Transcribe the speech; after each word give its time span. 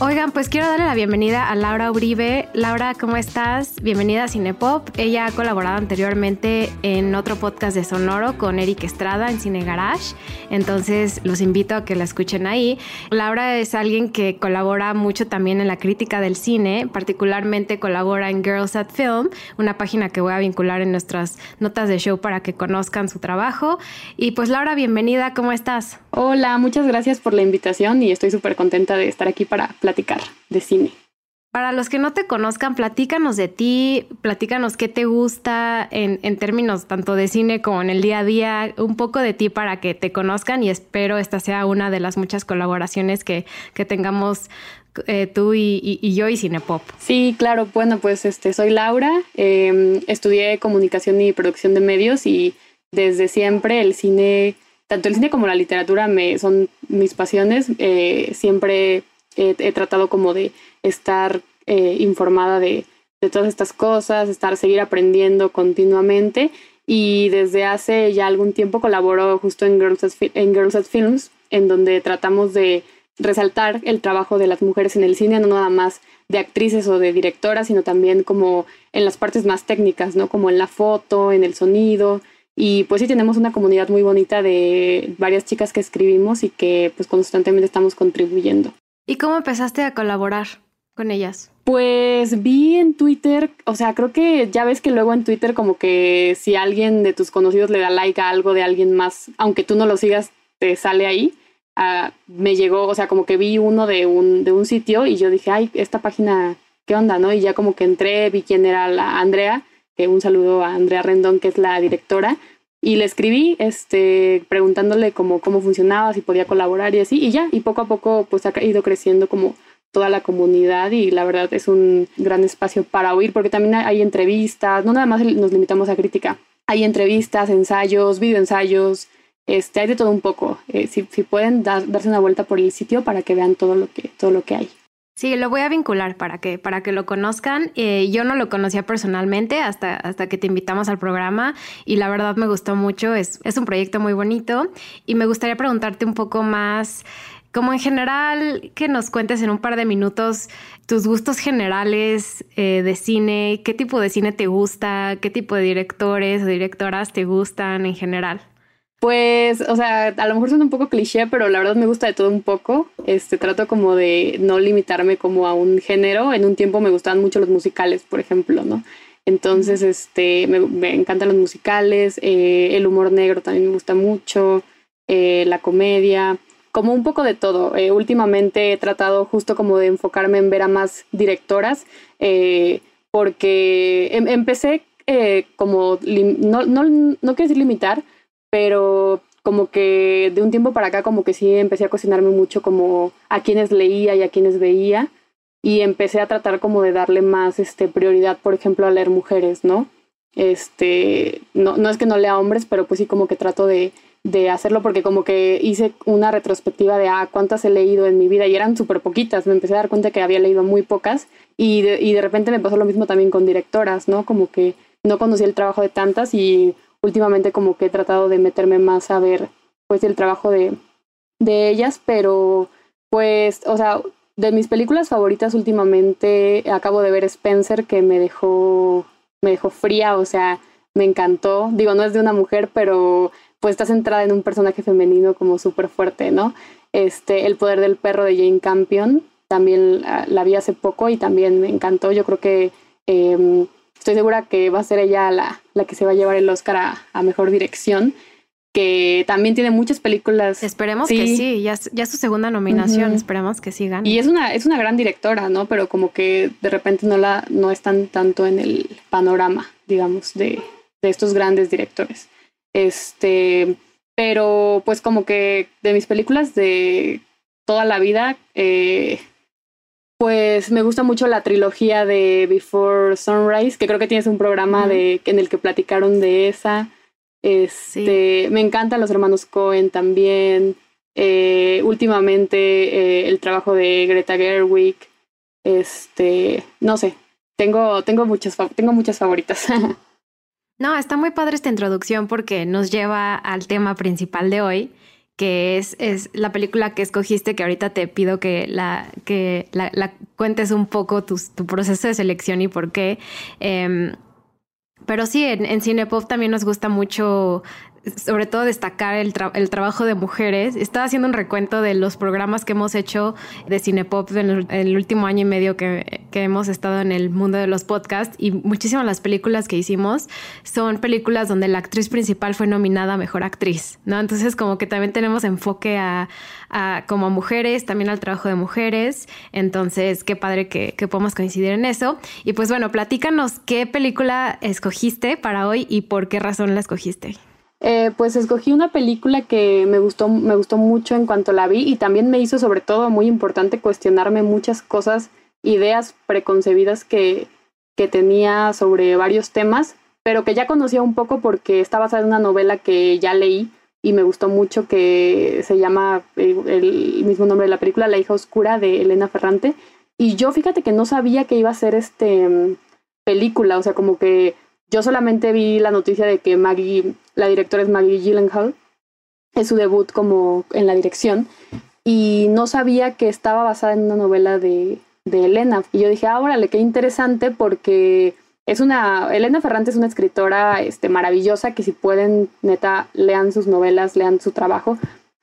Oigan, 0.00 0.30
pues 0.30 0.48
quiero 0.48 0.68
darle 0.68 0.84
la 0.86 0.94
bienvenida 0.94 1.50
a 1.50 1.56
Laura 1.56 1.90
Uribe. 1.90 2.48
Laura, 2.54 2.94
¿cómo 2.94 3.16
estás? 3.16 3.82
Bienvenida 3.82 4.22
a 4.22 4.28
Cinepop. 4.28 4.90
Ella 4.96 5.26
ha 5.26 5.32
colaborado 5.32 5.76
anteriormente 5.76 6.70
en 6.84 7.16
otro 7.16 7.34
podcast 7.34 7.76
de 7.76 7.82
Sonoro 7.82 8.38
con 8.38 8.60
Eric 8.60 8.84
Estrada 8.84 9.28
en 9.28 9.40
Cine 9.40 9.64
Garage. 9.64 10.14
Entonces 10.50 11.20
los 11.24 11.40
invito 11.40 11.74
a 11.74 11.84
que 11.84 11.96
la 11.96 12.04
escuchen 12.04 12.46
ahí. 12.46 12.78
Laura 13.10 13.56
es 13.56 13.74
alguien 13.74 14.10
que 14.12 14.36
colabora 14.36 14.94
mucho 14.94 15.26
también 15.26 15.60
en 15.60 15.66
la 15.66 15.78
crítica 15.78 16.20
del 16.20 16.36
cine, 16.36 16.88
particularmente 16.92 17.80
colabora 17.80 18.30
en 18.30 18.44
Girls 18.44 18.76
at 18.76 18.90
Film, 18.90 19.30
una 19.58 19.78
página 19.78 20.10
que 20.10 20.20
voy 20.20 20.32
a 20.32 20.38
vincular 20.38 20.80
en 20.80 20.92
nuestras 20.92 21.40
notas 21.58 21.88
de 21.88 21.98
show 21.98 22.18
para 22.18 22.38
que 22.38 22.54
conozcan 22.54 23.08
su 23.08 23.18
trabajo. 23.18 23.80
Y 24.16 24.30
pues 24.30 24.48
Laura, 24.48 24.76
bienvenida, 24.76 25.34
¿cómo 25.34 25.50
estás? 25.50 25.98
Hola, 26.10 26.56
muchas 26.58 26.86
gracias 26.86 27.18
por 27.18 27.34
la 27.34 27.42
invitación 27.42 28.00
y 28.00 28.12
estoy 28.12 28.30
súper 28.30 28.54
contenta 28.54 28.96
de 28.96 29.08
estar 29.08 29.26
aquí 29.26 29.44
para 29.44 29.74
platicar 29.88 30.20
de 30.50 30.60
cine. 30.60 30.90
Para 31.50 31.72
los 31.72 31.88
que 31.88 31.98
no 31.98 32.12
te 32.12 32.26
conozcan, 32.26 32.74
platícanos 32.74 33.36
de 33.36 33.48
ti, 33.48 34.06
platícanos 34.20 34.76
qué 34.76 34.86
te 34.86 35.06
gusta 35.06 35.88
en, 35.90 36.36
términos 36.36 36.86
tanto 36.86 37.14
de 37.14 37.26
cine 37.26 37.62
como 37.62 37.80
en 37.80 37.88
el 37.88 38.02
día 38.02 38.18
a 38.18 38.24
día, 38.24 38.74
un 38.76 38.96
poco 38.96 39.18
de 39.18 39.32
ti 39.32 39.48
para 39.48 39.80
que 39.80 39.94
te 39.94 40.12
conozcan 40.12 40.62
y 40.62 40.68
espero 40.68 41.16
esta 41.16 41.40
sea 41.40 41.64
una 41.64 41.90
de 41.90 42.00
las 42.00 42.18
muchas 42.18 42.44
colaboraciones 42.44 43.24
que, 43.24 43.46
tengamos 43.88 44.50
eh, 45.06 45.26
tú 45.26 45.54
y, 45.54 46.14
yo 46.14 46.28
y 46.28 46.36
Cinepop. 46.36 46.82
Sí, 46.98 47.34
claro, 47.38 47.66
bueno, 47.72 47.98
pues 47.98 48.26
este, 48.26 48.52
soy 48.52 48.68
Laura, 48.68 49.10
em, 49.34 50.02
estudié 50.06 50.58
comunicación 50.58 51.18
y 51.22 51.32
producción 51.32 51.72
de 51.72 51.80
medios 51.80 52.26
y 52.26 52.54
desde 52.92 53.26
siempre 53.26 53.80
el 53.80 53.94
cine, 53.94 54.54
tanto 54.86 55.08
el 55.08 55.14
cine 55.14 55.30
como 55.30 55.46
la 55.46 55.54
literatura 55.54 56.08
me, 56.08 56.38
son 56.38 56.68
mis 56.88 57.14
pasiones, 57.14 57.68
eh, 57.78 58.32
siempre 58.34 59.02
he 59.38 59.72
tratado 59.72 60.08
como 60.08 60.34
de 60.34 60.52
estar 60.82 61.40
eh, 61.66 61.96
informada 62.00 62.60
de, 62.60 62.86
todas 63.30 63.48
estas 63.48 63.74
cosas, 63.74 64.30
estar, 64.30 64.56
seguir 64.56 64.80
aprendiendo 64.80 65.52
continuamente. 65.52 66.50
Y 66.86 67.28
desde 67.28 67.64
hace 67.64 68.12
ya 68.14 68.26
algún 68.26 68.54
tiempo 68.54 68.80
colaboro 68.80 69.38
justo 69.38 69.66
en 69.66 69.78
Girls 69.78 70.02
at, 70.02 70.12
en 70.34 70.54
Girls 70.54 70.74
at 70.74 70.84
Films, 70.84 71.30
en 71.50 71.68
donde 71.68 72.00
tratamos 72.00 72.54
de 72.54 72.84
resaltar 73.18 73.80
el 73.84 74.00
trabajo 74.00 74.38
de 74.38 74.46
las 74.46 74.62
mujeres 74.62 74.96
en 74.96 75.04
el 75.04 75.14
cine, 75.14 75.40
no 75.40 75.48
nada 75.48 75.68
más 75.68 76.00
de 76.28 76.38
actrices 76.38 76.88
o 76.88 76.98
de 76.98 77.12
directoras, 77.12 77.66
sino 77.66 77.82
también 77.82 78.22
como 78.22 78.64
en 78.92 79.04
las 79.04 79.18
partes 79.18 79.44
más 79.44 79.64
técnicas, 79.64 80.16
¿no? 80.16 80.28
Como 80.28 80.48
en 80.48 80.56
la 80.56 80.66
foto, 80.66 81.32
en 81.32 81.44
el 81.44 81.54
sonido. 81.54 82.22
Y 82.56 82.84
pues 82.84 83.02
sí 83.02 83.08
tenemos 83.08 83.36
una 83.36 83.52
comunidad 83.52 83.90
muy 83.90 84.00
bonita 84.00 84.40
de 84.40 85.14
varias 85.18 85.44
chicas 85.44 85.74
que 85.74 85.80
escribimos 85.80 86.42
y 86.44 86.48
que 86.48 86.92
pues 86.96 87.06
constantemente 87.06 87.66
estamos 87.66 87.94
contribuyendo. 87.94 88.72
¿Y 89.08 89.16
cómo 89.16 89.38
empezaste 89.38 89.84
a 89.84 89.94
colaborar 89.94 90.46
con 90.94 91.10
ellas? 91.10 91.50
Pues 91.64 92.42
vi 92.42 92.76
en 92.76 92.92
Twitter, 92.92 93.50
o 93.64 93.74
sea, 93.74 93.94
creo 93.94 94.12
que 94.12 94.50
ya 94.50 94.66
ves 94.66 94.82
que 94.82 94.90
luego 94.90 95.14
en 95.14 95.24
Twitter 95.24 95.54
como 95.54 95.78
que 95.78 96.36
si 96.38 96.56
alguien 96.56 97.02
de 97.02 97.14
tus 97.14 97.30
conocidos 97.30 97.70
le 97.70 97.78
da 97.78 97.88
like 97.88 98.20
a 98.20 98.28
algo 98.28 98.52
de 98.52 98.62
alguien 98.62 98.94
más, 98.94 99.30
aunque 99.38 99.64
tú 99.64 99.76
no 99.76 99.86
lo 99.86 99.96
sigas, 99.96 100.30
te 100.58 100.76
sale 100.76 101.06
ahí. 101.06 101.32
Ah, 101.74 102.12
me 102.26 102.54
llegó, 102.54 102.86
o 102.86 102.94
sea, 102.94 103.08
como 103.08 103.24
que 103.24 103.38
vi 103.38 103.56
uno 103.56 103.86
de 103.86 104.04
un, 104.04 104.44
de 104.44 104.52
un 104.52 104.66
sitio 104.66 105.06
y 105.06 105.16
yo 105.16 105.30
dije, 105.30 105.50
ay, 105.50 105.70
esta 105.72 106.00
página, 106.00 106.56
¿qué 106.84 106.94
onda? 106.94 107.18
¿No? 107.18 107.32
Y 107.32 107.40
ya 107.40 107.54
como 107.54 107.74
que 107.74 107.84
entré, 107.84 108.28
vi 108.28 108.42
quién 108.42 108.66
era 108.66 108.88
la 108.88 109.20
Andrea, 109.20 109.62
que 109.96 110.06
un 110.06 110.20
saludo 110.20 110.62
a 110.62 110.74
Andrea 110.74 111.00
Rendón, 111.00 111.40
que 111.40 111.48
es 111.48 111.56
la 111.56 111.80
directora, 111.80 112.36
y 112.80 112.96
le 112.96 113.04
escribí, 113.04 113.56
este, 113.58 114.44
preguntándole 114.48 115.12
cómo, 115.12 115.40
cómo 115.40 115.60
funcionaba, 115.60 116.14
si 116.14 116.20
podía 116.20 116.46
colaborar 116.46 116.94
y 116.94 117.00
así, 117.00 117.18
y 117.18 117.30
ya, 117.30 117.48
y 117.50 117.60
poco 117.60 117.82
a 117.82 117.88
poco 117.88 118.26
pues 118.30 118.46
ha 118.46 118.52
ido 118.62 118.82
creciendo 118.82 119.28
como 119.28 119.56
toda 119.90 120.08
la 120.08 120.20
comunidad 120.20 120.90
y 120.90 121.10
la 121.10 121.24
verdad 121.24 121.52
es 121.52 121.66
un 121.66 122.08
gran 122.16 122.44
espacio 122.44 122.84
para 122.84 123.14
oír 123.14 123.32
porque 123.32 123.50
también 123.50 123.74
hay 123.74 124.02
entrevistas, 124.02 124.84
no 124.84 124.92
nada 124.92 125.06
más 125.06 125.24
nos 125.24 125.52
limitamos 125.52 125.88
a 125.88 125.96
crítica, 125.96 126.38
hay 126.66 126.84
entrevistas, 126.84 127.50
ensayos, 127.50 128.20
videoensayos, 128.20 129.08
este, 129.46 129.80
hay 129.80 129.86
de 129.88 129.96
todo 129.96 130.10
un 130.10 130.20
poco. 130.20 130.58
Eh, 130.68 130.86
si, 130.86 131.08
si, 131.10 131.22
pueden 131.22 131.62
darse 131.62 132.08
una 132.08 132.20
vuelta 132.20 132.44
por 132.44 132.60
el 132.60 132.70
sitio 132.70 133.02
para 133.02 133.22
que 133.22 133.34
vean 133.34 133.54
todo 133.54 133.74
lo 133.74 133.88
que, 133.90 134.10
todo 134.18 134.30
lo 134.30 134.42
que 134.42 134.54
hay. 134.54 134.68
Sí, 135.18 135.34
lo 135.34 135.50
voy 135.50 135.62
a 135.62 135.68
vincular 135.68 136.16
para 136.16 136.38
que, 136.38 136.58
para 136.58 136.84
que 136.84 136.92
lo 136.92 137.04
conozcan. 137.04 137.72
Eh, 137.74 138.08
yo 138.12 138.22
no 138.22 138.36
lo 138.36 138.48
conocía 138.48 138.86
personalmente 138.86 139.60
hasta, 139.60 139.96
hasta 139.96 140.28
que 140.28 140.38
te 140.38 140.46
invitamos 140.46 140.88
al 140.88 141.00
programa 141.00 141.56
y 141.84 141.96
la 141.96 142.08
verdad 142.08 142.36
me 142.36 142.46
gustó 142.46 142.76
mucho. 142.76 143.16
Es, 143.16 143.40
es 143.42 143.58
un 143.58 143.64
proyecto 143.64 143.98
muy 143.98 144.12
bonito 144.12 144.70
y 145.06 145.16
me 145.16 145.26
gustaría 145.26 145.56
preguntarte 145.56 146.04
un 146.04 146.14
poco 146.14 146.44
más, 146.44 147.04
como 147.50 147.72
en 147.72 147.80
general, 147.80 148.70
que 148.76 148.86
nos 148.86 149.10
cuentes 149.10 149.42
en 149.42 149.50
un 149.50 149.58
par 149.58 149.74
de 149.74 149.86
minutos 149.86 150.50
tus 150.86 151.04
gustos 151.04 151.38
generales 151.38 152.44
eh, 152.54 152.82
de 152.84 152.94
cine, 152.94 153.62
qué 153.64 153.74
tipo 153.74 153.98
de 153.98 154.10
cine 154.10 154.30
te 154.30 154.46
gusta, 154.46 155.16
qué 155.20 155.30
tipo 155.30 155.56
de 155.56 155.62
directores 155.62 156.44
o 156.44 156.46
directoras 156.46 157.12
te 157.12 157.24
gustan 157.24 157.86
en 157.86 157.96
general. 157.96 158.40
Pues, 159.00 159.60
o 159.60 159.76
sea, 159.76 160.08
a 160.08 160.26
lo 160.26 160.34
mejor 160.34 160.50
son 160.50 160.62
un 160.62 160.70
poco 160.70 160.88
cliché, 160.88 161.28
pero 161.28 161.48
la 161.48 161.60
verdad 161.60 161.76
me 161.76 161.86
gusta 161.86 162.08
de 162.08 162.14
todo 162.14 162.28
un 162.28 162.42
poco. 162.42 162.88
Este, 163.06 163.38
trato 163.38 163.68
como 163.68 163.94
de 163.94 164.38
no 164.40 164.58
limitarme 164.58 165.16
como 165.16 165.46
a 165.46 165.54
un 165.54 165.78
género. 165.78 166.32
En 166.32 166.44
un 166.44 166.56
tiempo 166.56 166.80
me 166.80 166.90
gustaban 166.90 167.20
mucho 167.20 167.38
los 167.38 167.48
musicales, 167.48 168.02
por 168.08 168.18
ejemplo, 168.18 168.64
¿no? 168.64 168.82
Entonces, 169.24 169.82
este, 169.82 170.46
me, 170.46 170.94
encantan 170.94 171.28
los 171.28 171.36
musicales, 171.36 172.18
eh, 172.22 172.70
el 172.72 172.86
humor 172.86 173.12
negro 173.12 173.42
también 173.42 173.66
me 173.66 173.72
gusta 173.72 173.94
mucho, 173.94 174.62
eh, 175.06 175.44
la 175.46 175.58
comedia, 175.58 176.38
como 176.72 176.94
un 176.94 177.02
poco 177.04 177.22
de 177.22 177.34
todo. 177.34 177.76
Eh, 177.76 177.92
últimamente 177.92 178.72
he 178.72 178.78
tratado 178.78 179.26
justo 179.26 179.54
como 179.54 179.78
de 179.78 179.86
enfocarme 179.88 180.38
en 180.38 180.50
ver 180.50 180.62
a 180.62 180.68
más 180.68 181.04
directoras, 181.12 181.86
porque 183.10 184.08
em, 184.12 184.28
empecé 184.28 184.82
como, 185.56 185.98
no, 186.04 186.64
no, 186.66 186.84
no 186.84 187.34
quiero 187.34 187.48
decir 187.48 187.58
limitar, 187.58 188.02
pero 188.50 189.20
como 189.42 189.70
que 189.70 190.30
de 190.34 190.42
un 190.42 190.50
tiempo 190.50 190.72
para 190.72 190.88
acá 190.88 191.02
como 191.02 191.24
que 191.24 191.32
sí 191.32 191.54
empecé 191.54 191.84
a 191.84 191.88
cocinarme 191.88 192.30
mucho 192.30 192.62
como 192.62 193.12
a 193.28 193.42
quienes 193.42 193.72
leía 193.72 194.14
y 194.14 194.22
a 194.22 194.28
quienes 194.28 194.58
veía 194.58 195.08
y 195.62 195.80
empecé 195.80 196.20
a 196.20 196.26
tratar 196.26 196.60
como 196.60 196.82
de 196.82 196.92
darle 196.92 197.22
más 197.22 197.58
este 197.58 197.88
prioridad, 197.88 198.38
por 198.38 198.54
ejemplo, 198.54 198.86
a 198.86 198.90
leer 198.90 199.10
mujeres, 199.10 199.64
¿no? 199.64 199.86
Este, 200.36 201.40
no, 201.54 201.76
no 201.76 201.90
es 201.90 201.96
que 201.96 202.06
no 202.06 202.16
lea 202.16 202.38
hombres, 202.38 202.64
pero 202.64 202.86
pues 202.86 202.98
sí 202.98 203.06
como 203.06 203.26
que 203.26 203.36
trato 203.36 203.66
de, 203.66 203.92
de 204.22 204.50
hacerlo 204.50 204.82
porque 204.82 205.02
como 205.02 205.24
que 205.24 205.58
hice 205.62 205.92
una 206.04 206.30
retrospectiva 206.30 206.98
de 206.98 207.08
ah, 207.08 207.28
cuántas 207.30 207.64
he 207.64 207.70
leído 207.70 208.06
en 208.06 208.18
mi 208.18 208.28
vida 208.28 208.46
y 208.46 208.54
eran 208.54 208.76
súper 208.76 209.00
poquitas, 209.00 209.46
me 209.46 209.52
empecé 209.52 209.74
a 209.74 209.78
dar 209.78 209.88
cuenta 209.88 210.10
que 210.10 210.22
había 210.22 210.38
leído 210.38 210.62
muy 210.62 210.82
pocas 210.82 211.26
y 211.56 211.82
de, 211.82 212.00
y 212.00 212.12
de 212.12 212.20
repente 212.20 212.50
me 212.50 212.60
pasó 212.60 212.76
lo 212.76 212.84
mismo 212.84 213.06
también 213.06 213.30
con 213.30 213.46
directoras, 213.46 214.08
¿no? 214.08 214.24
Como 214.24 214.50
que 214.50 214.74
no 215.02 215.18
conocía 215.18 215.46
el 215.46 215.54
trabajo 215.54 215.82
de 215.82 215.88
tantas 215.88 216.34
y 216.34 216.74
últimamente 217.02 217.52
como 217.52 217.76
que 217.76 217.86
he 217.86 217.90
tratado 217.90 218.28
de 218.28 218.38
meterme 218.38 218.78
más 218.78 219.10
a 219.10 219.20
ver 219.20 219.48
pues 219.86 220.04
el 220.04 220.16
trabajo 220.16 220.50
de, 220.50 220.74
de 221.38 221.70
ellas, 221.70 222.00
pero 222.04 222.68
pues, 223.10 223.62
o 223.66 223.76
sea, 223.76 224.00
de 224.36 224.52
mis 224.52 224.68
películas 224.68 225.08
favoritas 225.08 225.54
últimamente 225.54 226.64
acabo 226.70 227.00
de 227.00 227.10
ver 227.10 227.24
Spencer 227.24 227.84
que 227.84 228.02
me 228.02 228.18
dejó, 228.18 229.06
me 229.42 229.50
dejó 229.50 229.70
fría, 229.70 230.16
o 230.16 230.24
sea, 230.24 230.60
me 230.94 231.04
encantó. 231.04 231.70
Digo, 231.72 231.94
no 231.94 232.04
es 232.04 232.12
de 232.12 232.20
una 232.20 232.32
mujer, 232.32 232.68
pero 232.72 233.32
pues 233.60 233.72
está 233.72 233.86
centrada 233.86 234.22
en 234.24 234.32
un 234.32 234.42
personaje 234.42 234.82
femenino 234.82 235.34
como 235.34 235.58
súper 235.58 235.88
fuerte, 235.88 236.30
¿no? 236.30 236.54
Este, 236.92 237.46
El 237.46 237.56
poder 237.56 237.80
del 237.80 237.96
perro 237.96 238.24
de 238.24 238.36
Jane 238.36 238.60
Campion, 238.60 239.24
también 239.48 240.02
la, 240.02 240.44
vi 240.44 240.54
hace 240.54 240.72
poco 240.72 241.08
y 241.08 241.16
también 241.16 241.60
me 241.60 241.68
encantó. 241.68 242.12
Yo 242.12 242.24
creo 242.24 242.38
que 242.38 242.70
eh, 243.06 243.66
estoy 243.98 244.14
segura 244.14 244.42
que 244.42 244.70
va 244.70 244.80
a 244.80 244.84
ser 244.84 244.98
ella 244.98 245.30
la, 245.30 245.60
la 245.74 245.84
que 245.84 245.94
se 245.94 246.04
va 246.04 246.12
a 246.12 246.14
llevar 246.14 246.36
el 246.36 246.48
Oscar 246.48 246.96
a, 247.12 247.22
Mejor 247.22 247.50
Dirección, 247.50 248.14
que 248.72 249.24
también 249.26 249.54
tiene 249.54 249.70
muchas 249.70 250.00
películas. 250.00 250.62
Esperemos 250.62 251.08
que 251.08 251.26
sí, 251.26 251.62
ya, 251.62 251.74
ya 251.92 252.04
es 252.04 252.10
su 252.10 252.16
segunda 252.16 252.50
nominación, 252.50 253.12
esperemos 253.12 253.60
que 253.60 253.72
sí 253.72 253.88
gane. 253.88 254.08
Y 254.08 254.18
es 254.18 254.26
una, 254.26 254.54
es 254.54 254.66
una 254.66 254.78
gran 254.78 254.96
directora, 254.96 255.48
¿no? 255.48 255.66
Pero 255.66 255.88
como 255.88 256.12
que 256.12 256.50
de 256.60 256.70
repente 256.70 257.06
no, 257.06 257.18
la, 257.18 257.44
no 257.50 257.70
están 257.70 258.06
tanto 258.06 258.46
en 258.46 258.58
el 258.58 258.88
panorama, 259.10 259.66
digamos, 259.86 260.34
de, 260.34 260.62
de 261.02 261.08
estos 261.10 261.34
grandes 261.34 261.70
directores. 261.70 262.28
Este, 262.72 263.76
pero 264.14 264.82
pues 264.84 265.00
como 265.00 265.24
que 265.24 265.68
de 265.82 265.92
mis 265.92 266.06
películas 266.06 266.54
de 266.54 267.20
toda 267.64 267.84
la 267.84 267.98
vida, 267.98 268.36
eh, 268.54 269.20
pues 270.18 270.72
me 270.72 270.82
gusta 270.82 271.04
mucho 271.04 271.28
la 271.28 271.42
trilogía 271.42 272.04
de 272.04 272.46
Before 272.48 273.16
Sunrise, 273.16 273.78
que 273.78 273.86
creo 273.86 274.00
que 274.00 274.08
tienes 274.08 274.26
un 274.26 274.36
programa 274.36 274.88
de, 274.88 275.20
en 275.24 275.38
el 275.38 275.48
que 275.48 275.58
platicaron 275.58 276.20
de 276.20 276.48
esa. 276.48 276.90
Este, 277.42 278.48
Me 278.50 278.60
encantan 278.60 279.00
los 279.00 279.10
hermanos 279.10 279.46
Cohen 279.46 279.90
también. 279.90 280.76
Eh, 281.14 281.82
últimamente 281.84 282.56
eh, 282.56 283.28
el 283.28 283.40
trabajo 283.40 283.74
de 283.74 284.06
Greta 284.06 284.36
Gerwig. 284.36 284.96
Este, 285.64 286.64
no 286.80 286.96
sé, 286.96 287.14
tengo, 287.56 288.02
tengo, 288.02 288.26
muchas, 288.26 288.56
tengo 288.74 288.92
muchas 288.92 289.18
favoritas. 289.18 289.66
No, 290.80 290.96
está 290.96 291.16
muy 291.16 291.32
padre 291.32 291.56
esta 291.56 291.70
introducción 291.70 292.28
porque 292.28 292.64
nos 292.64 292.92
lleva 292.92 293.34
al 293.34 293.66
tema 293.66 293.96
principal 293.96 294.48
de 294.48 294.62
hoy, 294.62 294.92
que 295.38 295.78
es, 295.78 295.94
es 296.00 296.30
la 296.32 296.50
película 296.50 296.94
que 296.94 297.02
escogiste, 297.02 297.54
que 297.54 297.62
ahorita 297.62 297.90
te 297.90 298.08
pido 298.08 298.40
que 298.40 298.66
la, 298.66 299.12
que 299.24 299.68
la, 299.70 300.12
cuentes 300.34 300.72
un 300.72 300.86
poco 300.86 301.22
tu, 301.22 301.38
proceso 301.64 302.08
de 302.08 302.14
selección 302.14 302.60
y 302.60 302.66
por 302.66 302.90
qué. 302.90 303.20
Em, 303.60 304.16
pero 305.06 305.26
sí, 305.26 305.44
en, 305.44 305.64
en 305.64 305.80
Cinepop 305.80 306.26
también 306.26 306.50
nos 306.50 306.64
gusta 306.64 306.88
mucho 306.88 307.62
sobre 308.16 308.46
todo 308.46 308.62
destacar 308.62 309.14
el, 309.14 309.32
el, 309.54 309.70
trabajo 309.70 310.04
de 310.04 310.14
mujeres. 310.14 310.76
Estaba 310.76 311.04
haciendo 311.04 311.28
un 311.28 311.34
recuento 311.34 311.82
de 311.82 311.94
los 311.94 312.16
programas 312.16 312.64
que 312.64 312.72
hemos 312.72 312.94
hecho 312.94 313.34
de 313.66 313.78
Cinepop 313.78 314.30
en 314.36 314.66
el, 314.70 314.96
último 314.96 315.26
año 315.26 315.42
y 315.42 315.44
medio 315.44 315.76
que, 315.76 316.20
hemos 316.32 316.68
estado 316.68 317.00
en 317.00 317.10
el 317.10 317.30
mundo 317.30 317.58
de 317.58 317.66
los 317.66 317.82
podcasts 317.82 318.36
y 318.38 318.52
muchísimas 318.52 319.04
las 319.04 319.20
películas 319.20 319.66
que 319.66 319.76
hicimos 319.76 320.28
son 320.62 320.98
películas 320.98 321.48
donde 321.48 321.66
la 321.66 321.78
actriz 321.78 322.08
principal 322.08 322.54
fue 322.54 322.68
nominada 322.68 323.14
a 323.14 323.16
Mejor 323.16 323.42
Actriz, 323.42 323.98
¿no? 324.04 324.20
Entonces 324.20 324.54
como 324.54 324.78
que 324.78 324.86
también 324.86 325.12
tenemos 325.12 325.42
enfoque 325.42 325.98
a, 325.98 326.28
como 327.08 327.28
mujeres, 327.28 327.86
también 327.86 328.08
al 328.08 328.20
trabajo 328.20 328.48
de 328.48 328.54
mujeres. 328.54 329.28
Entonces 329.50 330.22
qué 330.22 330.36
padre 330.36 330.68
que 330.68 331.08
podamos 331.08 331.34
coincidir 331.34 331.72
en 331.72 331.84
eso. 331.84 332.18
Y 332.44 332.52
pues 332.52 332.68
bueno, 332.68 332.92
platícanos 332.92 333.58
qué 333.66 333.86
película 333.86 334.58
escogiste 334.60 335.36
para 335.36 335.66
hoy 335.66 335.88
y 335.90 336.02
por 336.02 336.28
qué 336.28 336.38
razón 336.38 336.74
la 336.74 336.80
escogiste. 336.80 337.36
Eh, 337.80 338.10
pues 338.16 338.34
escogí 338.34 338.72
una 338.72 338.90
película 338.90 339.42
que 339.42 339.86
me 339.86 340.00
gustó, 340.00 340.28
me 340.28 340.56
gustó 340.56 340.76
mucho 340.76 341.14
en 341.14 341.26
cuanto 341.26 341.52
la 341.52 341.68
vi 341.68 341.88
y 341.88 341.96
también 341.96 342.28
me 342.28 342.40
hizo 342.40 342.58
sobre 342.58 342.80
todo 342.80 343.08
muy 343.08 343.26
importante 343.26 343.80
cuestionarme 343.80 344.42
muchas 344.42 344.82
cosas, 344.82 345.30
ideas 345.62 346.14
preconcebidas 346.26 347.04
que, 347.04 347.46
que 347.96 348.08
tenía 348.08 348.72
sobre 348.72 349.14
varios 349.16 349.50
temas, 349.50 349.94
pero 350.24 350.44
que 350.44 350.54
ya 350.54 350.66
conocía 350.66 351.02
un 351.02 351.14
poco 351.14 351.40
porque 351.40 351.80
está 351.80 352.00
basada 352.00 352.22
en 352.22 352.28
una 352.28 352.40
novela 352.40 352.78
que 352.78 353.18
ya 353.20 353.32
leí 353.34 353.70
y 354.02 354.12
me 354.12 354.24
gustó 354.24 354.48
mucho 354.48 354.88
que 354.88 355.62
se 355.64 355.78
llama 355.78 356.22
el, 356.36 356.58
eh, 356.66 356.78
el 356.78 357.24
mismo 357.24 357.46
nombre 357.46 357.66
de 357.66 357.70
la 357.70 357.78
película, 357.78 358.08
La 358.08 358.18
hija 358.18 358.34
oscura 358.34 358.78
de 358.78 359.02
Elena 359.02 359.28
Ferrante. 359.28 359.74
Y 360.16 360.34
yo 360.34 360.50
fíjate 360.50 360.82
que 360.82 360.92
no 360.92 361.06
sabía 361.06 361.44
que 361.44 361.54
iba 361.54 361.70
a 361.70 361.74
ser 361.74 361.94
este 361.94 362.48
mm, 362.48 362.76
película, 363.24 363.78
o 363.78 363.82
sea, 363.82 363.94
como 363.94 364.18
que 364.18 364.54
yo 364.90 365.02
solamente 365.02 365.52
vi 365.52 365.78
la 365.78 365.90
noticia 365.90 366.26
de 366.26 366.38
que 366.38 366.56
Maggie, 366.56 367.14
la 367.34 367.48
directora 367.48 367.82
es 367.82 367.88
Maggie 367.88 368.20
Gyllenhaal, 368.20 368.74
es 369.54 369.68
su 369.68 369.76
debut 369.76 370.10
como 370.12 370.64
en 370.72 370.86
la 370.86 370.94
dirección, 370.94 371.48
y 372.04 372.46
no 372.50 372.66
sabía 372.66 373.14
que 373.14 373.28
estaba 373.28 373.64
basada 373.64 373.92
en 373.92 374.04
una 374.04 374.16
novela 374.16 374.58
de, 374.58 374.98
de 375.24 375.44
Elena. 375.44 375.82
Y 375.92 376.00
yo 376.00 376.08
dije, 376.08 376.26
ah, 376.26 376.40
órale, 376.40 376.68
qué 376.68 376.78
interesante, 376.78 377.50
porque 377.50 378.34
es 378.66 378.80
una, 378.80 379.34
Elena 379.34 379.60
Ferrante 379.60 379.90
es 379.90 379.96
una 379.96 380.06
escritora 380.06 380.80
este, 380.82 381.08
maravillosa, 381.08 381.74
que 381.74 381.82
si 381.82 381.92
pueden, 381.92 382.48
neta, 382.62 383.08
lean 383.12 383.52
sus 383.52 383.66
novelas, 383.66 384.16
lean 384.16 384.40
su 384.40 384.52
trabajo, 384.52 384.98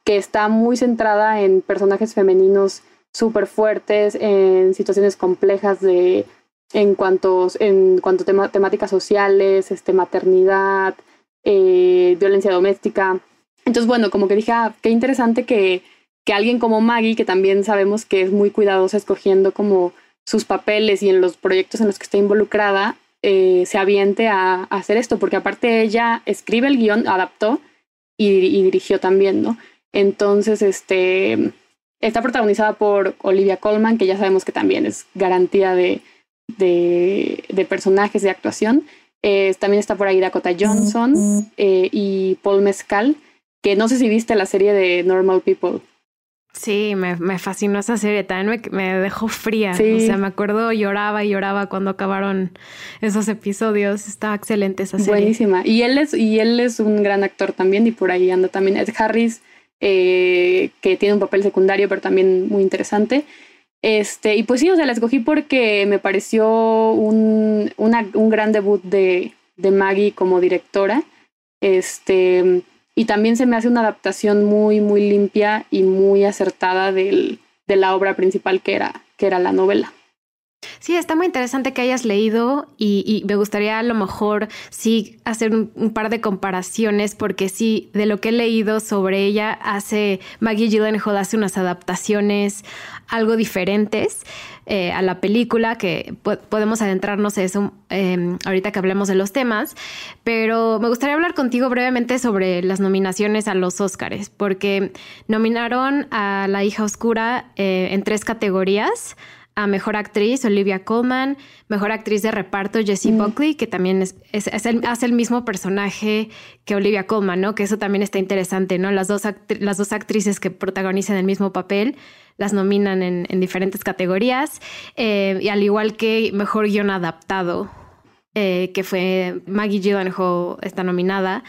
que 0.05 0.17
está 0.17 0.47
muy 0.47 0.77
centrada 0.77 1.41
en 1.41 1.61
personajes 1.61 2.13
femeninos 2.13 2.81
súper 3.13 3.47
fuertes, 3.47 4.15
en 4.15 4.73
situaciones 4.73 5.15
complejas 5.15 5.81
de 5.81 6.25
en 6.73 6.95
cuanto, 6.95 7.47
en 7.59 7.99
cuanto 7.99 8.23
a 8.41 8.49
temáticas 8.49 8.89
sociales, 8.89 9.71
este, 9.71 9.93
maternidad, 9.93 10.95
eh, 11.43 12.17
violencia 12.19 12.51
doméstica. 12.51 13.19
Entonces, 13.65 13.87
bueno, 13.87 14.09
como 14.09 14.27
que 14.27 14.35
dije, 14.35 14.51
ah, 14.51 14.75
qué 14.81 14.89
interesante 14.89 15.45
que, 15.45 15.83
que 16.25 16.33
alguien 16.33 16.59
como 16.59 16.81
Maggie, 16.81 17.15
que 17.15 17.25
también 17.25 17.63
sabemos 17.63 18.05
que 18.05 18.21
es 18.21 18.31
muy 18.31 18.51
cuidadosa 18.51 18.97
escogiendo 18.97 19.53
como 19.53 19.93
sus 20.25 20.43
papeles 20.45 21.03
y 21.03 21.09
en 21.09 21.21
los 21.21 21.37
proyectos 21.37 21.81
en 21.81 21.87
los 21.87 21.99
que 21.99 22.03
está 22.03 22.17
involucrada, 22.17 22.97
eh, 23.21 23.63
se 23.65 23.77
aviente 23.77 24.27
a, 24.27 24.63
hacer 24.65 24.97
esto, 24.97 25.17
porque 25.17 25.35
aparte 25.35 25.81
ella 25.81 26.21
escribe 26.25 26.67
el 26.67 26.77
guion, 26.77 27.07
adaptó 27.07 27.59
y, 28.17 28.27
y, 28.27 28.63
dirigió 28.63 28.99
también, 28.99 29.41
¿no? 29.41 29.57
Entonces, 29.93 30.61
este, 30.61 31.51
está 32.01 32.21
protagonizada 32.21 32.73
por 32.73 33.15
Olivia 33.21 33.57
Colman, 33.57 33.97
que 33.97 34.05
ya 34.05 34.17
sabemos 34.17 34.45
que 34.45 34.51
también 34.51 34.85
es 34.85 35.05
garantía 35.13 35.75
de, 35.75 36.01
de, 36.47 37.65
personajes 37.67 38.21
de 38.21 38.29
actuación. 38.29 38.85
Eh, 39.23 39.53
también 39.59 39.79
está 39.79 39.95
por 39.95 40.07
ahí 40.07 40.19
Dakota 40.19 40.51
Johnson 40.57 41.49
eh, 41.57 41.89
y 41.91 42.35
Paul 42.43 42.61
Mescal, 42.61 43.15
que 43.63 43.75
no 43.75 43.87
sé 43.87 43.97
si 43.97 44.07
viste 44.07 44.35
la 44.35 44.45
serie 44.45 44.73
de 44.73 45.03
Normal 45.03 45.41
People. 45.41 45.81
Sí, 46.55 46.93
me, 46.95 47.17
me 47.17 47.37
fascinó 47.37 47.79
esa 47.79 47.97
serie, 47.97 48.23
también 48.23 48.61
me, 48.71 48.77
me 48.77 48.99
dejó 48.99 49.27
fría. 49.27 49.71
O 49.71 49.99
sea, 49.99 50.17
me 50.17 50.27
acuerdo, 50.27 50.71
lloraba 50.71 51.23
y 51.23 51.29
lloraba 51.29 51.67
cuando 51.67 51.91
acabaron 51.91 52.51
esos 53.01 53.27
episodios. 53.27 54.07
Estaba 54.07 54.35
excelente 54.35 54.83
esa 54.83 54.97
serie. 54.97 55.13
Buenísima. 55.13 55.63
Y 55.65 55.81
él 55.81 55.97
es, 55.97 56.13
y 56.13 56.39
él 56.39 56.59
es 56.61 56.79
un 56.79 57.03
gran 57.03 57.25
actor 57.25 57.51
también, 57.51 57.85
y 57.87 57.91
por 57.91 58.09
ahí 58.09 58.31
anda 58.31 58.47
también 58.47 58.77
Ed 58.77 58.89
Harris, 58.97 59.41
eh, 59.81 60.69
que 60.79 60.95
tiene 60.95 61.15
un 61.15 61.19
papel 61.19 61.43
secundario, 61.43 61.89
pero 61.89 61.99
también 61.99 62.47
muy 62.47 62.63
interesante. 62.63 63.25
Este, 63.85 64.35
y 64.35 64.41
pues 64.41 64.61
sí, 64.61 64.69
o 64.71 64.75
sea, 64.75 64.87
la 64.87 64.93
escogí 64.93 65.19
porque 65.19 65.85
me 65.85 65.99
pareció 65.99 66.89
un, 66.89 67.71
un 67.77 68.29
gran 68.31 68.51
debut 68.51 68.81
de, 68.81 69.33
de, 69.57 69.69
Maggie 69.69 70.11
como 70.11 70.41
directora. 70.41 71.03
Este, 71.61 72.63
y 72.95 73.05
también 73.05 73.37
se 73.37 73.45
me 73.45 73.55
hace 73.55 73.67
una 73.67 73.81
adaptación 73.81 74.43
muy, 74.43 74.81
muy 74.81 75.07
limpia 75.07 75.67
y 75.69 75.83
muy 75.83 76.25
acertada 76.25 76.91
del, 76.91 77.37
de 77.67 77.75
la 77.75 77.95
obra 77.95 78.15
principal 78.15 78.59
que 78.59 78.73
era, 78.73 79.03
que 79.17 79.27
era 79.27 79.37
la 79.37 79.51
novela. 79.51 79.93
Sí, 80.79 80.95
está 80.95 81.15
muy 81.15 81.25
interesante 81.25 81.73
que 81.73 81.81
hayas 81.81 82.05
leído 82.05 82.67
y, 82.77 83.23
me 83.27 83.35
gustaría 83.35 83.79
a 83.79 83.83
lo 83.83 83.93
mejor 83.95 84.47
sí 84.69 85.17
hacer 85.25 85.53
un, 85.53 85.91
par 85.93 86.09
de 86.09 86.21
comparaciones 86.21 87.15
porque 87.15 87.49
sí, 87.49 87.89
de 87.93 88.05
lo 88.05 88.19
que 88.19 88.29
he 88.29 88.31
leído 88.31 88.79
sobre 88.79 89.25
ella, 89.25 89.51
hace 89.51 90.19
Maggie 90.39 90.69
Gyllenhaal 90.69 91.17
hace 91.17 91.37
unas 91.37 91.57
adaptaciones 91.57 92.63
algo 93.07 93.35
diferentes 93.35 94.23
eh, 94.65 94.91
a 94.91 95.01
la 95.03 95.21
película 95.21 95.77
que 95.77 96.15
podemos 96.49 96.81
adentrarnos 96.81 97.37
en 97.37 97.43
eso 97.43 97.73
em, 97.89 98.39
ahorita 98.45 98.71
que 98.71 98.79
hablemos 98.79 99.07
de 99.07 99.13
los 99.13 99.31
temas, 99.31 99.75
pero 100.23 100.79
me 100.79 100.87
gustaría 100.87 101.13
hablar 101.13 101.35
contigo 101.35 101.69
brevemente 101.69 102.17
sobre 102.17 102.63
las 102.63 102.79
nominaciones 102.79 103.47
a 103.47 103.53
los 103.53 103.79
Óscares 103.79 104.29
porque 104.29 104.91
nominaron 105.27 106.07
a 106.09 106.47
La 106.49 106.63
hija 106.63 106.83
oscura 106.83 107.51
eh, 107.55 107.89
en 107.91 108.03
tres 108.03 108.25
categorías 108.25 109.15
a 109.55 109.67
Mejor 109.67 109.95
Actriz, 109.95 110.43
Olivia 110.43 110.83
Colman, 110.83 111.37
Mejor 111.69 111.91
Actriz 111.91 112.21
de 112.21 112.31
Reparto, 112.31 112.79
Jessie 112.83 113.13
mm. 113.13 113.17
Buckley, 113.17 113.55
que 113.55 113.67
también 113.67 114.01
es, 114.01 114.15
hace 114.51 115.05
el 115.05 115.13
mismo 115.13 115.45
personaje 115.45 116.29
que 116.65 116.75
Olivia 116.75 117.07
Colman, 117.07 117.39
¿no? 117.39 117.55
Que 117.55 117.63
eso 117.63 117.77
también 117.77 118.01
está 118.01 118.19
interesante, 118.19 118.77
¿no? 118.77 118.91
Las 118.91 119.07
dos, 119.07 119.23
las 119.59 119.77
dos 119.77 119.93
actrices 119.93 120.39
que 120.39 120.51
protagonizan 120.51 121.15
el 121.15 121.25
mismo 121.25 121.53
papel 121.53 121.95
las 122.37 122.51
nominan 122.51 123.01
en, 123.01 123.39
diferentes 123.39 123.83
categorías, 123.83 124.59
eh, 124.97 125.39
y 125.41 125.47
al 125.47 125.63
igual 125.63 125.95
que 125.95 126.31
Mejor 126.33 126.67
Guión 126.67 126.89
Adaptado, 126.89 127.71
eh, 128.33 128.71
que 128.73 128.83
fue 128.83 129.41
Maggie 129.47 129.79
Gyllenhaal 129.79 130.57
está 130.61 130.83
nominada. 130.83 131.45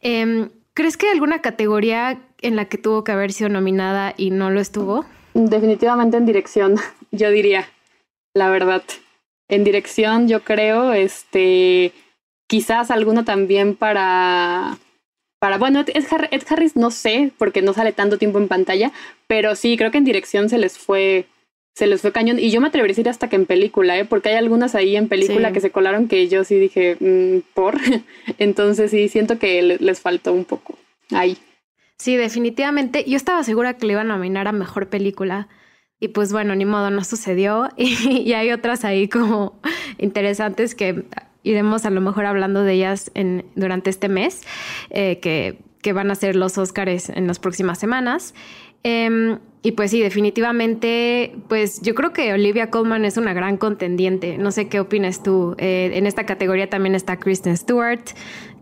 Em, 0.00 0.48
¿Crees 0.72 0.96
que 0.96 1.06
hay 1.06 1.12
alguna 1.12 1.42
categoría 1.42 2.22
en 2.40 2.56
la 2.56 2.64
que 2.64 2.78
tuvo 2.78 3.04
que 3.04 3.12
haber 3.12 3.32
sido 3.32 3.50
nominada 3.50 4.14
y 4.16 4.30
no 4.30 4.50
lo 4.50 4.60
estuvo? 4.60 5.04
Definitivamente 5.34 6.16
en 6.16 6.24
dirección, 6.24 6.76
yo 7.10 7.30
diría, 7.30 7.68
la 8.34 8.50
verdad. 8.50 8.82
En 9.48 9.64
dirección, 9.64 10.28
yo 10.28 10.44
creo, 10.44 10.92
este, 10.92 11.92
quizás 12.46 12.90
alguno 12.90 13.24
también 13.24 13.74
para, 13.74 14.78
para, 15.40 15.58
bueno, 15.58 15.84
Ed, 15.86 16.42
Harris 16.48 16.76
no 16.76 16.90
sé, 16.90 17.32
porque 17.38 17.62
no 17.62 17.72
sale 17.72 17.92
tanto 17.92 18.18
tiempo 18.18 18.38
en 18.38 18.48
pantalla, 18.48 18.92
pero 19.26 19.56
sí, 19.56 19.76
creo 19.76 19.90
que 19.90 19.98
en 19.98 20.04
dirección 20.04 20.48
se 20.48 20.58
les 20.58 20.78
fue, 20.78 21.26
se 21.74 21.88
les 21.88 22.00
fue 22.00 22.12
cañón. 22.12 22.38
Y 22.38 22.50
yo 22.50 22.60
me 22.60 22.68
atrevería 22.68 22.92
a 22.92 22.96
decir 22.96 23.08
hasta 23.08 23.28
que 23.28 23.36
en 23.36 23.46
película, 23.46 23.98
¿eh? 23.98 24.04
porque 24.04 24.28
hay 24.28 24.36
algunas 24.36 24.74
ahí 24.74 24.96
en 24.96 25.08
película 25.08 25.52
que 25.52 25.60
se 25.60 25.70
colaron 25.70 26.06
que 26.06 26.28
yo 26.28 26.44
sí 26.44 26.56
dije, 26.56 26.96
mm, 27.00 27.52
por. 27.54 27.76
Entonces 28.38 28.90
sí, 28.92 29.08
siento 29.08 29.38
que 29.38 29.62
les 29.62 30.00
faltó 30.00 30.32
un 30.32 30.44
poco 30.44 30.78
ahí. 31.10 31.38
Sí, 31.98 32.16
definitivamente. 32.16 33.04
Yo 33.06 33.16
estaba 33.16 33.44
segura 33.44 33.74
que 33.74 33.86
le 33.86 33.92
iban 33.92 34.10
a 34.10 34.14
nominar 34.16 34.48
a 34.48 34.52
mejor 34.52 34.88
película. 34.88 35.48
Y 36.00 36.08
pues 36.08 36.32
bueno, 36.32 36.54
ni 36.54 36.64
modo, 36.64 36.90
no 36.90 37.04
sucedió. 37.04 37.68
Y, 37.76 38.32
hay 38.32 38.50
otras 38.50 38.84
ahí 38.84 39.08
como 39.08 39.60
interesantes 39.98 40.74
que 40.74 41.04
iremos 41.42 41.84
a 41.84 41.90
lo 41.90 42.00
mejor 42.00 42.26
hablando 42.26 42.62
de 42.62 42.72
ellas 42.72 43.12
durante 43.54 43.90
este 43.90 44.08
mes, 44.08 44.42
eh, 44.90 45.18
que, 45.20 45.58
que, 45.82 45.92
van 45.92 46.10
a 46.10 46.14
ser 46.14 46.36
los 46.36 46.58
Óscares 46.58 47.08
en 47.10 47.26
las 47.26 47.38
próximas 47.38 47.78
semanas. 47.78 48.34
Em, 48.82 49.38
y 49.62 49.72
pues 49.72 49.90
sí, 49.90 50.00
definitivamente, 50.00 51.34
pues 51.48 51.82
yo 51.82 51.94
creo 51.94 52.14
que 52.14 52.32
Olivia 52.32 52.70
Colman 52.70 53.04
es 53.04 53.18
una 53.18 53.34
gran 53.34 53.58
contendiente. 53.58 54.38
No 54.38 54.52
sé 54.52 54.68
qué 54.68 54.80
opinas 54.80 55.22
tú. 55.22 55.54
Eh, 55.58 55.90
en 55.94 56.06
esta 56.06 56.24
categoría 56.24 56.70
también 56.70 56.94
está 56.94 57.18
Kristen 57.18 57.58
Stewart, 57.58 58.00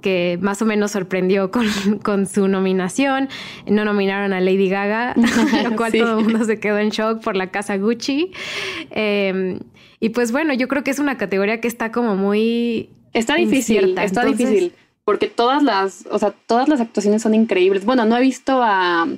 que 0.00 0.38
más 0.40 0.62
o 0.62 0.64
menos 0.64 0.92
sorprendió 0.92 1.50
con, 1.50 1.66
con 2.02 2.26
su 2.26 2.48
nominación. 2.48 3.28
No 3.66 3.84
nominaron 3.84 4.32
a 4.32 4.40
Lady 4.40 4.68
Gaga, 4.68 5.14
lo 5.64 5.76
cual 5.76 5.92
todo 5.92 6.18
el 6.18 6.24
mundo 6.24 6.44
se 6.44 6.60
quedó 6.60 6.78
en 6.78 6.90
shock 6.90 7.22
por 7.22 7.36
la 7.36 7.50
casa 7.50 7.76
Gucci. 7.76 8.32
Em, 8.90 9.60
y 10.00 10.10
pues 10.10 10.32
bueno, 10.32 10.54
yo 10.54 10.68
creo 10.68 10.84
que 10.84 10.90
es 10.90 10.98
una 10.98 11.16
categoría 11.16 11.60
que 11.60 11.68
está 11.68 11.92
como 11.92 12.16
muy... 12.16 12.90
Está 13.12 13.34
difícil, 13.34 13.98
está 13.98 14.24
difícil, 14.24 14.72
porque 15.04 15.28
todas 15.28 15.62
las, 15.62 16.06
o 16.10 16.18
sea, 16.18 16.34
todas 16.46 16.68
las 16.68 16.80
actuaciones 16.80 17.22
son 17.22 17.34
increíbles. 17.34 17.84
Bueno, 17.84 18.04
no 18.04 18.16
he 18.16 18.20
visto 18.20 18.60
a 18.62 19.08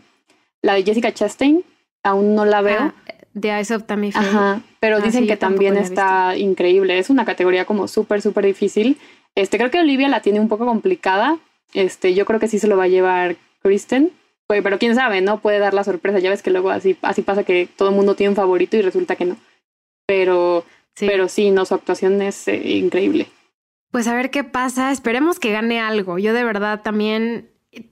la 0.62 0.74
de 0.74 0.84
Jessica 0.84 1.12
Chastain, 1.12 1.64
aún 2.02 2.34
no 2.34 2.44
la 2.44 2.62
veo. 2.62 2.78
Ah, 2.80 2.94
The 3.38 3.48
Eyes 3.48 3.70
of 3.70 3.84
Tammy 3.84 4.10
Ajá, 4.14 4.60
pero 4.80 4.96
ah, 4.96 5.00
dicen 5.00 5.26
que 5.26 5.36
también 5.36 5.76
está 5.76 6.36
increíble. 6.36 6.98
Es 6.98 7.10
una 7.10 7.24
categoría 7.24 7.64
como 7.64 7.88
súper, 7.88 8.22
súper 8.22 8.46
difícil. 8.46 8.98
Este, 9.34 9.58
creo 9.58 9.70
que 9.70 9.80
Olivia 9.80 10.08
la 10.08 10.22
tiene 10.22 10.40
un 10.40 10.48
poco 10.48 10.66
complicada. 10.66 11.38
Este, 11.72 12.14
yo 12.14 12.24
creo 12.24 12.40
que 12.40 12.48
sí 12.48 12.58
se 12.58 12.68
lo 12.68 12.76
va 12.76 12.84
a 12.84 12.88
llevar 12.88 13.36
Kristen. 13.62 14.12
Pues, 14.46 14.62
pero 14.62 14.78
quién 14.78 14.94
sabe, 14.94 15.20
¿no? 15.20 15.40
Puede 15.40 15.58
dar 15.58 15.74
la 15.74 15.84
sorpresa. 15.84 16.18
Ya 16.18 16.30
ves 16.30 16.42
que 16.42 16.50
luego 16.50 16.70
así, 16.70 16.96
así 17.02 17.22
pasa 17.22 17.44
que 17.44 17.68
todo 17.76 17.90
el 17.90 17.94
mundo 17.94 18.16
tiene 18.16 18.30
un 18.30 18.36
favorito 18.36 18.76
y 18.76 18.82
resulta 18.82 19.16
que 19.16 19.24
no. 19.24 19.36
Pero 20.06 20.64
sí, 20.94 21.06
pero 21.06 21.28
sí 21.28 21.50
no, 21.50 21.64
su 21.64 21.74
actuación 21.74 22.20
es 22.20 22.48
eh, 22.48 22.56
increíble. 22.56 23.28
Pues 23.92 24.08
a 24.08 24.14
ver 24.14 24.30
qué 24.30 24.44
pasa. 24.44 24.90
Esperemos 24.90 25.38
que 25.38 25.52
gane 25.52 25.80
algo. 25.80 26.18
Yo 26.18 26.32
de 26.32 26.44
verdad 26.44 26.82
también 26.82 27.50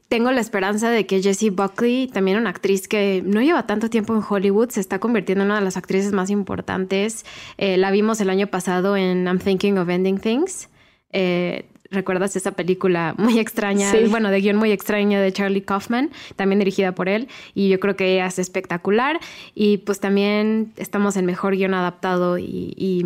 tengo 0.08 0.32
la 0.32 0.40
esperanza 0.40 0.90
de 0.90 1.06
que 1.06 1.22
Jessie 1.22 1.50
Buckley, 1.50 2.08
también 2.08 2.38
una 2.38 2.50
actriz 2.50 2.88
que 2.88 3.22
no 3.24 3.40
lleva 3.40 3.66
tanto 3.66 3.88
tiempo 3.90 4.14
en 4.14 4.22
Hollywood, 4.28 4.70
se 4.70 4.80
está 4.80 4.98
convirtiendo 4.98 5.44
en 5.44 5.50
una 5.50 5.60
de 5.60 5.64
las 5.64 5.76
actrices 5.76 6.12
más 6.12 6.30
importantes. 6.30 7.24
Eh, 7.56 7.76
la 7.76 7.90
vimos 7.90 8.20
el 8.20 8.30
año 8.30 8.48
pasado 8.48 8.96
en 8.96 9.26
I'm 9.26 9.38
Thinking 9.38 9.78
of 9.78 9.88
Ending 9.88 10.18
Things. 10.18 10.68
Eh, 11.12 11.66
¿Recuerdas 11.90 12.36
esa 12.36 12.52
película 12.52 13.14
muy 13.16 13.38
extraña? 13.38 13.90
Bueno, 14.10 14.30
de 14.30 14.40
guion 14.40 14.56
muy 14.56 14.72
extraño 14.72 15.20
de 15.20 15.32
Charlie 15.32 15.62
Kaufman, 15.62 16.10
también 16.36 16.58
dirigida 16.58 16.92
por 16.92 17.08
él. 17.08 17.28
Y 17.54 17.70
yo 17.70 17.80
creo 17.80 17.96
que 17.96 18.14
ella 18.14 18.26
es 18.26 18.38
espectacular. 18.38 19.18
Y 19.54 19.78
pues 19.78 19.98
también 19.98 20.72
estamos 20.76 21.16
en 21.16 21.24
mejor 21.24 21.56
guion 21.56 21.72
adaptado 21.72 22.36
y, 22.38 23.04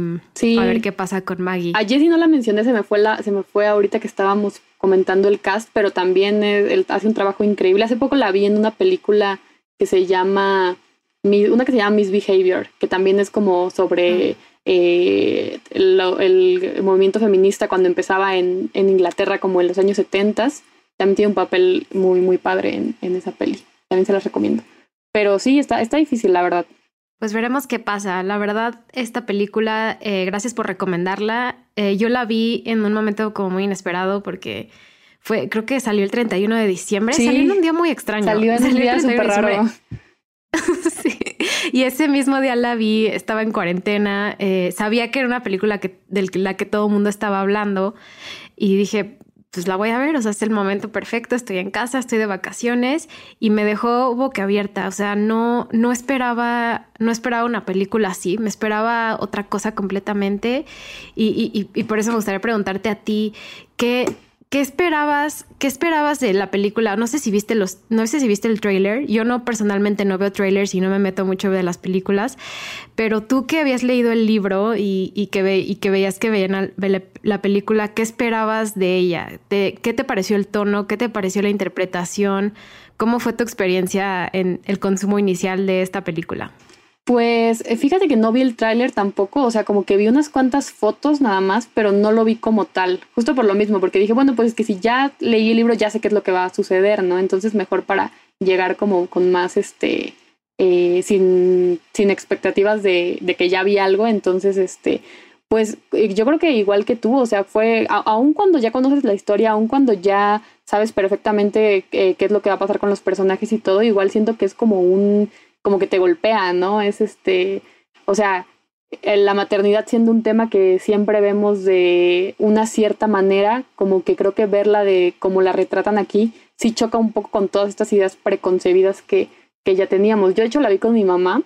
a 0.58 0.64
ver 0.64 0.80
qué 0.80 0.90
pasa 0.90 1.20
con 1.20 1.40
Maggie. 1.40 1.72
A 1.76 1.80
Jessie 1.80 2.08
no 2.08 2.16
la 2.16 2.26
mencioné, 2.26 2.64
se 2.64 2.72
me 2.72 2.82
fue, 2.82 2.98
la, 2.98 3.22
se 3.22 3.30
me 3.30 3.44
fue 3.44 3.68
ahorita 3.68 4.00
que 4.00 4.08
estábamos 4.08 4.60
comentando 4.78 5.28
el 5.28 5.40
cast, 5.40 5.68
pero 5.72 5.92
también 5.92 6.42
él 6.42 6.84
hace 6.88 7.06
un 7.06 7.14
trabajo 7.14 7.44
increíble. 7.44 7.84
Hace 7.84 7.96
poco 7.96 8.16
la 8.16 8.32
vi 8.32 8.46
en 8.46 8.56
una 8.56 8.72
película 8.72 9.38
que 9.78 9.86
se 9.86 10.06
llama, 10.06 10.76
una 11.22 11.64
que 11.64 11.70
se 11.70 11.78
llama 11.78 11.96
Misbehavior, 11.96 12.66
que 12.80 12.88
también 12.88 13.20
es 13.20 13.30
como 13.30 13.70
sobre 13.70 14.34
eh, 14.64 15.58
el, 15.70 16.82
movimiento 16.82 17.18
feminista 17.20 17.68
cuando 17.68 17.88
empezaba 17.88 18.36
en, 18.36 18.70
Inglaterra 18.74 19.38
como 19.38 19.60
en 19.60 19.68
los 19.68 19.78
años 19.78 19.96
70. 19.96 20.48
También 20.96 21.16
tiene 21.16 21.28
un 21.28 21.34
papel 21.34 21.86
muy, 21.92 22.20
muy 22.20 22.38
padre 22.38 22.94
en, 23.00 23.16
esa 23.16 23.32
peli. 23.32 23.62
También 23.88 24.06
se 24.06 24.12
las 24.12 24.24
recomiendo. 24.24 24.62
Pero 25.12 25.38
sí, 25.38 25.58
está, 25.58 25.80
está 25.80 25.96
difícil, 25.96 26.32
la 26.32 26.42
verdad. 26.42 26.66
Pues 27.18 27.32
veremos 27.32 27.66
qué 27.66 27.78
pasa. 27.78 28.22
La 28.22 28.38
verdad, 28.38 28.80
esta 28.92 29.26
película, 29.26 29.98
eh, 30.00 30.24
gracias 30.24 30.54
por 30.54 30.66
recomendarla. 30.66 31.56
Eh, 31.76 31.96
yo 31.96 32.08
la 32.08 32.24
vi 32.24 32.62
en 32.66 32.84
un 32.84 32.92
momento 32.92 33.32
como 33.32 33.50
muy 33.50 33.64
inesperado 33.64 34.22
porque 34.22 34.70
fue, 35.20 35.48
creo 35.48 35.64
que 35.64 35.78
salió 35.78 36.02
el 36.02 36.10
31 36.10 36.56
de 36.56 36.66
diciembre. 36.66 37.14
Salió 37.14 37.42
en 37.42 37.50
un 37.50 37.60
día 37.60 37.72
muy 37.72 37.90
extraño. 37.90 38.24
Salió 38.24 38.54
en 38.54 38.64
un 38.64 38.74
día 38.74 38.98
súper 38.98 39.26
raro. 39.26 39.68
sí. 41.02 41.18
Y 41.72 41.82
ese 41.84 42.08
mismo 42.08 42.40
día 42.40 42.56
la 42.56 42.74
vi, 42.74 43.06
estaba 43.06 43.42
en 43.42 43.52
cuarentena, 43.52 44.36
eh, 44.38 44.72
sabía 44.76 45.10
que 45.10 45.20
era 45.20 45.28
una 45.28 45.42
película 45.42 45.78
que, 45.78 45.98
de 46.08 46.28
la 46.34 46.54
que 46.54 46.66
todo 46.66 46.86
el 46.86 46.92
mundo 46.92 47.08
estaba 47.08 47.40
hablando 47.40 47.94
y 48.56 48.76
dije, 48.76 49.18
pues 49.50 49.68
la 49.68 49.76
voy 49.76 49.90
a 49.90 49.98
ver, 49.98 50.16
o 50.16 50.22
sea, 50.22 50.30
es 50.30 50.42
el 50.42 50.50
momento 50.50 50.90
perfecto, 50.92 51.34
estoy 51.36 51.58
en 51.58 51.70
casa, 51.70 51.98
estoy 51.98 52.18
de 52.18 52.26
vacaciones 52.26 53.08
y 53.38 53.50
me 53.50 53.64
dejó 53.64 54.14
boca 54.14 54.44
abierta, 54.44 54.88
o 54.88 54.90
sea, 54.90 55.14
no, 55.14 55.68
no 55.72 55.92
esperaba, 55.92 56.86
no 56.98 57.10
esperaba 57.10 57.44
una 57.44 57.66
película 57.66 58.08
así, 58.08 58.38
me 58.38 58.48
esperaba 58.48 59.18
otra 59.20 59.44
cosa 59.44 59.74
completamente 59.74 60.64
y, 61.14 61.68
y 61.74 61.84
por 61.84 61.98
eso 61.98 62.10
me 62.10 62.16
gustaría 62.16 62.40
preguntarte 62.40 62.88
a 62.88 62.94
ti, 62.94 63.34
¿qué, 63.76 64.06
¿Qué 64.52 64.60
esperabas? 64.60 65.46
¿Qué 65.58 65.66
esperabas 65.66 66.20
de 66.20 66.34
la 66.34 66.50
película? 66.50 66.94
No 66.96 67.06
sé 67.06 67.18
si 67.18 67.30
viste 67.30 67.54
los, 67.54 67.78
no 67.88 68.06
sé 68.06 68.20
si 68.20 68.28
viste 68.28 68.48
el 68.48 68.60
tráiler. 68.60 69.06
Yo 69.06 69.24
no 69.24 69.46
personalmente 69.46 70.04
no 70.04 70.18
veo 70.18 70.30
trailers 70.30 70.74
y 70.74 70.82
no 70.82 70.90
me 70.90 70.98
meto 70.98 71.24
mucho 71.24 71.50
de 71.50 71.62
las 71.62 71.78
películas, 71.78 72.36
pero 72.94 73.22
tú 73.22 73.46
que 73.46 73.60
habías 73.60 73.82
leído 73.82 74.12
el 74.12 74.26
libro 74.26 74.74
y, 74.76 75.30
que, 75.32 75.42
ve, 75.42 75.60
y 75.60 75.76
que 75.76 75.88
veías 75.88 76.18
que 76.18 76.28
veían 76.28 76.74
la, 77.22 77.40
película, 77.40 77.94
¿qué 77.94 78.02
esperabas 78.02 78.74
de 78.74 78.98
ella? 78.98 79.40
¿Qué 79.48 79.72
te 79.96 80.04
pareció 80.04 80.36
el 80.36 80.46
tono? 80.46 80.86
¿Qué 80.86 80.98
te 80.98 81.08
pareció 81.08 81.40
la 81.40 81.48
interpretación? 81.48 82.52
¿Cómo 82.98 83.20
fue 83.20 83.32
tu 83.32 83.44
experiencia 83.44 84.28
en 84.30 84.60
el 84.66 84.78
consumo 84.78 85.18
inicial 85.18 85.66
de 85.66 85.80
esta 85.80 86.04
película? 86.04 86.52
Pues 87.04 87.64
eh, 87.66 87.76
fíjate 87.76 88.06
que 88.06 88.16
no 88.16 88.30
vi 88.30 88.42
el 88.42 88.54
tráiler 88.54 88.92
tampoco, 88.92 89.42
o 89.42 89.50
sea, 89.50 89.64
como 89.64 89.84
que 89.84 89.96
vi 89.96 90.06
unas 90.06 90.28
cuantas 90.28 90.70
fotos 90.70 91.20
nada 91.20 91.40
más, 91.40 91.68
pero 91.74 91.90
no 91.90 92.12
lo 92.12 92.24
vi 92.24 92.36
como 92.36 92.64
tal, 92.64 93.00
justo 93.16 93.34
por 93.34 93.44
lo 93.44 93.54
mismo, 93.54 93.80
porque 93.80 93.98
dije, 93.98 94.12
bueno, 94.12 94.36
pues 94.36 94.48
es 94.48 94.54
que 94.54 94.62
si 94.62 94.78
ya 94.78 95.12
leí 95.18 95.50
el 95.50 95.56
libro 95.56 95.74
ya 95.74 95.90
sé 95.90 95.98
qué 95.98 96.08
es 96.08 96.14
lo 96.14 96.22
que 96.22 96.30
va 96.30 96.44
a 96.44 96.54
suceder, 96.54 97.02
¿no? 97.02 97.18
Entonces 97.18 97.54
mejor 97.54 97.82
para 97.82 98.12
llegar 98.38 98.76
como 98.76 99.08
con 99.08 99.32
más, 99.32 99.56
este, 99.56 100.14
eh, 100.58 101.02
sin, 101.02 101.80
sin 101.92 102.10
expectativas 102.10 102.84
de, 102.84 103.18
de, 103.20 103.34
que 103.34 103.48
ya 103.48 103.64
vi 103.64 103.78
algo, 103.78 104.06
entonces, 104.06 104.56
este, 104.56 105.00
pues 105.48 105.78
eh, 105.92 106.14
yo 106.14 106.24
creo 106.24 106.38
que 106.38 106.52
igual 106.52 106.84
que 106.84 106.94
tú, 106.94 107.18
o 107.18 107.26
sea, 107.26 107.42
fue, 107.42 107.84
aun 107.88 108.32
cuando 108.32 108.58
ya 108.60 108.70
conoces 108.70 109.02
la 109.02 109.14
historia, 109.14 109.50
aun 109.50 109.66
cuando 109.66 109.92
ya 109.92 110.42
sabes 110.64 110.92
perfectamente 110.92 111.84
qué 111.90 112.16
es 112.16 112.30
lo 112.30 112.42
que 112.42 112.50
va 112.50 112.56
a 112.56 112.58
pasar 112.60 112.78
con 112.78 112.90
los 112.90 113.00
personajes 113.00 113.52
y 113.52 113.58
todo, 113.58 113.82
igual 113.82 114.12
siento 114.12 114.36
que 114.36 114.44
es 114.44 114.54
como 114.54 114.80
un 114.80 115.30
como 115.62 115.78
que 115.78 115.86
te 115.86 115.98
golpea, 115.98 116.52
¿no? 116.52 116.82
Es 116.82 117.00
este, 117.00 117.62
o 118.04 118.14
sea, 118.14 118.46
la 119.02 119.34
maternidad 119.34 119.86
siendo 119.86 120.10
un 120.10 120.22
tema 120.22 120.50
que 120.50 120.78
siempre 120.78 121.20
vemos 121.20 121.64
de 121.64 122.34
una 122.38 122.66
cierta 122.66 123.06
manera, 123.06 123.64
como 123.74 124.02
que 124.02 124.16
creo 124.16 124.34
que 124.34 124.46
verla 124.46 124.84
de 124.84 125.14
como 125.18 125.40
la 125.40 125.52
retratan 125.52 125.98
aquí, 125.98 126.34
sí 126.56 126.72
choca 126.72 126.98
un 126.98 127.12
poco 127.12 127.30
con 127.30 127.48
todas 127.48 127.68
estas 127.68 127.92
ideas 127.92 128.16
preconcebidas 128.16 129.02
que, 129.02 129.28
que 129.64 129.74
ya 129.76 129.86
teníamos. 129.86 130.34
Yo 130.34 130.42
de 130.42 130.48
hecho 130.48 130.60
la 130.60 130.68
vi 130.68 130.78
con 130.78 130.92
mi 130.92 131.04
mamá, 131.04 131.42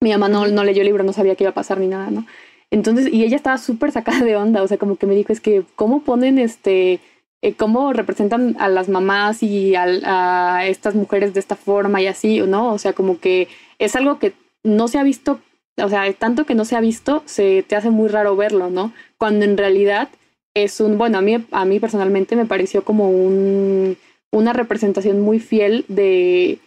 mi 0.00 0.10
mamá 0.10 0.28
no, 0.28 0.46
no 0.46 0.64
leyó 0.64 0.82
el 0.82 0.86
libro, 0.86 1.04
no 1.04 1.12
sabía 1.12 1.34
qué 1.34 1.44
iba 1.44 1.50
a 1.50 1.54
pasar 1.54 1.78
ni 1.80 1.88
nada, 1.88 2.10
¿no? 2.10 2.26
Entonces, 2.70 3.12
y 3.12 3.24
ella 3.24 3.36
estaba 3.36 3.58
súper 3.58 3.90
sacada 3.90 4.24
de 4.24 4.36
onda, 4.36 4.62
o 4.62 4.68
sea, 4.68 4.78
como 4.78 4.96
que 4.96 5.06
me 5.06 5.16
dijo, 5.16 5.32
es 5.32 5.40
que, 5.40 5.64
¿cómo 5.74 6.02
ponen 6.02 6.38
este 6.38 7.00
eh, 7.42 7.54
cómo 7.54 7.92
representan 7.94 8.54
a 8.58 8.68
las 8.68 8.90
mamás 8.90 9.42
y 9.42 9.74
a, 9.74 10.66
estas 10.66 10.94
mujeres 10.94 11.32
de 11.32 11.40
esta 11.40 11.56
forma 11.56 12.02
y 12.02 12.06
así, 12.06 12.40
¿no? 12.40 12.72
O 12.72 12.78
sea, 12.78 12.92
como 12.92 13.18
que 13.18 13.48
es 13.78 13.96
algo 13.96 14.18
que 14.18 14.34
no 14.62 14.88
se 14.88 14.98
ha 14.98 15.02
visto, 15.02 15.40
o 15.78 15.88
sea, 15.88 16.12
tanto 16.12 16.44
que 16.44 16.54
no 16.54 16.66
se 16.66 16.76
ha 16.76 16.80
visto, 16.80 17.22
se 17.24 17.64
te 17.66 17.76
hace 17.76 17.88
muy 17.88 18.08
raro 18.08 18.36
verlo, 18.36 18.68
¿no? 18.68 18.92
Cuando 19.16 19.46
en 19.46 19.56
realidad 19.56 20.10
es 20.54 20.80
un, 20.80 20.98
bueno, 20.98 21.16
a 21.16 21.22
mí, 21.22 21.42
a 21.50 21.64
mí 21.64 21.80
personalmente 21.80 22.36
me 22.36 22.44
pareció 22.44 22.84
como 22.84 23.10
un, 23.10 23.96
una 24.30 24.52
representación 24.52 25.20
muy 25.22 25.40
fiel 25.40 25.86
de, 25.88 26.58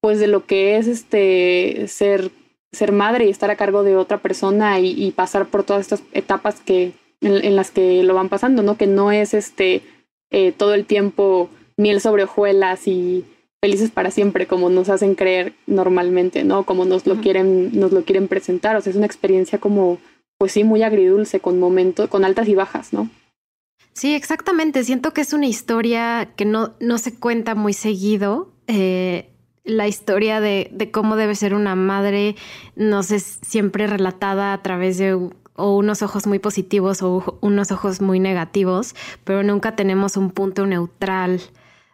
pues, 0.00 0.20
de 0.20 0.26
lo 0.26 0.46
que 0.46 0.78
es 0.78 0.86
este, 0.86 1.86
ser, 1.88 2.30
ser 2.72 2.92
madre 2.92 3.26
y 3.26 3.30
estar 3.30 3.50
a 3.50 3.56
cargo 3.56 3.82
de 3.82 3.96
otra 3.96 4.18
persona 4.18 4.80
y, 4.80 5.10
pasar 5.10 5.48
por 5.48 5.64
todas 5.64 5.82
estas 5.82 6.02
etapas 6.12 6.60
que, 6.60 6.92
en 7.20 7.56
las 7.56 7.70
que 7.70 8.02
lo 8.04 8.14
van 8.14 8.30
pasando, 8.30 8.62
¿no? 8.62 8.78
Que 8.78 8.86
no 8.86 9.12
es 9.12 9.34
este 9.34 9.82
eh, 10.30 10.52
todo 10.52 10.74
el 10.74 10.84
tiempo 10.84 11.48
miel 11.76 12.00
sobre 12.00 12.24
hojuelas 12.24 12.86
y 12.86 13.24
felices 13.60 13.90
para 13.90 14.10
siempre, 14.10 14.46
como 14.46 14.68
nos 14.68 14.88
hacen 14.90 15.14
creer 15.14 15.54
normalmente, 15.66 16.44
¿no? 16.44 16.64
Como 16.64 16.84
nos 16.84 17.06
lo 17.06 17.16
quieren, 17.20 17.78
nos 17.78 17.92
lo 17.92 18.04
quieren 18.04 18.28
presentar. 18.28 18.76
O 18.76 18.80
sea, 18.80 18.90
es 18.90 18.96
una 18.96 19.06
experiencia 19.06 19.58
como, 19.58 19.98
pues 20.38 20.52
sí, 20.52 20.64
muy 20.64 20.82
agridulce, 20.82 21.40
con 21.40 21.58
momentos, 21.58 22.10
con 22.10 22.24
altas 22.24 22.46
y 22.48 22.54
bajas, 22.54 22.92
¿no? 22.92 23.08
Sí, 23.94 24.14
exactamente. 24.14 24.84
Siento 24.84 25.12
que 25.12 25.22
es 25.22 25.32
una 25.32 25.46
historia 25.46 26.32
que 26.36 26.44
no, 26.44 26.74
no 26.80 26.98
se 26.98 27.14
cuenta 27.14 27.54
muy 27.54 27.72
seguido. 27.72 28.52
Eh, 28.66 29.30
la 29.62 29.88
historia 29.88 30.40
de, 30.40 30.68
de, 30.72 30.90
cómo 30.90 31.16
debe 31.16 31.34
ser 31.34 31.54
una 31.54 31.74
madre 31.74 32.36
no 32.76 33.02
sé, 33.02 33.18
siempre 33.18 33.86
relatada 33.86 34.52
a 34.52 34.62
través 34.62 34.98
de 34.98 35.30
o 35.56 35.76
unos 35.76 36.02
ojos 36.02 36.26
muy 36.26 36.38
positivos 36.38 37.02
o 37.02 37.38
unos 37.40 37.70
ojos 37.72 38.00
muy 38.00 38.20
negativos, 38.20 38.94
pero 39.24 39.42
nunca 39.42 39.76
tenemos 39.76 40.16
un 40.16 40.30
punto 40.30 40.66
neutral 40.66 41.40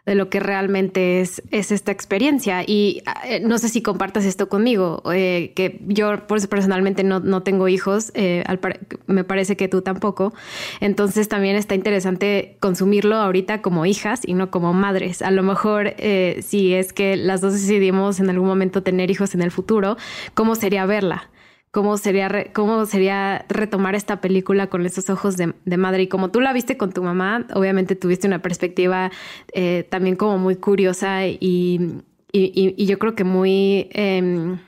de 0.05 0.15
lo 0.15 0.29
que 0.29 0.39
realmente 0.39 1.21
es, 1.21 1.43
es 1.51 1.71
esta 1.71 1.91
experiencia. 1.91 2.63
Y 2.65 3.03
eh, 3.25 3.39
no 3.39 3.57
sé 3.59 3.69
si 3.69 3.81
compartas 3.81 4.25
esto 4.25 4.49
conmigo, 4.49 5.03
eh, 5.13 5.53
que 5.55 5.79
yo 5.87 6.25
personalmente 6.49 7.03
no, 7.03 7.19
no 7.19 7.43
tengo 7.43 7.67
hijos, 7.67 8.11
eh, 8.15 8.43
me 9.05 9.23
parece 9.23 9.55
que 9.55 9.67
tú 9.67 9.81
tampoco. 9.81 10.33
Entonces 10.79 11.29
también 11.29 11.55
está 11.55 11.75
interesante 11.75 12.57
consumirlo 12.59 13.15
ahorita 13.15 13.61
como 13.61 13.85
hijas 13.85 14.21
y 14.25 14.33
no 14.33 14.49
como 14.49 14.73
madres. 14.73 15.21
A 15.21 15.31
lo 15.31 15.43
mejor 15.43 15.93
si 16.41 16.73
es 16.73 16.93
que 16.93 17.15
las 17.15 17.41
dos 17.41 17.53
decidimos 17.53 18.19
en 18.19 18.29
algún 18.29 18.47
momento 18.47 18.83
tener 18.83 19.11
hijos 19.11 19.35
en 19.35 19.41
el 19.41 19.51
futuro, 19.51 19.97
¿cómo 20.33 20.55
sería 20.55 20.85
verla? 20.85 21.29
Cómo 21.71 21.97
sería, 21.97 22.47
cómo 22.53 22.85
sería 22.85 23.45
retomar 23.49 23.95
esta 23.95 24.21
película 24.21 24.67
con 24.67 24.85
esos 24.85 25.09
ojos 25.09 25.37
de, 25.37 25.77
madre. 25.77 26.03
Y 26.03 26.07
como 26.07 26.29
tú 26.29 26.41
la 26.41 26.53
viste 26.53 26.77
con 26.77 26.91
tu 26.91 27.01
mamá, 27.01 27.47
obviamente 27.53 27.95
tuviste 27.95 28.27
una 28.27 28.41
perspectiva 28.41 29.11
eh, 29.53 29.87
también 29.89 30.15
como 30.17 30.37
muy 30.37 30.57
curiosa 30.57 31.25
y, 31.25 32.03
y, 32.31 32.85
yo 32.85 32.99
creo 32.99 33.15
que 33.15 33.23
muy... 33.23 33.89
Em, 33.91 34.59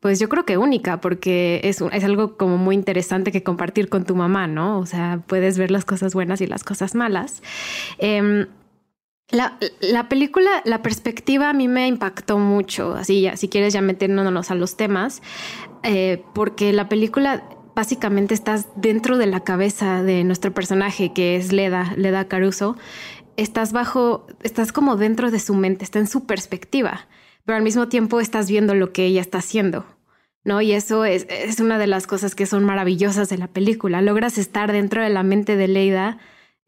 pues 0.00 0.20
yo 0.20 0.28
creo 0.28 0.44
que 0.44 0.56
única, 0.56 1.00
porque 1.00 1.60
es, 1.64 1.80
es 1.80 2.04
algo 2.04 2.36
como 2.36 2.56
muy 2.56 2.76
interesante 2.76 3.32
que 3.32 3.42
compartir 3.42 3.88
con 3.88 4.04
tu 4.04 4.14
mamá, 4.14 4.46
¿no? 4.46 4.78
O 4.78 4.86
sea, 4.86 5.24
puedes 5.26 5.58
ver 5.58 5.72
las 5.72 5.84
cosas 5.84 6.14
buenas 6.14 6.40
y 6.40 6.46
las 6.46 6.62
cosas 6.62 6.94
malas. 6.94 7.42
Em, 7.98 8.46
la, 9.30 9.58
la, 9.80 10.08
película, 10.08 10.62
la 10.64 10.82
perspectiva 10.82 11.50
a 11.50 11.52
mí 11.52 11.68
me 11.68 11.86
impactó 11.86 12.38
mucho, 12.38 12.94
así 12.94 13.22
ya, 13.22 13.36
si 13.36 13.48
quieres 13.48 13.74
ya 13.74 13.82
metiéndonos 13.82 14.50
a 14.50 14.54
los 14.54 14.76
temas, 14.76 15.20
eh, 15.82 16.24
porque 16.34 16.72
la 16.72 16.88
película 16.88 17.44
básicamente 17.74 18.34
estás 18.34 18.68
dentro 18.74 19.18
de 19.18 19.26
la 19.26 19.40
cabeza 19.40 20.02
de 20.02 20.24
nuestro 20.24 20.52
personaje, 20.52 21.12
que 21.12 21.36
es 21.36 21.52
Leda, 21.52 21.94
Leda 21.96 22.26
Caruso, 22.26 22.76
estás 23.36 23.72
bajo, 23.72 24.26
estás 24.42 24.72
como 24.72 24.96
dentro 24.96 25.30
de 25.30 25.38
su 25.38 25.54
mente, 25.54 25.84
está 25.84 26.00
en 26.00 26.08
su 26.08 26.26
perspectiva, 26.26 27.06
pero 27.44 27.56
al 27.56 27.62
mismo 27.62 27.88
tiempo 27.88 28.20
estás 28.20 28.50
viendo 28.50 28.74
lo 28.74 28.92
que 28.92 29.06
ella 29.06 29.20
está 29.20 29.38
haciendo. 29.38 29.86
¿No? 30.44 30.62
Y 30.62 30.72
eso 30.72 31.04
es, 31.04 31.26
es 31.28 31.60
una 31.60 31.78
de 31.78 31.86
las 31.86 32.06
cosas 32.06 32.34
que 32.34 32.46
son 32.46 32.64
maravillosas 32.64 33.28
de 33.28 33.36
la 33.36 33.48
película. 33.48 34.00
Logras 34.00 34.38
estar 34.38 34.72
dentro 34.72 35.02
de 35.02 35.10
la 35.10 35.22
mente 35.22 35.56
de 35.56 35.68
Leida 35.68 36.18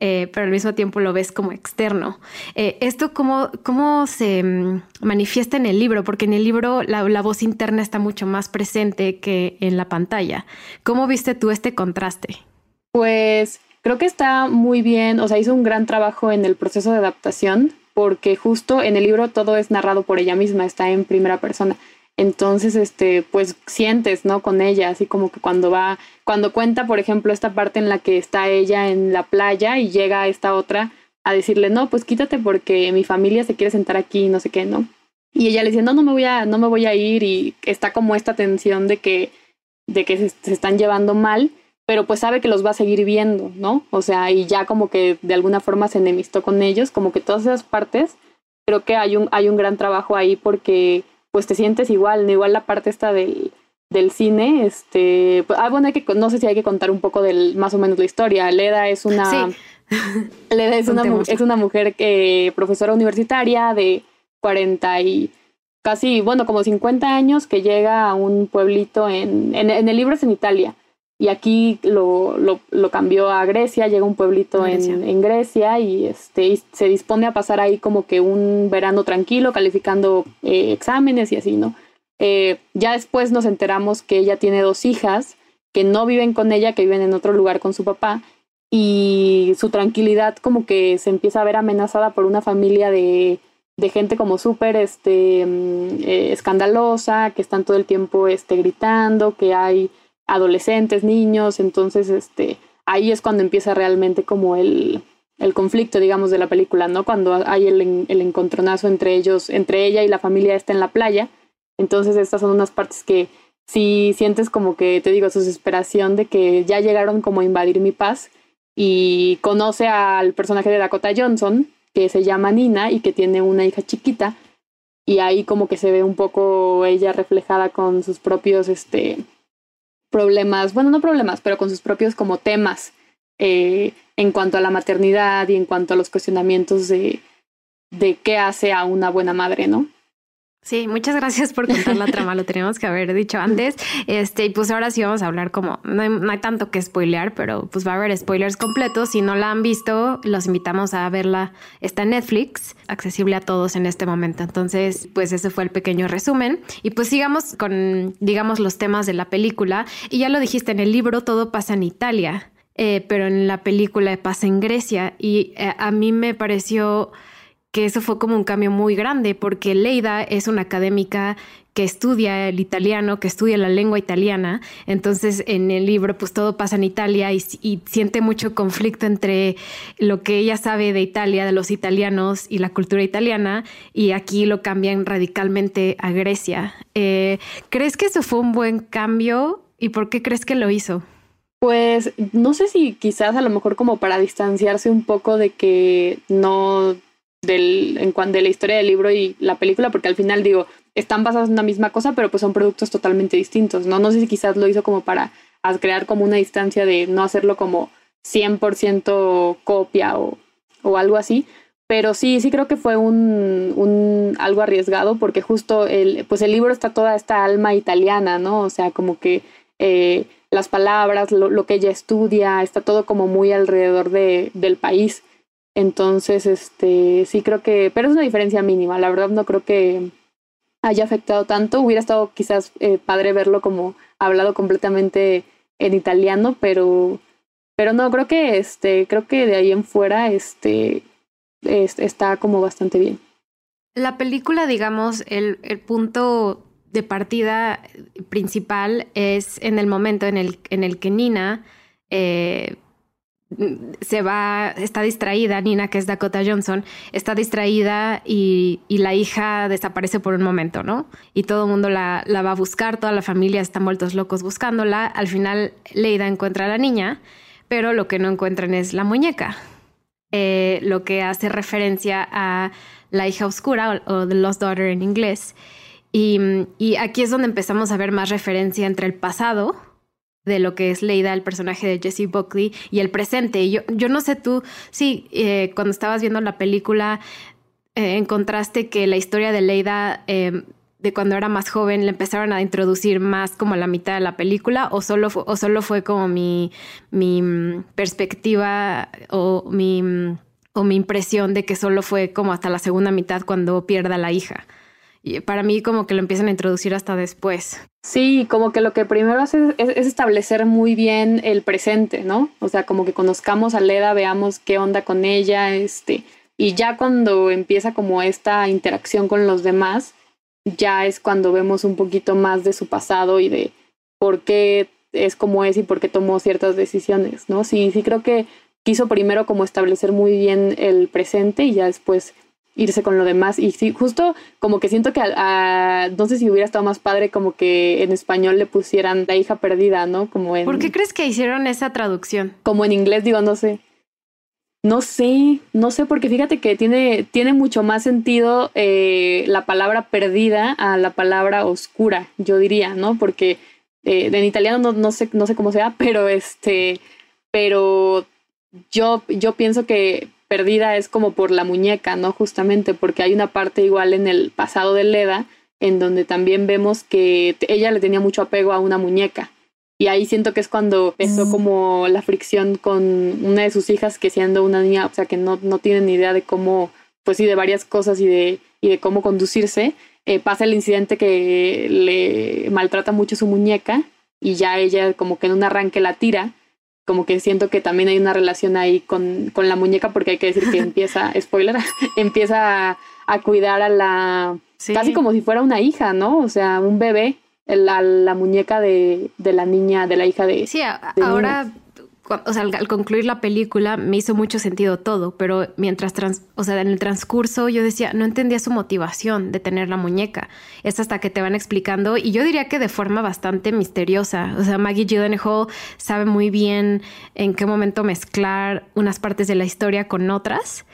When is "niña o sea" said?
374.82-375.24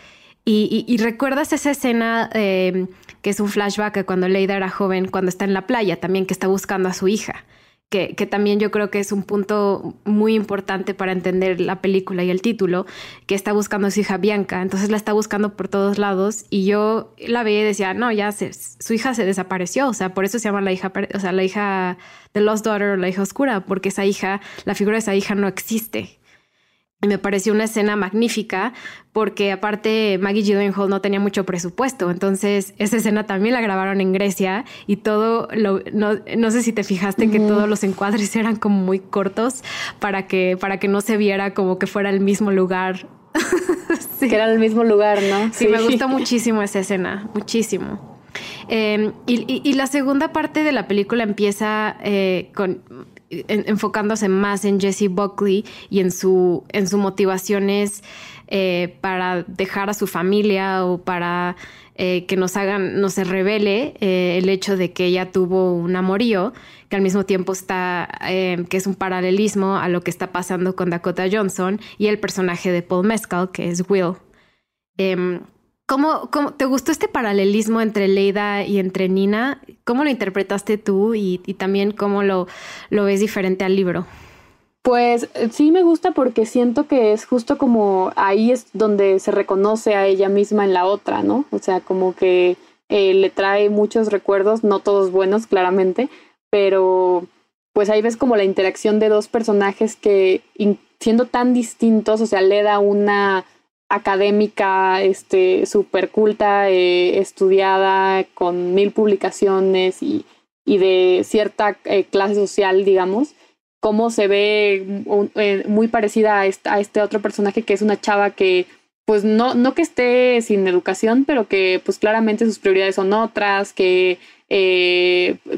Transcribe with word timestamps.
Y, 0.48 0.96
recuerdas 0.98 1.52
esa 1.52 1.72
escena 1.72 2.30
eh, 2.32 2.86
que 3.20 3.30
es 3.30 3.40
un 3.40 3.48
flashback 3.48 4.04
cuando 4.04 4.28
Leida 4.28 4.56
era 4.56 4.70
joven, 4.70 5.08
cuando 5.08 5.28
está 5.28 5.44
en 5.44 5.52
la 5.52 5.66
playa 5.66 5.98
también, 5.98 6.24
que 6.24 6.32
está 6.32 6.46
buscando 6.46 6.88
a 6.88 6.92
su 6.92 7.08
hija 7.08 7.44
que, 7.88 8.26
también 8.26 8.58
yo 8.58 8.70
creo 8.72 8.90
que 8.90 8.98
es 8.98 9.12
un 9.12 9.22
punto 9.22 9.94
muy 10.04 10.34
importante 10.34 10.92
para 10.92 11.12
entender 11.12 11.60
la 11.60 11.80
película 11.80 12.24
y 12.24 12.30
el 12.30 12.42
título, 12.42 12.84
que 13.26 13.36
está 13.36 13.52
buscando 13.52 13.86
a 13.86 13.90
su 13.90 14.00
hija 14.00 14.16
Bianca, 14.16 14.60
entonces 14.60 14.90
la 14.90 14.96
está 14.96 15.12
buscando 15.12 15.56
por 15.56 15.68
todos 15.68 15.96
lados 15.96 16.46
y 16.50 16.64
yo 16.64 17.14
la 17.18 17.44
veía 17.44 17.60
y 17.60 17.64
decía, 17.64 17.94
no, 17.94 18.10
ya 18.10 18.32
su 18.32 18.92
hija 18.92 19.14
se 19.14 19.24
desapareció, 19.24 19.88
o 19.88 19.94
sea, 19.94 20.14
por 20.14 20.24
eso 20.24 20.38
se 20.38 20.48
llama 20.48 20.60
la 20.60 20.72
hija, 20.72 20.92
o 21.14 21.20
sea, 21.20 21.30
la 21.30 21.44
hija 21.44 21.96
de 22.34 22.40
Lost 22.40 22.64
Daughter 22.64 22.88
o 22.88 22.96
la 22.96 23.08
hija 23.08 23.22
oscura, 23.22 23.60
porque 23.60 23.90
esa 23.90 24.04
hija, 24.04 24.40
la 24.64 24.74
figura 24.74 24.96
de 24.96 25.00
esa 25.00 25.14
hija 25.14 25.34
no 25.36 25.46
existe. 25.46 26.18
Y 27.02 27.08
me 27.08 27.18
pareció 27.18 27.52
una 27.52 27.64
escena 27.64 27.94
magnífica 27.94 28.72
porque 29.12 29.52
aparte 29.52 30.18
Maggie 30.18 30.42
Gyllenhaal 30.42 30.88
no 30.88 31.02
tenía 31.02 31.20
mucho 31.20 31.44
presupuesto, 31.44 32.10
entonces 32.10 32.72
esa 32.78 32.96
escena 32.96 33.26
también 33.26 33.52
la 33.52 33.60
grabaron 33.60 34.00
en 34.00 34.14
Grecia 34.14 34.64
y 34.86 34.96
todo, 34.96 35.46
lo, 35.52 35.82
no, 35.92 36.50
sé 36.50 36.62
si 36.62 36.72
te 36.72 36.84
fijaste 36.84 37.30
que 37.30 37.38
todos 37.38 37.68
los 37.68 37.84
encuadres 37.84 38.34
eran 38.36 38.56
como 38.56 38.78
muy 38.78 39.00
cortos 39.00 39.62
para 40.00 40.26
que, 40.26 40.56
para 40.58 40.78
que 40.78 40.88
no 40.88 41.02
se 41.02 41.18
viera 41.18 41.52
como 41.52 41.78
que 41.78 41.86
fuera 41.86 42.08
el 42.08 42.20
mismo 42.20 42.50
lugar. 42.50 43.08
Que 44.18 44.34
era 44.34 44.50
el 44.50 44.58
mismo 44.58 44.82
lugar, 44.82 45.20
¿no? 45.22 45.52
Sí, 45.52 45.68
me 45.68 45.80
gusta 45.82 46.06
muchísimo 46.08 46.62
esa 46.62 46.78
escena, 46.78 47.28
muchísimo. 47.34 48.18
Em, 48.68 49.12
y, 49.26 49.72
la 49.74 49.86
segunda 49.86 50.32
parte 50.32 50.64
de 50.64 50.72
la 50.72 50.88
película 50.88 51.22
empieza 51.22 51.96
eh, 52.02 52.50
con 52.54 52.82
enfocándose 53.28 54.28
más 54.28 54.64
en 54.64 54.80
Jesse 54.80 55.08
Buckley 55.08 55.64
y 55.90 56.00
en 56.00 56.10
su 56.10 56.64
en 56.68 56.86
sus 56.86 56.98
motivaciones 56.98 58.02
eh, 58.48 58.96
para 59.00 59.42
dejar 59.42 59.90
a 59.90 59.94
su 59.94 60.06
familia 60.06 60.84
o 60.84 60.98
para 60.98 61.56
eh, 61.96 62.26
que 62.26 62.36
nos 62.36 62.56
hagan, 62.56 63.00
no 63.00 63.08
se 63.08 63.24
revele 63.24 63.94
eh, 64.00 64.38
el 64.38 64.48
hecho 64.48 64.76
de 64.76 64.92
que 64.92 65.06
ella 65.06 65.32
tuvo 65.32 65.72
un 65.72 65.96
amorío, 65.96 66.52
que 66.88 66.94
al 66.94 67.02
mismo 67.02 67.24
tiempo 67.24 67.52
está, 67.52 68.08
que 68.20 68.76
es 68.76 68.86
un 68.86 68.94
paralelismo 68.94 69.76
a 69.76 69.88
lo 69.88 70.02
que 70.02 70.10
está 70.10 70.30
pasando 70.30 70.76
con 70.76 70.90
Dakota 70.90 71.24
Johnson 71.30 71.80
y 71.98 72.06
el 72.06 72.20
personaje 72.20 72.70
de 72.70 72.82
Paul 72.82 73.06
Mescal, 73.06 73.50
que 73.50 73.68
es 73.68 73.82
Will. 73.88 74.14
¿Cómo, 75.86 76.30
¿Cómo, 76.32 76.52
te 76.52 76.64
gustó 76.64 76.90
este 76.90 77.06
paralelismo 77.06 77.80
entre 77.80 78.08
Leida 78.08 78.64
y 78.64 78.80
entre 78.80 79.08
Nina? 79.08 79.62
¿Cómo 79.84 80.02
lo 80.02 80.10
interpretaste 80.10 80.78
tú 80.78 81.14
y, 81.14 81.38
también 81.58 81.92
cómo 81.92 82.24
lo, 82.24 82.48
lo, 82.90 83.04
ves 83.04 83.20
diferente 83.20 83.64
al 83.64 83.76
libro? 83.76 84.04
Pues 84.82 85.28
eh, 85.34 85.48
sí 85.52 85.70
me 85.70 85.84
gusta 85.84 86.10
porque 86.10 86.44
siento 86.44 86.88
que 86.88 87.12
es 87.12 87.24
justo 87.24 87.56
como 87.56 88.12
ahí 88.16 88.50
es 88.50 88.66
donde 88.72 89.20
se 89.20 89.30
reconoce 89.30 89.94
a 89.94 90.06
ella 90.06 90.28
misma 90.28 90.64
en 90.64 90.74
la 90.74 90.86
otra, 90.86 91.22
¿no? 91.22 91.44
O 91.50 91.58
sea, 91.58 91.78
como 91.80 92.16
que 92.16 92.56
eh, 92.88 93.14
le 93.14 93.30
trae 93.30 93.70
muchos 93.70 94.10
recuerdos, 94.10 94.64
no 94.64 94.80
todos 94.80 95.12
buenos, 95.12 95.46
claramente, 95.46 96.08
pero 96.50 97.26
pues 97.72 97.90
ahí 97.90 98.02
ves 98.02 98.16
como 98.16 98.36
la 98.36 98.44
interacción 98.44 98.98
de 98.98 99.08
dos 99.08 99.28
personajes 99.28 99.94
que 99.94 100.42
siendo 100.98 101.26
tan 101.26 101.54
distintos, 101.54 102.20
o 102.20 102.26
sea, 102.26 102.40
le 102.40 102.62
da 102.62 102.78
una 102.80 103.44
académica, 103.88 105.02
este, 105.02 105.66
súper 105.66 106.10
culta, 106.10 106.70
eh, 106.70 107.18
estudiada, 107.18 108.24
con 108.34 108.74
mil 108.74 108.92
publicaciones 108.92 110.02
y, 110.02 110.24
y 110.64 110.78
de 110.78 111.22
cierta 111.24 111.78
eh, 111.84 112.04
clase 112.04 112.34
social, 112.34 112.84
digamos, 112.84 113.34
cómo 113.80 114.10
se 114.10 114.26
ve 114.26 115.04
eh, 115.36 115.64
muy 115.68 115.88
parecida 115.88 116.40
a, 116.40 116.44
a 116.64 116.80
este 116.80 117.00
otro 117.00 117.20
personaje 117.20 117.62
que 117.62 117.74
es 117.74 117.82
una 117.82 118.00
chava 118.00 118.30
que 118.30 118.66
pues 119.04 119.22
no, 119.22 119.54
no 119.54 119.74
que 119.74 119.82
esté 119.82 120.40
sin 120.42 120.66
educación, 120.66 121.24
pero 121.24 121.46
que 121.46 121.80
pues 121.84 121.98
claramente 122.00 122.44
sus 122.44 122.58
prioridades 122.58 122.96
son 122.96 123.12
otras, 123.12 123.72
que 123.72 124.18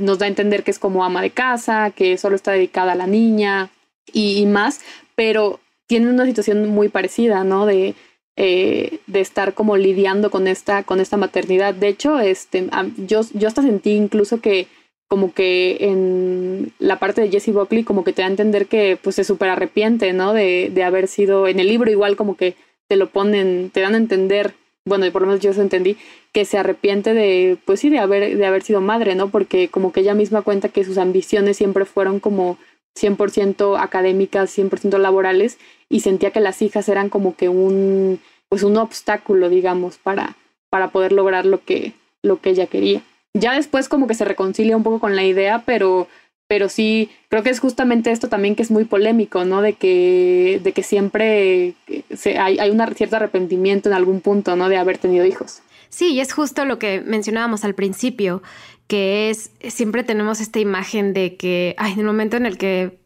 nos 0.00 0.18
da 0.18 0.26
a 0.26 0.28
entender 0.28 0.64
que 0.64 0.70
es 0.70 0.78
como 0.78 1.02
ama 1.02 1.22
de 1.22 1.30
casa, 1.30 1.90
que 1.90 2.18
solo 2.18 2.36
está 2.36 2.52
dedicada 2.52 2.92
a 2.92 2.94
la 2.94 3.06
niña 3.06 3.70
y, 4.12 4.44
más, 4.46 4.80
pero 5.14 5.60
tiene 5.86 6.10
una 6.10 6.26
situación 6.26 6.68
muy 6.68 6.88
parecida, 6.88 7.44
¿no? 7.44 7.64
De, 7.64 7.94
eh, 8.40 9.00
de 9.08 9.20
estar 9.20 9.52
como 9.52 9.76
lidiando 9.76 10.30
con 10.30 10.46
esta, 10.46 10.84
con 10.84 11.00
esta 11.00 11.16
maternidad. 11.16 11.74
De 11.74 11.88
hecho, 11.88 12.20
este, 12.20 12.68
yo, 12.96 13.22
yo 13.34 13.48
hasta 13.48 13.62
sentí 13.62 13.90
incluso 13.90 14.40
que 14.40 14.68
como 15.08 15.34
que 15.34 15.78
en 15.80 16.72
la 16.78 17.00
parte 17.00 17.20
de 17.20 17.30
Jessie 17.30 17.52
Buckley 17.52 17.82
como 17.82 18.04
que 18.04 18.12
te 18.12 18.22
da 18.22 18.28
a 18.28 18.30
entender 18.30 18.66
que 18.66 18.96
pues 19.02 19.16
se 19.16 19.24
súper 19.24 19.48
arrepiente, 19.48 20.12
¿no? 20.12 20.34
De, 20.34 20.70
de 20.72 20.84
haber 20.84 21.08
sido, 21.08 21.48
en 21.48 21.58
el 21.58 21.66
libro 21.66 21.90
igual 21.90 22.14
como 22.14 22.36
que 22.36 22.54
te 22.86 22.94
lo 22.94 23.08
ponen, 23.08 23.70
te 23.70 23.80
dan 23.80 23.94
a 23.94 23.98
entender, 23.98 24.54
bueno, 24.84 25.10
por 25.10 25.22
lo 25.22 25.28
menos 25.28 25.42
yo 25.42 25.50
eso 25.50 25.62
entendí, 25.62 25.96
que 26.32 26.44
se 26.44 26.58
arrepiente 26.58 27.14
de, 27.14 27.58
pues 27.64 27.80
sí, 27.80 27.90
de 27.90 27.98
haber, 27.98 28.36
de 28.36 28.46
haber 28.46 28.62
sido 28.62 28.80
madre, 28.80 29.16
¿no? 29.16 29.30
Porque 29.30 29.68
como 29.68 29.90
que 29.90 30.00
ella 30.00 30.14
misma 30.14 30.42
cuenta 30.42 30.68
que 30.68 30.84
sus 30.84 30.98
ambiciones 30.98 31.56
siempre 31.56 31.86
fueron 31.86 32.20
como 32.20 32.56
100% 33.02 33.80
académicas, 33.80 34.56
100% 34.56 34.98
laborales, 34.98 35.58
y 35.88 36.00
sentía 36.00 36.30
que 36.30 36.40
las 36.40 36.60
hijas 36.62 36.88
eran 36.88 37.08
como 37.08 37.36
que 37.36 37.48
un, 37.48 38.20
pues 38.48 38.62
un 38.62 38.76
obstáculo, 38.76 39.48
digamos, 39.48 39.98
para, 39.98 40.36
para 40.70 40.88
poder 40.88 41.12
lograr 41.12 41.46
lo 41.46 41.64
que, 41.64 41.92
lo 42.22 42.40
que 42.40 42.50
ella 42.50 42.66
quería. 42.66 43.02
Ya 43.34 43.54
después 43.54 43.88
como 43.88 44.06
que 44.06 44.14
se 44.14 44.24
reconcilia 44.24 44.76
un 44.76 44.82
poco 44.82 45.00
con 45.00 45.16
la 45.16 45.24
idea, 45.24 45.62
pero, 45.64 46.08
pero 46.48 46.68
sí, 46.68 47.10
creo 47.28 47.42
que 47.42 47.50
es 47.50 47.60
justamente 47.60 48.10
esto 48.10 48.28
también 48.28 48.56
que 48.56 48.62
es 48.62 48.70
muy 48.70 48.84
polémico, 48.84 49.44
¿no? 49.44 49.62
De 49.62 49.74
que, 49.74 50.60
de 50.62 50.72
que 50.72 50.82
siempre 50.82 51.74
se, 52.14 52.38
hay, 52.38 52.58
hay 52.58 52.70
un 52.70 52.82
cierto 52.94 53.16
arrepentimiento 53.16 53.88
en 53.88 53.94
algún 53.94 54.20
punto, 54.20 54.56
¿no? 54.56 54.68
De 54.68 54.76
haber 54.76 54.98
tenido 54.98 55.24
hijos. 55.24 55.62
Sí, 55.90 56.12
y 56.14 56.20
es 56.20 56.32
justo 56.32 56.64
lo 56.64 56.78
que 56.78 57.00
mencionábamos 57.00 57.64
al 57.64 57.74
principio, 57.74 58.42
que 58.88 59.30
es, 59.30 59.52
siempre 59.68 60.02
tenemos 60.02 60.40
esta 60.40 60.58
imagen 60.58 61.12
de 61.12 61.36
que, 61.36 61.76
ay, 61.78 61.92
en 61.92 62.00
el 62.00 62.06
momento 62.06 62.36
en 62.36 62.46
el 62.46 62.58
que 62.58 62.98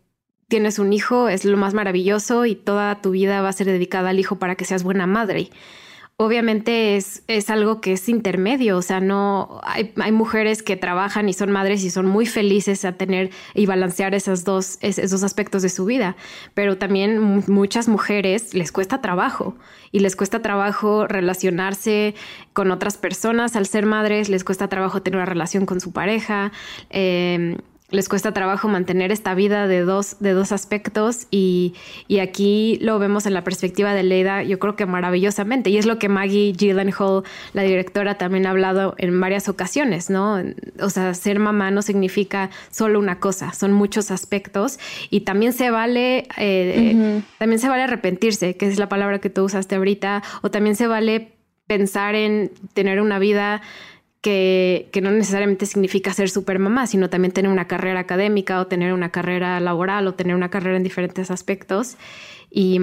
tienes 0.49 0.79
un 0.79 0.93
hijo 0.93 1.29
es 1.29 1.45
lo 1.45 1.57
más 1.57 1.75
maravilloso 1.75 2.47
y 2.47 2.55
toda 2.55 3.01
tu 3.03 3.11
vida 3.11 3.43
va 3.43 3.49
a 3.49 3.53
ser 3.53 3.67
dedicada 3.67 4.11
al 4.11 4.19
hijo 4.19 4.37
para 4.37 4.55
que 4.55 4.65
seas 4.65 4.83
buena 4.83 5.07
madre 5.07 5.51
obviamente 6.17 6.97
es, 6.97 7.25
es, 7.27 7.51
algo 7.51 7.81
que 7.81 7.95
es 7.95 8.09
intermedio, 8.09 8.77
o 8.77 8.83
sea, 8.83 9.01
no 9.01 9.61
hay, 9.65 9.93
hay, 9.97 10.13
mujeres 10.13 10.63
que 10.63 10.77
trabajan 10.77 11.29
y 11.29 11.33
son 11.33 11.51
madres 11.51 11.83
y 11.85 11.91
son 11.91 12.07
muy 12.07 12.27
felices 12.27 12.85
a 12.85 12.93
tener 12.93 13.31
y 13.55 13.67
balancear 13.67 14.15
esos 14.15 14.45
dos, 14.45 14.79
esos 14.83 15.23
aspectos 15.23 15.63
de 15.63 15.69
su 15.69 15.85
vida, 15.85 16.17
pero 16.55 16.79
también 16.79 17.43
muchas 17.49 17.89
mujeres 17.89 18.55
les 18.55 18.73
cuesta 18.73 19.01
trabajo 19.01 19.57
y 19.91 20.01
les 20.01 20.17
cuesta 20.17 20.43
trabajo 20.43 21.07
relacionarse 21.07 22.15
con 22.53 22.71
otras 22.71 22.97
personas 22.97 23.57
al 23.57 23.67
ser 23.67 23.87
madres, 23.87 24.29
les 24.29 24.45
cuesta 24.45 24.69
trabajo 24.69 25.03
tener 25.03 25.19
una 25.19 25.27
relación 25.27 25.67
con 25.67 25.81
su 25.81 25.93
pareja. 25.93 26.53
Eh, 26.91 27.57
les 27.93 28.09
cuesta 28.09 28.33
trabajo 28.33 28.69
mantener 28.69 29.13
esta 29.13 29.35
vida 29.35 29.69
de 29.69 29.83
dos, 29.83 30.17
de 30.21 30.33
dos 30.33 30.51
aspectos 30.51 31.27
y, 31.31 31.75
y, 32.09 32.19
aquí 32.19 32.79
lo 32.81 32.99
vemos 32.99 33.27
en 33.27 33.35
la 33.35 33.45
perspectiva 33.45 33.95
de 33.95 34.03
Leida, 34.03 34.43
yo 34.43 34.59
creo 34.59 34.77
que 34.77 34.87
maravillosamente, 34.87 35.71
y 35.71 35.77
es 35.77 35.87
lo 35.87 35.99
que 35.99 36.09
Maggie 36.09 36.53
Gyllenhaal, 36.53 37.23
la 37.53 37.63
directora, 37.63 38.19
también 38.19 38.47
ha 38.47 38.51
hablado 38.51 38.95
en 38.99 39.21
varias 39.21 39.49
ocasiones, 39.49 40.11
¿no? 40.11 40.43
O 40.81 40.91
sea, 40.91 41.15
ser 41.15 41.39
mamá 41.39 41.71
no 41.71 41.83
significa 41.83 42.51
solo 42.71 42.99
una 42.99 43.21
cosa, 43.21 43.53
son 43.53 43.73
muchos 43.73 44.11
aspectos. 44.11 44.79
Y 45.11 45.21
también 45.21 45.53
se 45.53 45.71
vale, 45.71 46.27
eh, 46.39 47.23
también 47.39 47.59
se 47.59 47.69
vale 47.69 47.83
arrepentirse, 47.83 48.57
que 48.57 48.67
es 48.67 48.79
la 48.79 48.89
palabra 48.89 49.19
que 49.19 49.31
tú 49.31 49.45
usaste 49.45 49.77
ahorita, 49.77 50.23
o 50.43 50.51
también 50.51 50.77
se 50.77 50.87
vale 50.87 51.33
pensar 51.67 52.15
en 52.15 52.51
tener 52.75 53.01
una 53.01 53.19
vida 53.19 53.63
que, 54.23 54.89
no 55.03 55.11
necesariamente 55.11 55.67
significa 55.67 56.15
ser 56.15 56.31
super 56.31 56.59
mamá, 56.59 56.87
sino 56.87 57.11
también 57.11 57.33
tener 57.33 57.51
una 57.51 57.67
carrera 57.67 58.01
académica 58.01 58.61
o 58.61 58.67
tener 58.69 58.93
una 58.93 59.11
carrera 59.11 59.61
laboral 59.61 60.07
o 60.07 60.15
tener 60.15 60.37
una 60.37 60.49
carrera 60.49 60.77
en 60.77 60.85
diferentes 60.85 61.31
aspectos. 61.31 61.97
Y, 62.51 62.79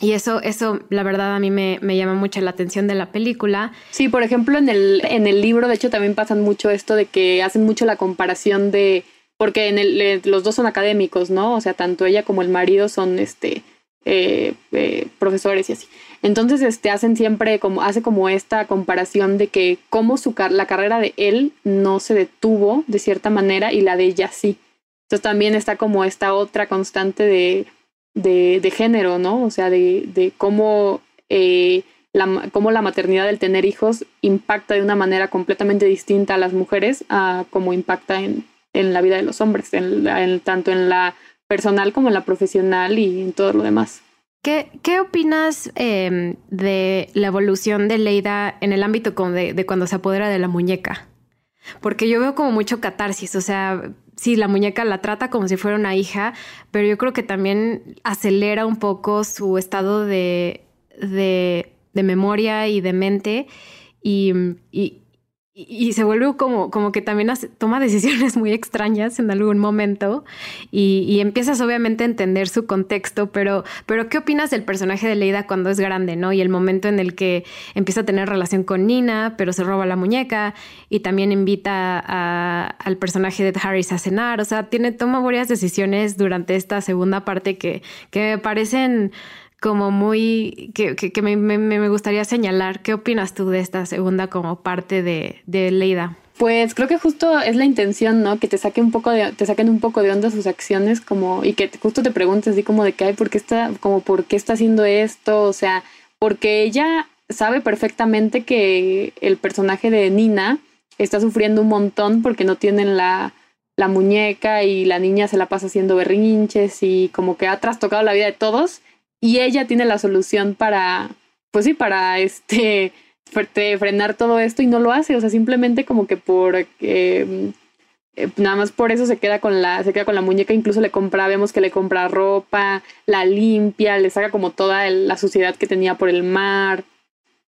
y 0.00 0.12
eso, 0.12 0.42
eso, 0.42 0.80
la 0.90 1.04
verdad, 1.04 1.36
a 1.36 1.38
mí 1.38 1.50
me, 1.50 1.78
me, 1.80 1.96
llama 1.96 2.14
mucho 2.14 2.40
la 2.40 2.50
atención 2.50 2.88
de 2.88 2.96
la 2.96 3.12
película. 3.12 3.72
Sí, 3.90 4.08
por 4.08 4.24
ejemplo, 4.24 4.58
en 4.58 4.68
el, 4.68 5.00
en 5.04 5.28
el 5.28 5.40
libro, 5.40 5.68
de 5.68 5.74
hecho, 5.74 5.90
también 5.90 6.16
pasan 6.16 6.42
mucho 6.42 6.70
esto 6.70 6.96
de 6.96 7.06
que 7.06 7.42
hacen 7.44 7.64
mucho 7.64 7.86
la 7.86 7.96
comparación 7.96 8.72
de, 8.72 9.04
porque 9.36 9.68
en 9.68 9.78
el, 9.78 10.22
los 10.24 10.42
dos 10.42 10.56
son 10.56 10.66
académicos, 10.66 11.30
¿no? 11.30 11.54
O 11.54 11.60
sea, 11.60 11.74
tanto 11.74 12.04
ella 12.04 12.24
como 12.24 12.42
el 12.42 12.48
marido 12.48 12.88
son, 12.88 13.20
este, 13.20 13.62
eh, 14.04 14.54
eh, 14.72 15.06
profesores 15.18 15.70
y 15.70 15.74
así. 15.74 15.86
Entonces, 16.26 16.60
este, 16.62 16.90
hacen 16.90 17.16
siempre 17.16 17.60
como, 17.60 17.82
hace 17.82 18.02
como 18.02 18.28
esta 18.28 18.66
comparación 18.66 19.38
de 19.38 19.46
que 19.46 19.78
cómo 19.90 20.16
su 20.16 20.34
la 20.50 20.66
carrera 20.66 20.98
de 20.98 21.14
él 21.16 21.52
no 21.62 22.00
se 22.00 22.14
detuvo 22.14 22.82
de 22.88 22.98
cierta 22.98 23.30
manera 23.30 23.72
y 23.72 23.80
la 23.80 23.96
de 23.96 24.06
ella 24.06 24.28
sí. 24.32 24.58
Entonces 25.04 25.22
también 25.22 25.54
está 25.54 25.76
como 25.76 26.04
esta 26.04 26.34
otra 26.34 26.66
constante 26.66 27.22
de, 27.22 27.66
de, 28.14 28.70
género, 28.72 29.20
¿no? 29.20 29.44
O 29.44 29.50
sea, 29.50 29.70
de, 29.70 30.02
de 30.08 30.32
cómo, 30.36 31.00
eh, 31.28 31.84
la, 32.12 32.48
cómo 32.50 32.72
la 32.72 32.82
maternidad 32.82 33.26
del 33.26 33.38
tener 33.38 33.64
hijos 33.64 34.04
impacta 34.20 34.74
de 34.74 34.82
una 34.82 34.96
manera 34.96 35.28
completamente 35.28 35.86
distinta 35.86 36.34
a 36.34 36.38
las 36.38 36.52
mujeres 36.52 37.04
a 37.08 37.44
cómo 37.50 37.72
impacta 37.72 38.20
en, 38.20 38.44
en 38.72 38.92
la 38.92 39.00
vida 39.00 39.14
de 39.14 39.22
los 39.22 39.40
hombres, 39.40 39.72
en, 39.74 40.40
tanto 40.40 40.72
en 40.72 40.88
la 40.88 41.14
personal 41.46 41.92
como 41.92 42.08
en 42.08 42.14
la 42.14 42.24
profesional 42.24 42.98
y 42.98 43.22
en 43.22 43.32
todo 43.32 43.52
lo 43.52 43.62
demás. 43.62 44.02
¿Qué, 44.46 45.00
opinas 45.00 45.72
em, 45.74 46.36
de 46.50 47.10
la 47.14 47.26
evolución 47.26 47.88
de 47.88 47.98
Leida 47.98 48.56
en 48.60 48.72
el 48.72 48.84
ámbito 48.84 49.10
de, 49.10 49.66
cuando 49.66 49.88
se 49.88 49.96
apodera 49.96 50.28
de 50.28 50.38
la 50.38 50.46
muñeca? 50.46 51.08
Porque 51.80 52.08
yo 52.08 52.20
veo 52.20 52.36
como 52.36 52.52
mucho 52.52 52.80
catarsis, 52.80 53.34
o 53.34 53.40
sea, 53.40 53.90
sí, 54.14 54.36
la 54.36 54.46
muñeca 54.46 54.84
la 54.84 55.02
trata 55.02 55.30
como 55.30 55.48
si 55.48 55.56
fuera 55.56 55.76
una 55.76 55.96
hija, 55.96 56.32
pero 56.70 56.86
yo 56.86 56.96
creo 56.96 57.12
que 57.12 57.24
también 57.24 57.96
acelera 58.04 58.66
un 58.66 58.76
poco 58.76 59.24
su 59.24 59.58
estado 59.58 60.06
de, 60.06 60.60
de, 61.00 61.72
memoria 61.94 62.68
y 62.68 62.80
de 62.80 62.92
mente 62.92 63.48
y, 64.00 64.32
y, 65.58 65.94
se 65.94 66.04
vuelve 66.04 66.36
como, 66.36 66.70
como 66.70 66.92
que 66.92 67.00
también 67.00 67.32
toma 67.56 67.80
decisiones 67.80 68.36
muy 68.36 68.52
extrañas 68.52 69.18
en 69.18 69.30
algún 69.30 69.58
momento 69.58 70.22
y, 70.70 71.18
empiezas 71.20 71.62
obviamente 71.62 72.04
a 72.04 72.06
entender 72.06 72.46
su 72.46 72.66
contexto, 72.66 73.32
pero, 73.32 73.64
pero 73.86 74.10
¿qué 74.10 74.18
opinas 74.18 74.50
del 74.50 74.64
personaje 74.64 75.08
de 75.08 75.14
Leida 75.14 75.46
cuando 75.46 75.70
es 75.70 75.80
grande, 75.80 76.14
no? 76.14 76.30
Y 76.34 76.42
el 76.42 76.50
momento 76.50 76.88
en 76.88 76.98
el 76.98 77.14
que 77.14 77.44
empieza 77.74 78.02
a 78.02 78.04
tener 78.04 78.28
relación 78.28 78.64
con 78.64 78.86
Nina, 78.86 79.34
pero 79.38 79.54
se 79.54 79.64
roba 79.64 79.86
la 79.86 79.96
muñeca 79.96 80.54
y 80.90 81.00
también 81.00 81.32
invita 81.32 81.98
al 82.68 82.96
personaje 82.98 83.50
de 83.50 83.58
Harris 83.58 83.92
a 83.92 83.98
cenar, 83.98 84.42
o 84.42 84.44
sea, 84.44 84.64
tiene, 84.64 84.92
toma 84.92 85.20
varias 85.20 85.48
decisiones 85.48 86.18
durante 86.18 86.54
esta 86.54 86.82
segunda 86.82 87.24
parte 87.24 87.56
que, 87.56 87.82
que 88.10 88.32
me 88.32 88.38
parecen 88.38 89.10
como 89.60 89.90
muy, 89.90 90.70
que, 90.74 90.96
que, 90.96 91.22
me, 91.22 91.36
me, 91.36 91.58
me, 91.58 91.88
gustaría 91.88 92.24
señalar. 92.24 92.80
¿Qué 92.80 92.94
opinas 92.94 93.34
tú 93.34 93.48
de 93.48 93.60
esta 93.60 93.86
segunda 93.86 94.28
como 94.28 94.62
parte 94.62 95.02
de, 95.02 95.42
de 95.46 95.70
Leida? 95.70 96.16
Pues 96.36 96.74
creo 96.74 96.88
que 96.88 96.98
justo 96.98 97.40
es 97.40 97.56
la 97.56 97.64
intención, 97.64 98.22
¿no? 98.22 98.38
Que 98.38 98.48
te 98.48 98.58
saquen 98.58 98.84
un 98.84 98.90
poco 98.90 99.10
de, 99.10 99.32
te 99.32 99.46
saquen 99.46 99.70
un 99.70 99.80
poco 99.80 100.02
de 100.02 100.12
onda 100.12 100.30
sus 100.30 100.46
acciones, 100.46 101.00
como, 101.00 101.44
y 101.44 101.54
que 101.54 101.70
justo 101.80 102.02
te 102.02 102.10
preguntes 102.10 102.52
así 102.52 102.62
como 102.62 102.84
de 102.84 102.92
que, 102.92 103.04
hay 103.04 103.12
¿por 103.14 103.30
qué 103.30 103.38
está, 103.38 103.70
como, 103.80 104.00
por 104.00 104.24
qué 104.24 104.36
está 104.36 104.52
haciendo 104.52 104.84
esto? 104.84 105.44
O 105.44 105.54
sea, 105.54 105.82
porque 106.18 106.62
ella 106.62 107.08
sabe 107.30 107.62
perfectamente 107.62 108.44
que 108.44 109.14
el 109.22 109.38
personaje 109.38 109.90
de 109.90 110.10
Nina 110.10 110.58
está 110.98 111.20
sufriendo 111.20 111.62
un 111.62 111.68
montón 111.68 112.22
porque 112.22 112.44
no 112.44 112.56
tienen 112.56 112.98
la, 112.98 113.32
la 113.76 113.88
muñeca 113.88 114.62
y 114.62 114.84
la 114.84 114.98
niña 114.98 115.28
se 115.28 115.38
la 115.38 115.46
pasa 115.46 115.66
haciendo 115.66 115.96
berrinches 115.96 116.82
y 116.82 117.10
como 117.14 117.36
que 117.36 117.48
ha 117.48 117.60
trastocado 117.60 118.02
la 118.02 118.12
vida 118.12 118.26
de 118.26 118.32
todos 118.32 118.82
y 119.20 119.40
ella 119.40 119.66
tiene 119.66 119.84
la 119.84 119.98
solución 119.98 120.54
para, 120.54 121.10
pues 121.50 121.64
sí, 121.64 121.74
para 121.74 122.18
este 122.18 122.92
frenar 123.32 124.14
todo 124.14 124.38
esto 124.38 124.62
y 124.62 124.66
no 124.66 124.78
lo 124.78 124.92
hace, 124.92 125.16
o 125.16 125.20
sea, 125.20 125.30
simplemente 125.30 125.84
como 125.84 126.06
que 126.06 126.16
por 126.16 126.56
eh, 126.80 127.52
nada 128.36 128.56
más 128.56 128.72
por 128.72 128.92
eso 128.92 129.06
se 129.06 129.18
queda 129.18 129.40
con 129.40 129.60
la 129.62 129.84
se 129.84 129.92
queda 129.92 130.04
con 130.04 130.14
la 130.14 130.22
muñeca, 130.22 130.54
incluso 130.54 130.80
le 130.80 130.90
compra, 130.90 131.28
vemos 131.28 131.52
que 131.52 131.60
le 131.60 131.70
compra 131.70 132.08
ropa, 132.08 132.82
la 133.06 133.24
limpia, 133.24 133.98
le 133.98 134.10
saca 134.10 134.30
como 134.30 134.50
toda 134.52 134.88
la 134.90 135.16
suciedad 135.16 135.56
que 135.56 135.66
tenía 135.66 135.96
por 135.96 136.08
el 136.08 136.22
mar. 136.22 136.84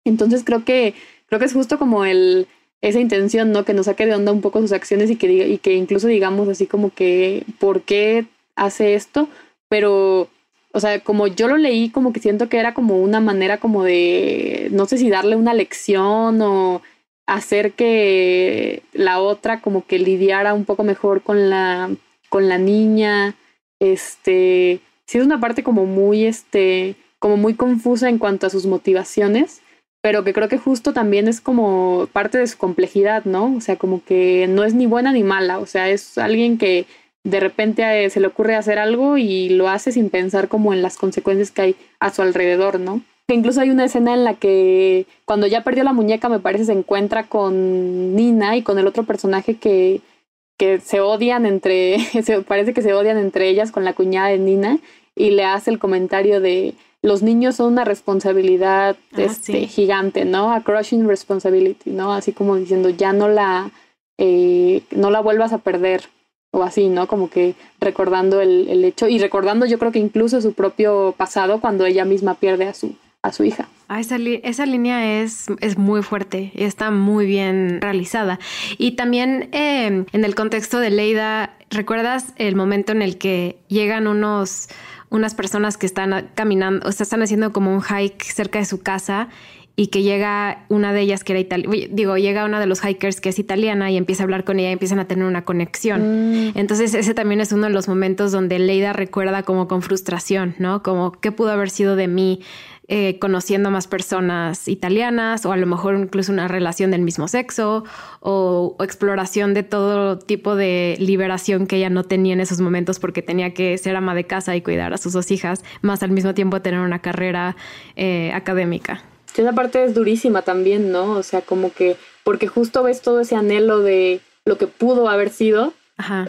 Entonces 0.03 0.43
creo 0.43 0.65
que 0.65 0.93
creo 1.27 1.39
que 1.39 1.45
es 1.45 1.53
justo 1.53 1.77
como 1.77 2.05
el 2.05 2.47
esa 2.81 2.99
intención, 2.99 3.51
¿no? 3.51 3.65
Que 3.65 3.73
nos 3.73 3.87
saque 3.87 4.05
de 4.05 4.15
onda 4.15 4.31
un 4.31 4.41
poco 4.41 4.61
sus 4.61 4.71
acciones 4.71 5.09
y 5.09 5.15
que 5.15 5.27
y 5.47 5.57
que 5.59 5.73
incluso 5.73 6.07
digamos 6.07 6.47
así 6.49 6.65
como 6.67 6.91
que 6.93 7.43
¿por 7.59 7.81
qué 7.81 8.25
hace 8.55 8.95
esto? 8.95 9.29
Pero 9.69 10.29
o 10.77 10.79
sea, 10.79 10.99
como 10.99 11.25
yo 11.25 11.47
lo 11.47 11.57
leí, 11.57 11.89
como 11.89 12.13
que 12.13 12.19
siento 12.19 12.49
que 12.49 12.59
era 12.59 12.75
como 12.75 13.01
una 13.01 13.19
manera 13.19 13.57
como 13.57 13.83
de, 13.83 14.67
no 14.71 14.85
sé 14.85 14.99
si 14.99 15.09
darle 15.09 15.35
una 15.35 15.55
lección 15.55 16.39
o 16.43 16.83
hacer 17.25 17.73
que 17.73 18.83
la 18.93 19.19
otra 19.19 19.59
como 19.59 19.87
que 19.87 19.97
lidiara 19.97 20.53
un 20.53 20.65
poco 20.65 20.83
mejor 20.83 21.23
con 21.23 21.49
la, 21.49 21.89
con 22.29 22.47
la 22.47 22.59
niña. 22.59 23.33
Este, 23.79 24.79
sí 25.07 25.17
es 25.17 25.25
una 25.25 25.39
parte 25.39 25.63
como 25.63 25.87
muy, 25.87 26.25
este, 26.25 26.95
como 27.17 27.37
muy 27.37 27.55
confusa 27.55 28.07
en 28.07 28.19
cuanto 28.19 28.45
a 28.45 28.51
sus 28.51 28.67
motivaciones, 28.67 29.63
pero 30.03 30.23
que 30.23 30.31
creo 30.31 30.47
que 30.47 30.59
justo 30.59 30.93
también 30.93 31.27
es 31.27 31.41
como 31.41 32.07
parte 32.13 32.37
de 32.37 32.45
su 32.45 32.59
complejidad, 32.59 33.25
¿no? 33.25 33.55
O 33.55 33.61
sea, 33.61 33.77
como 33.77 34.03
que 34.05 34.45
no 34.47 34.63
es 34.63 34.75
ni 34.75 34.85
buena 34.85 35.11
ni 35.11 35.23
mala, 35.23 35.57
o 35.57 35.65
sea, 35.65 35.89
es 35.89 36.19
alguien 36.19 36.59
que 36.59 36.85
de 37.23 37.39
repente 37.39 38.05
eh, 38.05 38.09
se 38.09 38.19
le 38.19 38.27
ocurre 38.27 38.55
hacer 38.55 38.79
algo 38.79 39.17
y 39.17 39.49
lo 39.49 39.69
hace 39.69 39.91
sin 39.91 40.09
pensar 40.09 40.47
como 40.47 40.73
en 40.73 40.81
las 40.81 40.97
consecuencias 40.97 41.51
que 41.51 41.61
hay 41.61 41.75
a 41.99 42.11
su 42.11 42.21
alrededor, 42.21 42.79
¿no? 42.79 43.01
Incluso 43.29 43.59
hay 43.59 43.69
una 43.71 43.85
escena 43.85 44.13
en 44.13 44.23
la 44.23 44.35
que 44.35 45.05
cuando 45.25 45.47
ya 45.47 45.63
perdió 45.63 45.83
la 45.83 45.91
muñeca, 45.91 46.29
me 46.29 46.39
parece, 46.39 46.65
se 46.65 46.71
encuentra 46.71 47.27
con 47.27 48.15
Nina 48.15 48.55
y 48.55 48.61
con 48.61 48.79
el 48.79 48.87
otro 48.87 49.03
personaje 49.03 49.55
que, 49.55 49.99
que 50.57 50.79
se 50.79 51.01
odian 51.01 51.45
entre, 51.45 51.99
se, 52.23 52.41
parece 52.41 52.73
que 52.73 52.81
se 52.81 52.93
odian 52.93 53.17
entre 53.17 53.49
ellas 53.49 53.71
con 53.71 53.83
la 53.83 53.93
cuñada 53.93 54.29
de 54.29 54.37
Nina 54.37 54.79
y 55.13 55.31
le 55.31 55.43
hace 55.43 55.71
el 55.71 55.79
comentario 55.79 56.39
de 56.39 56.75
los 57.01 57.21
niños 57.21 57.55
son 57.55 57.73
una 57.73 57.83
responsabilidad 57.83 58.95
ah, 59.13 59.21
este, 59.21 59.67
gigante, 59.67 60.25
¿no? 60.25 60.51
A 60.53 60.61
crushing 60.61 61.07
responsibility, 61.07 61.91
¿no? 61.91 62.13
Así 62.13 62.31
como 62.31 62.55
diciendo, 62.55 62.89
ya 62.89 63.13
no 63.13 63.27
la, 63.27 63.71
eh, 64.17 64.81
no 64.91 65.11
la 65.11 65.19
vuelvas 65.19 65.53
a 65.53 65.59
perder 65.59 66.03
o 66.57 66.63
así, 66.63 66.89
¿no? 66.89 67.07
Como 67.07 67.29
que 67.29 67.55
recordando 67.79 68.41
el, 68.41 68.67
el, 68.69 68.83
hecho 68.83 69.07
y 69.07 69.19
recordando 69.19 69.65
yo 69.65 69.79
creo 69.79 69.91
que 69.91 69.99
incluso 69.99 70.41
su 70.41 70.53
propio 70.53 71.13
pasado 71.17 71.61
cuando 71.61 71.85
ella 71.85 72.05
misma 72.05 72.35
pierde 72.35 72.65
a 72.65 72.73
su, 72.73 72.95
a 73.21 73.31
su 73.31 73.43
hija. 73.43 73.67
Ah, 73.89 74.01
esa, 74.01 74.17
esa 74.17 74.65
línea 74.65 75.21
es, 75.21 75.45
es 75.61 75.77
muy 75.77 76.03
fuerte 76.03 76.51
y 76.53 76.63
está 76.63 76.91
muy 76.91 77.25
bien 77.25 77.79
realizada. 77.79 78.37
Y 78.77 78.91
también 78.91 79.49
em, 79.53 80.05
en 80.11 80.25
el 80.25 80.35
contexto 80.35 80.79
de 80.79 80.89
Leida, 80.89 81.53
¿recuerdas 81.69 82.33
el 82.35 82.55
momento 82.55 82.91
en 82.91 83.01
el 83.01 83.17
que 83.17 83.57
llegan 83.67 84.07
unos 84.07 84.67
unas 85.09 85.35
personas 85.35 85.77
que 85.77 85.85
están 85.85 86.29
caminando, 86.35 86.87
o 86.87 86.91
sea, 86.91 87.05
están 87.05 87.21
haciendo 87.21 87.53
como 87.53 87.73
un 87.73 87.81
hike 87.81 88.21
cerca 88.23 88.59
de 88.59 88.65
su 88.65 88.81
casa 88.81 89.29
y 89.79 89.87
que 89.87 90.01
llega 90.01 90.65
una 90.69 90.91
de 90.91 91.01
ellas 91.01 91.23
que 91.23 91.33
era 91.33 91.39
italiana, 91.39 91.87
digo, 91.91 92.17
llega 92.17 92.45
una 92.45 92.59
de 92.59 92.65
los 92.65 92.83
hikers 92.83 93.21
que 93.21 93.29
es 93.29 93.37
italiana 93.37 93.91
y 93.91 93.97
empieza 93.97 94.23
a 94.23 94.25
hablar 94.25 94.43
con 94.43 94.59
ella 94.59 94.69
y 94.69 94.73
empiezan 94.73 94.97
a 94.97 95.05
tener 95.05 95.23
una 95.23 95.45
conexión. 95.45 96.47
Mm. 96.47 96.57
Entonces 96.57 96.95
ese 96.95 97.13
también 97.13 97.41
es 97.41 97.51
uno 97.51 97.67
de 97.67 97.73
los 97.73 97.87
momentos 97.87 98.31
donde 98.31 98.57
Leida 98.57 98.91
recuerda 98.91 99.43
como 99.43 99.67
con 99.67 99.83
frustración, 99.83 100.55
¿no? 100.57 100.81
Como 100.81 101.11
qué 101.11 101.31
pudo 101.31 101.51
haber 101.51 101.69
sido 101.69 101.95
de 101.95 102.07
mí 102.07 102.41
eh, 102.87 103.19
conociendo 103.19 103.69
más 103.69 103.85
personas 103.85 104.67
italianas 104.67 105.45
o 105.45 105.51
a 105.51 105.57
lo 105.57 105.67
mejor 105.67 105.95
incluso 105.95 106.31
una 106.31 106.47
relación 106.47 106.89
del 106.89 107.01
mismo 107.01 107.27
sexo 107.27 107.83
o, 108.19 108.77
exploración 108.79 109.53
de 109.53 109.61
todo 109.61 110.17
tipo 110.17 110.55
de 110.55 110.95
liberación 110.97 111.67
que 111.67 111.75
ella 111.75 111.91
no 111.91 112.03
tenía 112.03 112.33
en 112.33 112.39
esos 112.39 112.61
momentos 112.61 112.97
porque 112.97 113.21
tenía 113.21 113.53
que 113.53 113.77
ser 113.77 113.95
ama 113.95 114.15
de 114.15 114.23
casa 114.23 114.55
y 114.55 114.61
cuidar 114.61 114.91
a 114.93 114.97
sus 114.97 115.13
dos 115.13 115.29
hijas, 115.29 115.63
más 115.81 116.01
al 116.01 116.09
mismo 116.09 116.33
tiempo 116.33 116.61
tener 116.61 116.79
una 116.79 116.99
carrera 116.99 117.57
eh, 117.95 118.31
académica. 118.33 119.03
Esa 119.37 119.53
parte 119.53 119.83
es 119.83 119.93
durísima 119.93 120.41
también, 120.41 120.91
¿no? 120.91 121.11
O 121.11 121.23
sea, 121.23 121.41
como 121.41 121.73
que, 121.73 121.95
porque 122.23 122.47
justo 122.47 122.83
ves 122.83 123.01
todo 123.01 123.19
ese 123.19 123.35
anhelo 123.35 123.79
de 123.81 124.21
lo 124.45 124.57
que 124.57 124.67
pudo 124.67 125.09
haber 125.09 125.29
sido. 125.29 125.73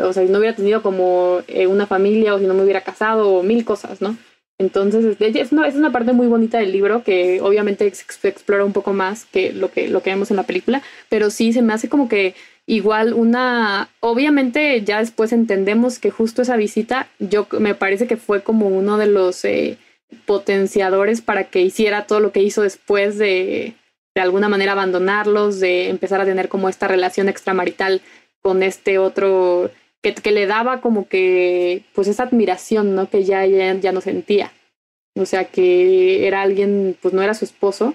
O 0.01 0.12
sea, 0.12 0.25
si 0.25 0.33
no 0.33 0.38
hubiera 0.38 0.57
tenido 0.57 0.81
como 0.83 1.42
eh, 1.47 1.66
una 1.66 1.87
familia 1.87 2.35
o 2.35 2.38
si 2.38 2.47
no 2.47 2.55
me 2.55 2.62
hubiera 2.62 2.81
casado 2.81 3.31
o 3.31 3.42
mil 3.42 3.64
cosas, 3.66 4.01
¿no? 4.01 4.16
Entonces, 4.59 5.16
es 5.21 5.53
una, 5.53 5.68
es 5.68 5.77
una 5.77 5.92
parte 5.92 6.12
muy 6.12 6.27
bonita 6.27 6.59
del 6.59 6.73
libro 6.73 7.05
que 7.05 7.40
obviamente 7.40 7.87
explora 7.87 8.64
un 8.64 8.73
poco 8.73 8.92
más 8.92 9.25
que 9.27 9.53
lo 9.53 9.71
que, 9.71 9.88
lo 9.88 10.03
que 10.03 10.11
vemos 10.11 10.31
en 10.31 10.37
la 10.37 10.42
película, 10.42 10.83
pero 11.09 11.31
sí 11.31 11.53
se 11.53 11.62
me 11.62 11.73
hace 11.73 11.88
como 11.88 12.09
que 12.09 12.35
igual 12.66 13.14
una, 13.14 13.88
obviamente 14.01 14.83
ya 14.83 14.99
después 14.99 15.33
entendemos 15.33 16.01
que 16.01 16.11
justo 16.11 16.42
esa 16.42 16.57
visita, 16.57 17.09
yo 17.21 17.47
me 17.61 17.77
parece 17.77 18.09
que 18.09 18.16
fue 18.16 18.42
como 18.42 18.66
uno 18.66 18.99
de 18.99 19.07
los 19.07 19.44
eh, 19.44 19.79
potenciadores 20.27 21.21
para 21.21 21.44
que 21.44 21.62
hiciera 21.62 22.07
todo 22.07 22.21
lo 22.21 22.33
que 22.33 22.42
hizo 22.42 22.62
después 22.62 23.18
de 23.18 23.75
de 24.18 24.23
alguna 24.23 24.49
manera 24.49 24.73
abandonarlos, 24.73 25.61
de 25.61 25.90
empezar 25.90 26.21
a 26.21 26.25
tener 26.25 26.49
como 26.49 26.68
esta 26.68 26.88
relación 26.88 27.29
extramarital 27.29 28.03
con 28.42 28.64
este 28.64 28.99
otro 28.99 29.71
que, 30.03 30.12
que, 30.12 30.33
le 30.33 30.47
daba 30.47 30.81
como 30.81 31.07
que, 31.07 31.85
pues 31.94 32.09
esa 32.09 32.25
admiración, 32.25 32.97
¿no? 32.97 33.09
Que 33.09 33.23
ya, 33.23 33.47
ya, 33.47 33.75
ya 33.75 33.92
no 33.92 34.01
sentía. 34.01 34.53
O 35.14 35.25
sea, 35.25 35.44
que 35.44 36.27
era 36.27 36.42
alguien, 36.42 36.97
pues 37.01 37.14
no 37.14 37.23
era 37.23 37.33
su 37.33 37.44
esposo, 37.44 37.94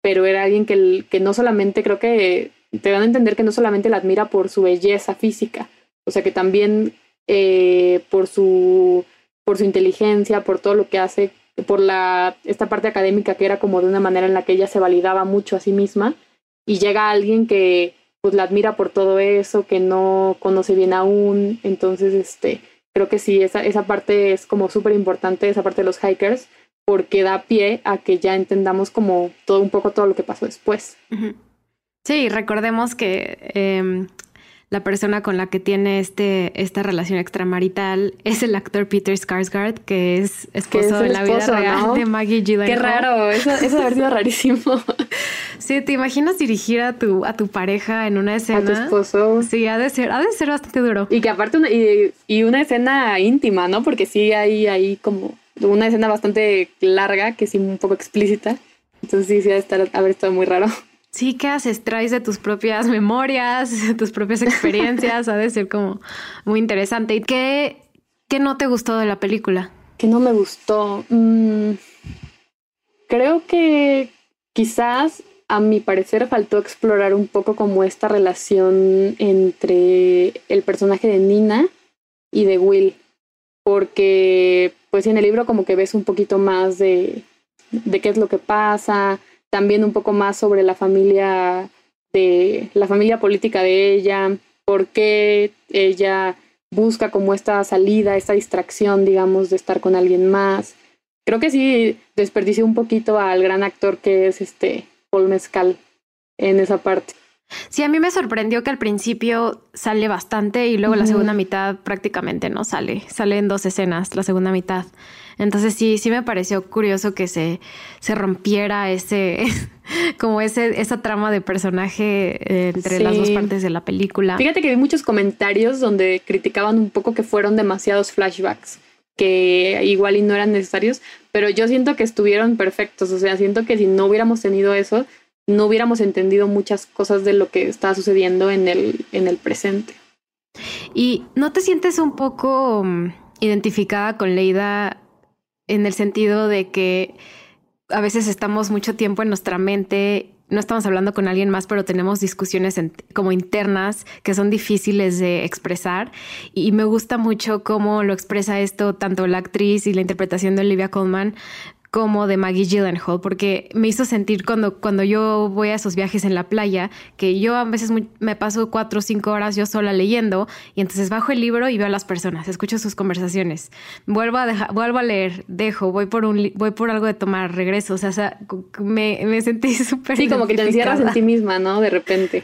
pero 0.00 0.26
era 0.26 0.44
alguien 0.44 0.64
que, 0.64 1.04
que 1.10 1.18
no 1.18 1.34
solamente, 1.34 1.82
creo 1.82 1.98
que 1.98 2.52
te 2.80 2.90
dan 2.90 3.02
a 3.02 3.06
entender 3.06 3.34
que 3.34 3.42
no 3.42 3.50
solamente 3.50 3.88
la 3.88 3.96
admira 3.96 4.26
por 4.26 4.50
su 4.50 4.62
belleza 4.62 5.16
física, 5.16 5.68
o 6.06 6.12
sea, 6.12 6.22
que 6.22 6.30
también 6.30 6.94
eh, 7.26 8.00
por, 8.10 8.28
su, 8.28 9.04
por 9.44 9.58
su 9.58 9.64
inteligencia, 9.64 10.44
por 10.44 10.60
todo 10.60 10.74
lo 10.74 10.88
que 10.88 11.00
hace, 11.00 11.30
por 11.66 11.80
la, 11.80 12.36
esta 12.44 12.68
parte 12.68 12.88
académica 12.88 13.34
que 13.34 13.44
era 13.44 13.58
como 13.58 13.80
de 13.80 13.88
una 13.88 14.00
manera 14.00 14.26
en 14.26 14.34
la 14.34 14.42
que 14.42 14.52
ella 14.52 14.66
se 14.66 14.80
validaba 14.80 15.24
mucho 15.24 15.56
a 15.56 15.60
sí 15.60 15.72
misma, 15.72 16.14
y 16.66 16.78
llega 16.78 17.10
alguien 17.10 17.46
que 17.46 17.94
pues 18.20 18.32
la 18.32 18.44
admira 18.44 18.74
por 18.74 18.88
todo 18.88 19.18
eso, 19.18 19.66
que 19.66 19.80
no 19.80 20.36
conoce 20.38 20.74
bien 20.74 20.94
aún. 20.94 21.60
Entonces, 21.62 22.14
este, 22.14 22.62
creo 22.94 23.06
que 23.10 23.18
sí, 23.18 23.42
esa, 23.42 23.62
esa 23.62 23.86
parte 23.86 24.32
es 24.32 24.46
como 24.46 24.70
súper 24.70 24.94
importante, 24.94 25.50
esa 25.50 25.62
parte 25.62 25.82
de 25.82 25.86
los 25.86 26.02
hikers, 26.02 26.48
porque 26.86 27.22
da 27.22 27.42
pie 27.42 27.82
a 27.84 27.98
que 27.98 28.18
ya 28.18 28.34
entendamos 28.34 28.90
como 28.90 29.30
todo 29.44 29.60
un 29.60 29.68
poco 29.68 29.90
todo 29.90 30.06
lo 30.06 30.14
que 30.14 30.22
pasó 30.22 30.46
después. 30.46 30.96
Sí, 32.06 32.30
recordemos 32.30 32.94
que 32.94 33.36
em, 33.54 34.08
la 34.74 34.82
persona 34.82 35.22
con 35.22 35.36
la 35.36 35.46
que 35.46 35.60
tiene 35.60 36.00
este, 36.00 36.50
esta 36.60 36.82
relación 36.82 37.20
extramarital 37.20 38.14
es 38.24 38.42
el 38.42 38.56
actor 38.56 38.88
Peter 38.88 39.14
Skarsgård, 39.16 39.78
que 39.84 40.18
es 40.18 40.48
esposo 40.52 40.98
de 40.98 41.10
la 41.10 41.22
vida 41.22 41.46
real 41.46 41.94
de 41.94 42.04
Maggie 42.06 42.42
Gyllenhaal. 42.42 42.66
Qué 42.66 42.76
raro, 42.76 43.30
eso, 43.30 43.52
eso 43.52 43.80
haber 43.80 43.94
sido 43.94 44.10
rarísimo. 44.10 44.60
Sí, 45.60 45.80
¿te 45.80 45.92
imaginas 45.92 46.36
dirigir 46.36 46.82
a 46.82 46.94
tu, 46.94 47.24
a 47.24 47.34
tu 47.34 47.46
pareja 47.46 48.06
en 48.06 48.18
una 48.18 48.34
escena? 48.34 48.58
A 48.58 48.64
tu 48.64 48.72
esposo. 48.72 49.42
Sí, 49.42 49.66
ha 49.66 49.78
de 49.78 49.88
ser, 49.88 50.10
ha 50.10 50.18
de 50.18 50.30
ser 50.32 50.48
bastante 50.48 50.80
duro. 50.80 51.06
Y 51.08 51.20
que 51.22 51.30
aparte, 51.30 51.56
una, 51.56 51.70
y, 51.70 52.12
y 52.26 52.42
una 52.42 52.60
escena 52.60 53.18
íntima, 53.20 53.66
¿no? 53.68 53.82
Porque 53.82 54.04
sí 54.04 54.32
hay 54.32 54.66
ahí 54.66 54.96
como 54.96 55.38
una 55.60 55.86
escena 55.86 56.08
bastante 56.08 56.68
larga, 56.80 57.32
que 57.32 57.46
sí 57.46 57.56
un 57.56 57.78
poco 57.78 57.94
explícita. 57.94 58.56
Entonces 59.02 59.28
sí, 59.28 59.40
sí 59.40 59.50
ha 59.50 59.54
de 59.54 59.60
estar, 59.60 59.88
haber 59.92 60.10
estado 60.10 60.32
muy 60.34 60.44
raro. 60.44 60.66
Sí, 61.14 61.34
¿qué 61.34 61.46
haces? 61.46 61.84
Traes 61.84 62.10
de 62.10 62.18
tus 62.18 62.38
propias 62.38 62.88
memorias, 62.88 63.70
de 63.86 63.94
tus 63.94 64.10
propias 64.10 64.42
experiencias, 64.42 65.28
ha 65.28 65.36
de 65.36 65.48
ser 65.48 65.68
como 65.68 66.00
muy 66.44 66.58
interesante. 66.58 67.14
¿Y 67.14 67.20
qué, 67.20 67.76
qué 68.28 68.40
no 68.40 68.56
te 68.56 68.66
gustó 68.66 68.98
de 68.98 69.06
la 69.06 69.20
película? 69.20 69.70
¿Qué 69.96 70.08
no 70.08 70.18
me 70.18 70.32
gustó? 70.32 71.04
Mm, 71.10 71.74
creo 73.08 73.46
que 73.46 74.10
quizás 74.54 75.22
a 75.46 75.60
mi 75.60 75.78
parecer 75.78 76.26
faltó 76.26 76.58
explorar 76.58 77.14
un 77.14 77.28
poco 77.28 77.54
como 77.54 77.84
esta 77.84 78.08
relación 78.08 79.14
entre 79.20 80.32
el 80.48 80.62
personaje 80.64 81.06
de 81.06 81.18
Nina 81.18 81.68
y 82.32 82.44
de 82.44 82.58
Will. 82.58 82.96
Porque 83.62 84.74
pues 84.90 85.06
en 85.06 85.16
el 85.16 85.22
libro 85.22 85.46
como 85.46 85.64
que 85.64 85.76
ves 85.76 85.94
un 85.94 86.02
poquito 86.02 86.38
más 86.38 86.78
de, 86.78 87.22
de 87.70 88.00
qué 88.00 88.08
es 88.08 88.16
lo 88.16 88.26
que 88.26 88.38
pasa, 88.38 89.20
también 89.54 89.84
un 89.84 89.92
poco 89.92 90.12
más 90.12 90.36
sobre 90.36 90.64
la 90.64 90.74
familia 90.74 91.70
de 92.12 92.70
la 92.74 92.88
familia 92.88 93.20
política 93.20 93.62
de 93.62 93.94
ella, 93.94 94.36
por 94.64 94.88
qué 94.88 95.52
ella 95.70 96.34
busca 96.72 97.12
como 97.12 97.34
esta 97.34 97.62
salida, 97.62 98.16
esta 98.16 98.32
distracción, 98.32 99.04
digamos, 99.04 99.50
de 99.50 99.56
estar 99.56 99.78
con 99.78 99.94
alguien 99.94 100.28
más. 100.28 100.74
Creo 101.24 101.38
que 101.38 101.52
sí 101.52 102.00
desperdició 102.16 102.64
un 102.64 102.74
poquito 102.74 103.20
al 103.20 103.44
gran 103.44 103.62
actor 103.62 103.98
que 103.98 104.26
es 104.26 104.40
este 104.40 104.88
Paul 105.08 105.28
Mezcal 105.28 105.76
en 106.36 106.58
esa 106.58 106.78
parte. 106.78 107.14
Sí, 107.68 107.84
a 107.84 107.88
mí 107.88 108.00
me 108.00 108.10
sorprendió 108.10 108.64
que 108.64 108.70
al 108.70 108.78
principio 108.78 109.68
sale 109.72 110.08
bastante 110.08 110.66
y 110.66 110.78
luego 110.78 110.96
la 110.96 111.06
segunda 111.06 111.32
mitad 111.32 111.76
prácticamente 111.76 112.50
no 112.50 112.64
sale. 112.64 113.04
Sale 113.06 113.38
en 113.38 113.46
dos 113.46 113.66
escenas 113.66 114.16
la 114.16 114.24
segunda 114.24 114.50
mitad. 114.50 114.86
Entonces 115.38 115.74
sí, 115.74 115.98
sí 115.98 116.10
me 116.10 116.22
pareció 116.22 116.64
curioso 116.64 117.14
que 117.14 117.28
se, 117.28 117.60
se 118.00 118.14
rompiera 118.14 118.90
ese, 118.90 119.44
como 120.18 120.40
ese, 120.40 120.80
esa 120.80 121.02
trama 121.02 121.30
de 121.30 121.40
personaje 121.40 122.38
eh, 122.42 122.72
entre 122.74 123.00
las 123.00 123.16
dos 123.16 123.30
partes 123.30 123.62
de 123.62 123.70
la 123.70 123.84
película. 123.84 124.36
Fíjate 124.36 124.62
que 124.62 124.70
vi 124.70 124.76
muchos 124.76 125.02
comentarios 125.02 125.80
donde 125.80 126.22
criticaban 126.24 126.78
un 126.78 126.90
poco 126.90 127.14
que 127.14 127.22
fueron 127.22 127.56
demasiados 127.56 128.12
flashbacks 128.12 128.78
que 129.16 129.80
igual 129.84 130.16
y 130.16 130.22
no 130.22 130.34
eran 130.34 130.52
necesarios, 130.52 131.00
pero 131.30 131.48
yo 131.48 131.68
siento 131.68 131.94
que 131.96 132.02
estuvieron 132.02 132.56
perfectos, 132.56 133.12
o 133.12 133.18
sea, 133.18 133.36
siento 133.36 133.64
que 133.64 133.78
si 133.78 133.86
no 133.86 134.06
hubiéramos 134.06 134.40
tenido 134.40 134.74
eso, 134.74 135.06
no 135.46 135.66
hubiéramos 135.66 136.00
entendido 136.00 136.48
muchas 136.48 136.86
cosas 136.86 137.24
de 137.24 137.32
lo 137.32 137.50
que 137.50 137.68
estaba 137.68 137.94
sucediendo 137.94 138.50
en 138.50 138.66
el, 138.66 139.04
en 139.12 139.28
el 139.28 139.36
presente. 139.36 139.94
¿Y 140.94 141.24
no 141.34 141.52
te 141.52 141.60
sientes 141.60 141.98
un 141.98 142.16
poco 142.16 142.82
mm, 142.84 143.12
identificada 143.40 144.16
con 144.16 144.34
Leida 144.34 144.98
en 145.66 145.86
el 145.86 145.92
sentido 145.92 146.48
de 146.48 146.70
que 146.70 147.14
a 147.88 148.00
veces 148.00 148.28
estamos 148.28 148.70
mucho 148.70 148.96
tiempo 148.96 149.22
en 149.22 149.28
nuestra 149.28 149.58
mente, 149.58 150.30
no 150.48 150.60
estamos 150.60 150.84
hablando 150.86 151.14
con 151.14 151.26
alguien 151.26 151.50
más, 151.50 151.66
pero 151.66 151.84
tenemos 151.84 152.20
discusiones 152.20 152.80
como 153.14 153.32
internas 153.32 154.06
que 154.22 154.34
son 154.34 154.50
difíciles 154.50 155.18
de 155.18 155.44
expresar. 155.44 156.12
Y 156.52 156.72
me 156.72 156.84
gusta 156.84 157.18
mucho 157.18 157.62
cómo 157.62 158.02
lo 158.02 158.12
expresa 158.12 158.60
esto 158.60 158.94
tanto 158.94 159.26
la 159.26 159.38
actriz 159.38 159.86
y 159.86 159.94
la 159.94 160.02
interpretación 160.02 160.54
de 160.56 160.62
Olivia 160.62 160.90
Colman 160.90 161.34
como 161.94 162.26
de 162.26 162.36
Maggie 162.36 162.64
Gyllenhaal, 162.64 163.20
porque 163.20 163.68
me 163.72 163.86
hizo 163.86 164.04
sentir 164.04 164.44
cuando, 164.44 164.80
cuando 164.80 165.04
yo 165.04 165.48
voy 165.48 165.68
a 165.68 165.76
esos 165.76 165.94
viajes 165.94 166.24
en 166.24 166.34
la 166.34 166.48
playa, 166.48 166.90
que 167.16 167.38
yo 167.38 167.54
a 167.54 167.62
veces 167.62 167.92
me 168.18 168.34
paso 168.34 168.68
cuatro 168.68 168.98
o 168.98 169.00
cinco 169.00 169.30
horas 169.30 169.54
yo 169.54 169.64
sola 169.64 169.92
leyendo, 169.92 170.48
y 170.74 170.80
entonces 170.80 171.08
bajo 171.08 171.30
el 171.30 171.40
libro 171.40 171.68
y 171.68 171.78
veo 171.78 171.86
a 171.86 171.90
las 171.90 172.04
personas, 172.04 172.48
escucho 172.48 172.80
sus 172.80 172.96
conversaciones, 172.96 173.70
vuelvo 174.06 174.38
a, 174.38 174.72
vuelvo 174.72 174.98
a 174.98 175.04
leer, 175.04 175.44
dejo, 175.46 175.92
voy 175.92 176.06
por, 176.06 176.24
un, 176.24 176.50
voy 176.56 176.72
por 176.72 176.90
algo 176.90 177.06
de 177.06 177.14
tomar, 177.14 177.54
regreso, 177.54 177.94
o 177.94 177.98
sea, 177.98 178.40
me, 178.80 179.20
me 179.24 179.40
sentí 179.40 179.72
súper... 179.76 180.16
Sí, 180.16 180.28
como 180.28 180.48
que 180.48 180.56
te 180.56 180.62
encierras 180.62 180.98
en 180.98 181.12
ti 181.12 181.22
misma, 181.22 181.60
¿no? 181.60 181.80
De 181.80 181.90
repente. 181.90 182.42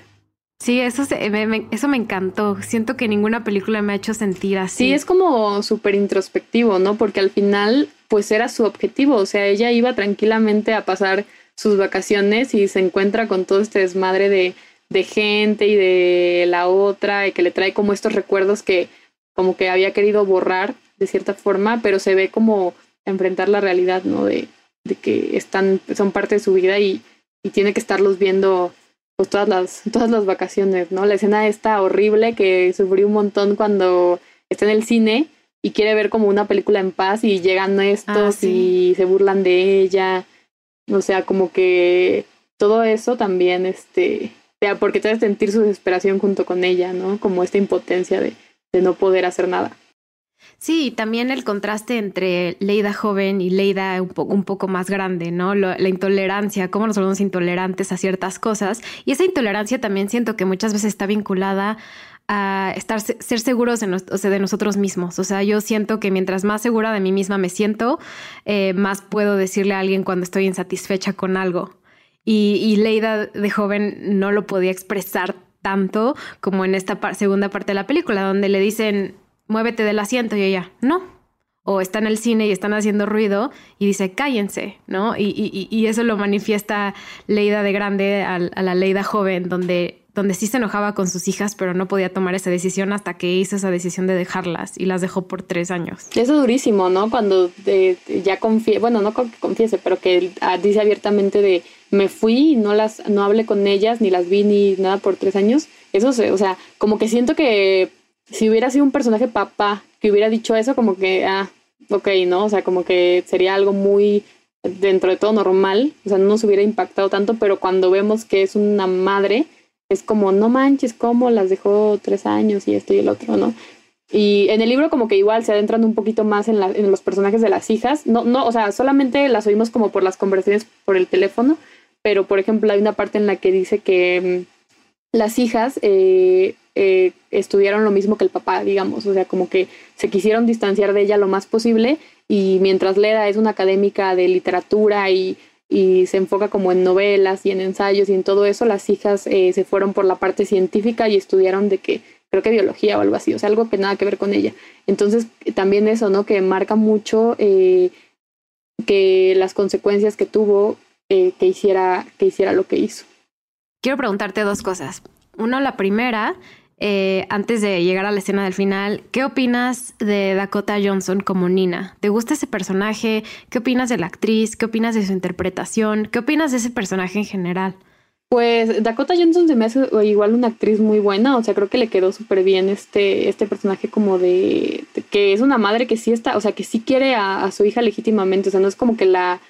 Sí, 0.61 0.79
eso, 0.79 1.03
me, 1.29 1.67
eso 1.73 1.89
me 1.89 1.97
encantó. 1.97 2.59
Siento 2.63 2.97
que 2.97 3.09
ninguna 3.09 3.43
película 3.43 3.83
me 3.83 3.95
ha 3.95 3.97
hecho 3.97 4.15
sentir 4.15 4.59
así. 4.59 4.85
Sí, 4.85 4.93
es 4.93 5.05
como 5.07 5.61
súper 5.65 5.97
introspectivo, 5.97 6.79
¿no? 6.79 6.97
Porque 6.97 7.19
al 7.19 7.31
final, 7.31 7.89
pues 8.11 8.31
era 8.33 8.49
su 8.49 8.65
objetivo. 8.65 9.15
O 9.15 9.25
sea, 9.25 9.47
ella 9.47 9.71
iba 9.71 9.95
tranquilamente 9.95 10.75
a 10.75 10.85
pasar 10.85 11.25
sus 11.57 11.79
vacaciones 11.79 12.55
y 12.55 12.67
se 12.67 12.81
encuentra 12.81 13.29
con 13.29 13.45
todo 13.45 13.61
este 13.61 13.79
desmadre 13.79 14.29
de, 14.29 14.55
de 14.89 15.05
gente 15.05 15.69
y 15.69 15.77
de 15.77 16.45
la 16.49 16.69
otra 16.69 17.29
y 17.29 17.33
que 17.33 17.43
le 17.43 17.53
trae 17.53 17.73
como 17.73 17.93
estos 17.93 18.13
recuerdos 18.15 18.63
que 18.63 18.89
como 19.33 19.57
que 19.57 19.71
había 19.71 19.93
querido 19.93 20.27
borrar 20.27 20.75
de 20.99 21.07
cierta 21.07 21.35
forma, 21.35 21.81
pero 21.83 22.01
se 22.01 22.17
ve 22.17 22.31
como 22.31 22.75
enfrentar 23.07 23.49
la 23.49 23.61
realidad, 23.61 24.03
¿no? 24.03 24.25
De, 24.25 24.49
de 24.85 24.97
que 24.97 25.37
están, 25.37 25.81
son 25.95 26.11
parte 26.11 26.35
de 26.35 26.41
su 26.41 26.53
vida 26.53 26.79
y, 26.81 27.03
y 27.45 27.51
tiene 27.51 27.73
que 27.73 27.81
estarlos 27.81 28.19
viendo 28.19 28.75
pues 29.17 29.31
todas 29.31 29.49
las, 29.49 29.83
todas 29.93 30.11
las 30.11 30.27
vacaciones, 30.27 30.91
¿no? 30.91 31.07
La 31.07 31.15
escena 31.15 31.47
está 31.47 31.81
horrible 31.81 32.35
que 32.35 32.73
sufrí 32.73 33.05
un 33.05 33.13
montón 33.13 33.55
cuando 33.55 34.19
está 34.51 34.65
en 34.65 34.73
el 34.73 34.83
cine 34.83 35.29
y 35.63 35.73
quiere 35.73 35.95
ver 35.95 36.11
como 36.11 36.29
una 36.29 36.47
película 36.47 36.81
en 36.81 36.93
paz 36.93 37.25
y 37.25 37.41
llegan 37.41 37.81
estos 37.81 38.43
ah, 38.43 38.47
y 38.47 38.95
se 38.97 39.05
burlan 39.05 39.43
de 39.43 39.81
ella. 39.81 40.25
O 40.91 41.03
sea, 41.03 41.25
como 41.25 41.53
que 41.53 42.25
todo 42.57 42.83
eso 42.83 43.17
también, 43.17 43.67
este, 43.67 44.33
porque 44.79 45.01
te 45.01 45.11
hace 45.11 45.21
sentir 45.21 45.53
su 45.53 45.61
desesperación 45.61 46.19
junto 46.19 46.45
con 46.45 46.65
ella, 46.65 46.93
¿no? 46.93 47.19
Como 47.19 47.43
esta 47.43 47.59
impotencia 47.59 48.21
de, 48.21 48.35
de 48.73 48.83
no 48.83 48.95
poder 48.95 49.25
hacer 49.27 49.49
nada. 49.49 49.77
Sí, 50.59 50.91
también 50.91 51.31
el 51.31 51.45
contraste 51.45 51.99
entre 51.99 52.57
Leida 52.61 52.93
joven 52.93 53.41
y 53.41 53.51
Leida 53.51 54.01
un, 54.01 54.13
un 54.17 54.45
poco 54.45 54.69
más 54.69 54.89
grande, 54.89 55.31
¿no? 55.31 55.55
la 55.55 55.89
intolerancia, 55.89 56.71
cómo 56.71 56.87
nos 56.87 56.97
volvemos 56.97 57.21
intolerantes 57.21 57.93
a 57.93 57.97
ciertas 57.97 58.39
cosas. 58.39 58.81
Y 59.05 59.13
esa 59.13 59.25
intolerancia 59.25 59.81
también 59.81 60.09
siento 60.09 60.37
que 60.37 60.45
muchas 60.45 60.73
veces 60.73 60.89
está 60.89 61.07
vinculada 61.07 61.79
a 62.33 62.73
estar, 62.77 63.01
ser 63.01 63.41
seguros 63.41 63.81
de, 63.81 64.39
nosotros 64.39 64.77
mismos. 64.77 65.19
O 65.19 65.25
sea, 65.25 65.43
yo 65.43 65.61
siento 65.61 65.99
que 65.99 66.13
mientras 66.13 66.45
más 66.45 66.63
segura 66.63 66.93
de 66.93 67.01
mí 67.01 67.11
misma 67.11 67.39
me 67.39 67.49
siento, 67.49 67.99
eh, 68.45 68.73
más 68.75 69.03
puedo 69.03 69.37
decirle 69.37 69.75
a 69.75 69.81
alguien 69.81 70.05
cuando 70.05 70.23
estoy 70.23 70.47
insatisfecha 70.47 71.13
con 71.13 71.37
algo. 71.37 71.75
Y, 72.25 72.61
y 72.63 72.77
Leida 72.77 73.27
de 73.27 73.51
joven 73.51 74.21
no 74.21 74.31
lo 74.31 74.47
podía 74.47 74.71
expresar 74.71 75.35
tanto 75.61 76.15
como 76.41 76.65
en 76.65 76.77
esta 76.77 77.01
segunda 77.15 77.51
parte 77.51 77.73
de 77.73 77.75
la 77.75 77.89
película, 77.89 78.23
donde 78.23 78.49
le 78.49 78.61
dicen, 78.61 79.17
muévete 79.49 79.83
del 79.83 79.99
asiento 79.99 80.37
y 80.37 80.43
ella, 80.43 80.71
no. 80.81 81.03
O 81.65 81.81
está 81.81 81.99
en 81.99 82.07
el 82.07 82.17
cine 82.17 82.47
y 82.47 82.53
están 82.53 82.73
haciendo 82.75 83.07
ruido 83.07 83.51
y 83.79 83.87
dice, 83.87 84.13
cállense, 84.13 84.79
¿no? 84.87 85.15
Y, 85.17 85.87
eso 85.87 86.05
lo 86.05 86.17
manifiesta 86.17 86.95
Leida 87.27 87.65
de 87.65 87.73
grande 87.73 88.23
a, 88.23 88.39
la 88.39 88.75
Leida 88.77 89.03
joven, 89.03 89.49
donde, 89.49 90.00
donde 90.15 90.35
sí 90.35 90.47
se 90.47 90.57
enojaba 90.57 90.95
con 90.95 91.09
sus 91.09 91.29
hijas, 91.29 91.55
pero 91.55 91.75
no 91.75 91.87
podía 91.87 92.13
tomar 92.13 92.35
esa 92.35 92.51
decisión 92.51 92.93
hasta 92.93 93.15
que 93.15 93.33
hizo 93.33 93.57
esa 93.57 93.71
decisión 93.71 94.07
de 94.07 94.15
dejarlas 94.15 94.73
y 94.77 94.87
las 94.87 95.01
dejó 95.01 95.23
por 95.23 95.43
tres 95.43 95.71
años. 95.71 96.09
Eso 96.11 96.21
es 96.35 96.41
durísimo, 96.41 96.89
¿no? 96.89 97.11
Cuando 97.11 97.51
ya 98.25 98.39
confíe, 98.39 98.79
bueno, 98.79 99.03
no 99.03 99.15
confiese, 99.15 99.79
pero 99.79 99.99
que 99.99 100.33
ah, 100.41 100.59
dice 100.59 100.81
abiertamente 100.81 101.43
de 101.43 101.63
me 101.91 102.09
fui 102.09 102.53
y 102.53 102.57
no 102.57 102.75
las, 102.75 103.09
no 103.09 103.25
hablé 103.25 103.47
con 103.47 103.67
ellas, 103.67 104.01
ni 104.01 104.11
las 104.11 104.29
vi 104.29 104.45
ni 104.45 104.77
nada 104.77 104.99
por 104.99 105.17
tres 105.17 105.37
años. 105.37 105.69
Eso, 105.93 106.09
o 106.09 106.39
sea, 106.39 106.57
como 106.79 106.99
que 106.99 107.09
siento 107.09 107.35
que 107.35 107.91
si 108.31 108.49
hubiera 108.49 108.71
sido 108.71 108.85
un 108.85 108.93
personaje 108.93 109.29
papá 109.29 109.83
que 110.01 110.11
hubiera 110.11 110.29
dicho 110.29 110.55
eso, 110.55 110.75
como 110.75 110.97
que, 110.97 111.25
ah, 111.25 111.51
ok, 111.89 112.09
¿no? 112.27 112.45
O 112.45 112.49
sea, 112.49 112.63
como 112.63 112.85
que 112.85 113.25
sería 113.27 113.55
algo 113.55 113.73
muy 113.73 114.25
dentro 114.63 115.11
de 115.11 115.17
todo 115.17 115.33
normal, 115.33 115.95
o 116.05 116.09
sea, 116.09 116.19
no 116.19 116.27
nos 116.27 116.45
hubiera 116.45 116.63
impactado 116.63 117.09
tanto, 117.09 117.35
pero 117.35 117.61
cuando 117.61 117.91
vemos 117.91 118.25
que 118.25 118.43
es 118.43 118.57
una 118.57 118.87
madre, 118.87 119.47
es 119.91 120.03
como, 120.05 120.33
no 120.33 120.49
manches, 120.49 120.95
¿cómo 120.95 121.31
las 121.31 121.51
dejó 121.51 121.99
tres 122.01 122.25
años 122.25 122.67
y 122.69 122.75
esto 122.75 122.95
y 122.95 123.01
el 123.01 123.09
otro, 123.09 123.37
¿no? 123.37 123.53
Y 124.13 124.47
en 124.49 124.61
el 124.61 124.69
libro 124.69 124.89
como 124.89 125.09
que 125.09 125.17
igual 125.17 125.45
se 125.45 125.53
adentran 125.53 125.85
un 125.85 125.95
poquito 125.95 126.25
más 126.25 126.49
en, 126.49 126.63
en 126.63 126.91
los 126.91 127.01
personajes 127.01 127.41
de 127.41 127.51
las 127.51 127.71
hijas, 127.71 128.07
no, 128.07 128.25
no, 128.25 128.47
o 128.47 128.53
sea, 128.53 128.73
solamente 128.73 129.29
las 129.29 129.47
oímos 129.47 129.71
como 129.71 129.91
por 129.91 130.03
las 130.03 130.17
conversaciones 130.17 130.67
por 130.85 130.97
el 130.97 131.07
teléfono, 131.07 131.59
pero 132.03 132.27
por 132.27 132.39
ejemplo 132.39 132.73
hay 132.73 132.81
una 132.81 132.93
parte 132.93 133.19
en 133.19 133.27
la 133.27 133.37
que 133.37 133.53
dice 133.53 133.81
que 133.81 134.47
mm, 134.47 135.17
las 135.17 135.39
hijas 135.39 135.79
eh, 135.83 136.55
eh, 136.77 137.13
estudiaron 137.33 137.85
lo 137.85 137.91
mismo 137.91 138.17
que 138.17 138.25
el 138.25 138.31
papá, 138.31 138.63
digamos, 138.63 139.07
o 139.07 139.15
sea, 139.15 139.25
como 139.25 139.49
que 139.49 139.67
se 139.97 140.09
quisieron 140.09 140.47
distanciar 140.47 140.93
de 140.93 141.03
ella 141.03 141.17
lo 141.17 141.27
más 141.27 141.47
posible 141.47 141.99
y 142.29 142.59
mientras 142.61 142.97
Leda 142.97 143.29
es 143.29 143.37
una 143.37 143.51
académica 143.51 144.15
de 144.15 144.29
literatura 144.29 145.11
y, 145.11 145.37
y 145.71 146.07
se 146.07 146.17
enfoca 146.17 146.49
como 146.49 146.73
en 146.73 146.83
novelas 146.83 147.47
y 147.47 147.53
en 147.53 147.61
ensayos 147.61 148.09
y 148.09 148.15
en 148.15 148.25
todo 148.25 148.45
eso, 148.45 148.65
las 148.65 148.91
hijas 148.91 149.27
eh, 149.29 149.53
se 149.53 149.65
fueron 149.65 149.93
por 149.95 150.05
la 150.05 150.17
parte 150.17 150.45
científica 150.45 151.09
y 151.09 151.17
estudiaron 151.17 151.69
de 151.69 151.79
que, 151.79 152.01
creo 152.29 152.43
que 152.43 152.51
biología 152.51 152.99
o 152.99 153.01
algo 153.01 153.15
así, 153.15 153.33
o 153.33 153.39
sea, 153.39 153.49
algo 153.49 153.71
que 153.71 153.79
nada 153.79 153.97
que 153.97 154.05
ver 154.05 154.19
con 154.19 154.35
ella. 154.35 154.53
Entonces, 154.89 155.29
también 155.55 155.87
eso, 155.87 156.11
¿no? 156.11 156.27
Que 156.27 156.43
marca 156.43 156.75
mucho 156.75 157.37
eh, 157.39 157.91
que 158.85 159.35
las 159.37 159.55
consecuencias 159.55 160.17
que 160.17 160.27
tuvo 160.27 160.77
que, 161.09 161.47
hiciera, 161.47 162.07
que 162.19 162.27
hiciera 162.27 162.53
lo 162.53 162.65
que 162.65 162.77
hizo. 162.77 163.05
Quiero 163.83 163.97
preguntarte 163.97 164.43
dos 164.43 164.63
cosas. 164.63 165.03
Uno, 165.37 165.61
la 165.61 165.77
primera, 165.77 166.37
eh, 166.81 167.27
antes 167.29 167.61
de 167.61 167.85
llegar 167.85 168.07
a 168.07 168.11
la 168.11 168.19
escena 168.19 168.43
del 168.43 168.55
final, 168.55 169.03
¿qué 169.13 169.23
opinas 169.23 169.95
de 169.99 170.35
Dakota 170.35 170.79
Johnson 170.83 171.21
como 171.21 171.51
Nina? 171.51 171.95
¿Te 172.01 172.09
gusta 172.09 172.33
ese 172.33 172.47
personaje? 172.47 173.23
¿Qué 173.51 173.59
opinas 173.59 173.91
de 173.91 173.99
la 173.99 174.07
actriz? 174.07 174.57
¿Qué 174.57 174.65
opinas 174.65 174.95
de 174.95 175.05
su 175.05 175.13
interpretación? 175.13 176.09
¿Qué 176.11 176.19
opinas 176.19 176.53
de 176.53 176.57
ese 176.57 176.71
personaje 176.71 177.19
en 177.19 177.27
general? 177.27 177.75
Pues 178.31 178.83
Dakota 178.83 179.15
Johnson 179.15 179.47
se 179.47 179.57
me 179.57 179.67
hace 179.67 179.89
igual 180.05 180.35
una 180.35 180.47
actriz 180.47 180.81
muy 180.81 181.01
buena, 181.01 181.37
o 181.37 181.43
sea, 181.43 181.53
creo 181.53 181.69
que 181.69 181.79
le 181.79 181.89
quedó 181.89 182.13
súper 182.13 182.45
bien 182.45 182.69
este, 182.69 183.29
este 183.29 183.47
personaje 183.47 183.89
como 183.89 184.19
de, 184.19 184.85
que 185.11 185.33
es 185.33 185.41
una 185.41 185.59
madre 185.59 185.87
que 185.87 185.97
sí 185.97 186.13
está, 186.13 186.37
o 186.37 186.41
sea, 186.41 186.53
que 186.53 186.63
sí 186.65 186.81
quiere 186.81 187.17
a, 187.17 187.51
su 187.51 187.65
hija 187.65 187.83
legítimamente, 187.83 188.49
o 188.49 188.53
sea, 188.53 188.61
no 188.61 188.69
es 188.69 188.77
como 188.77 188.97
que 188.97 189.05
la 189.05 189.41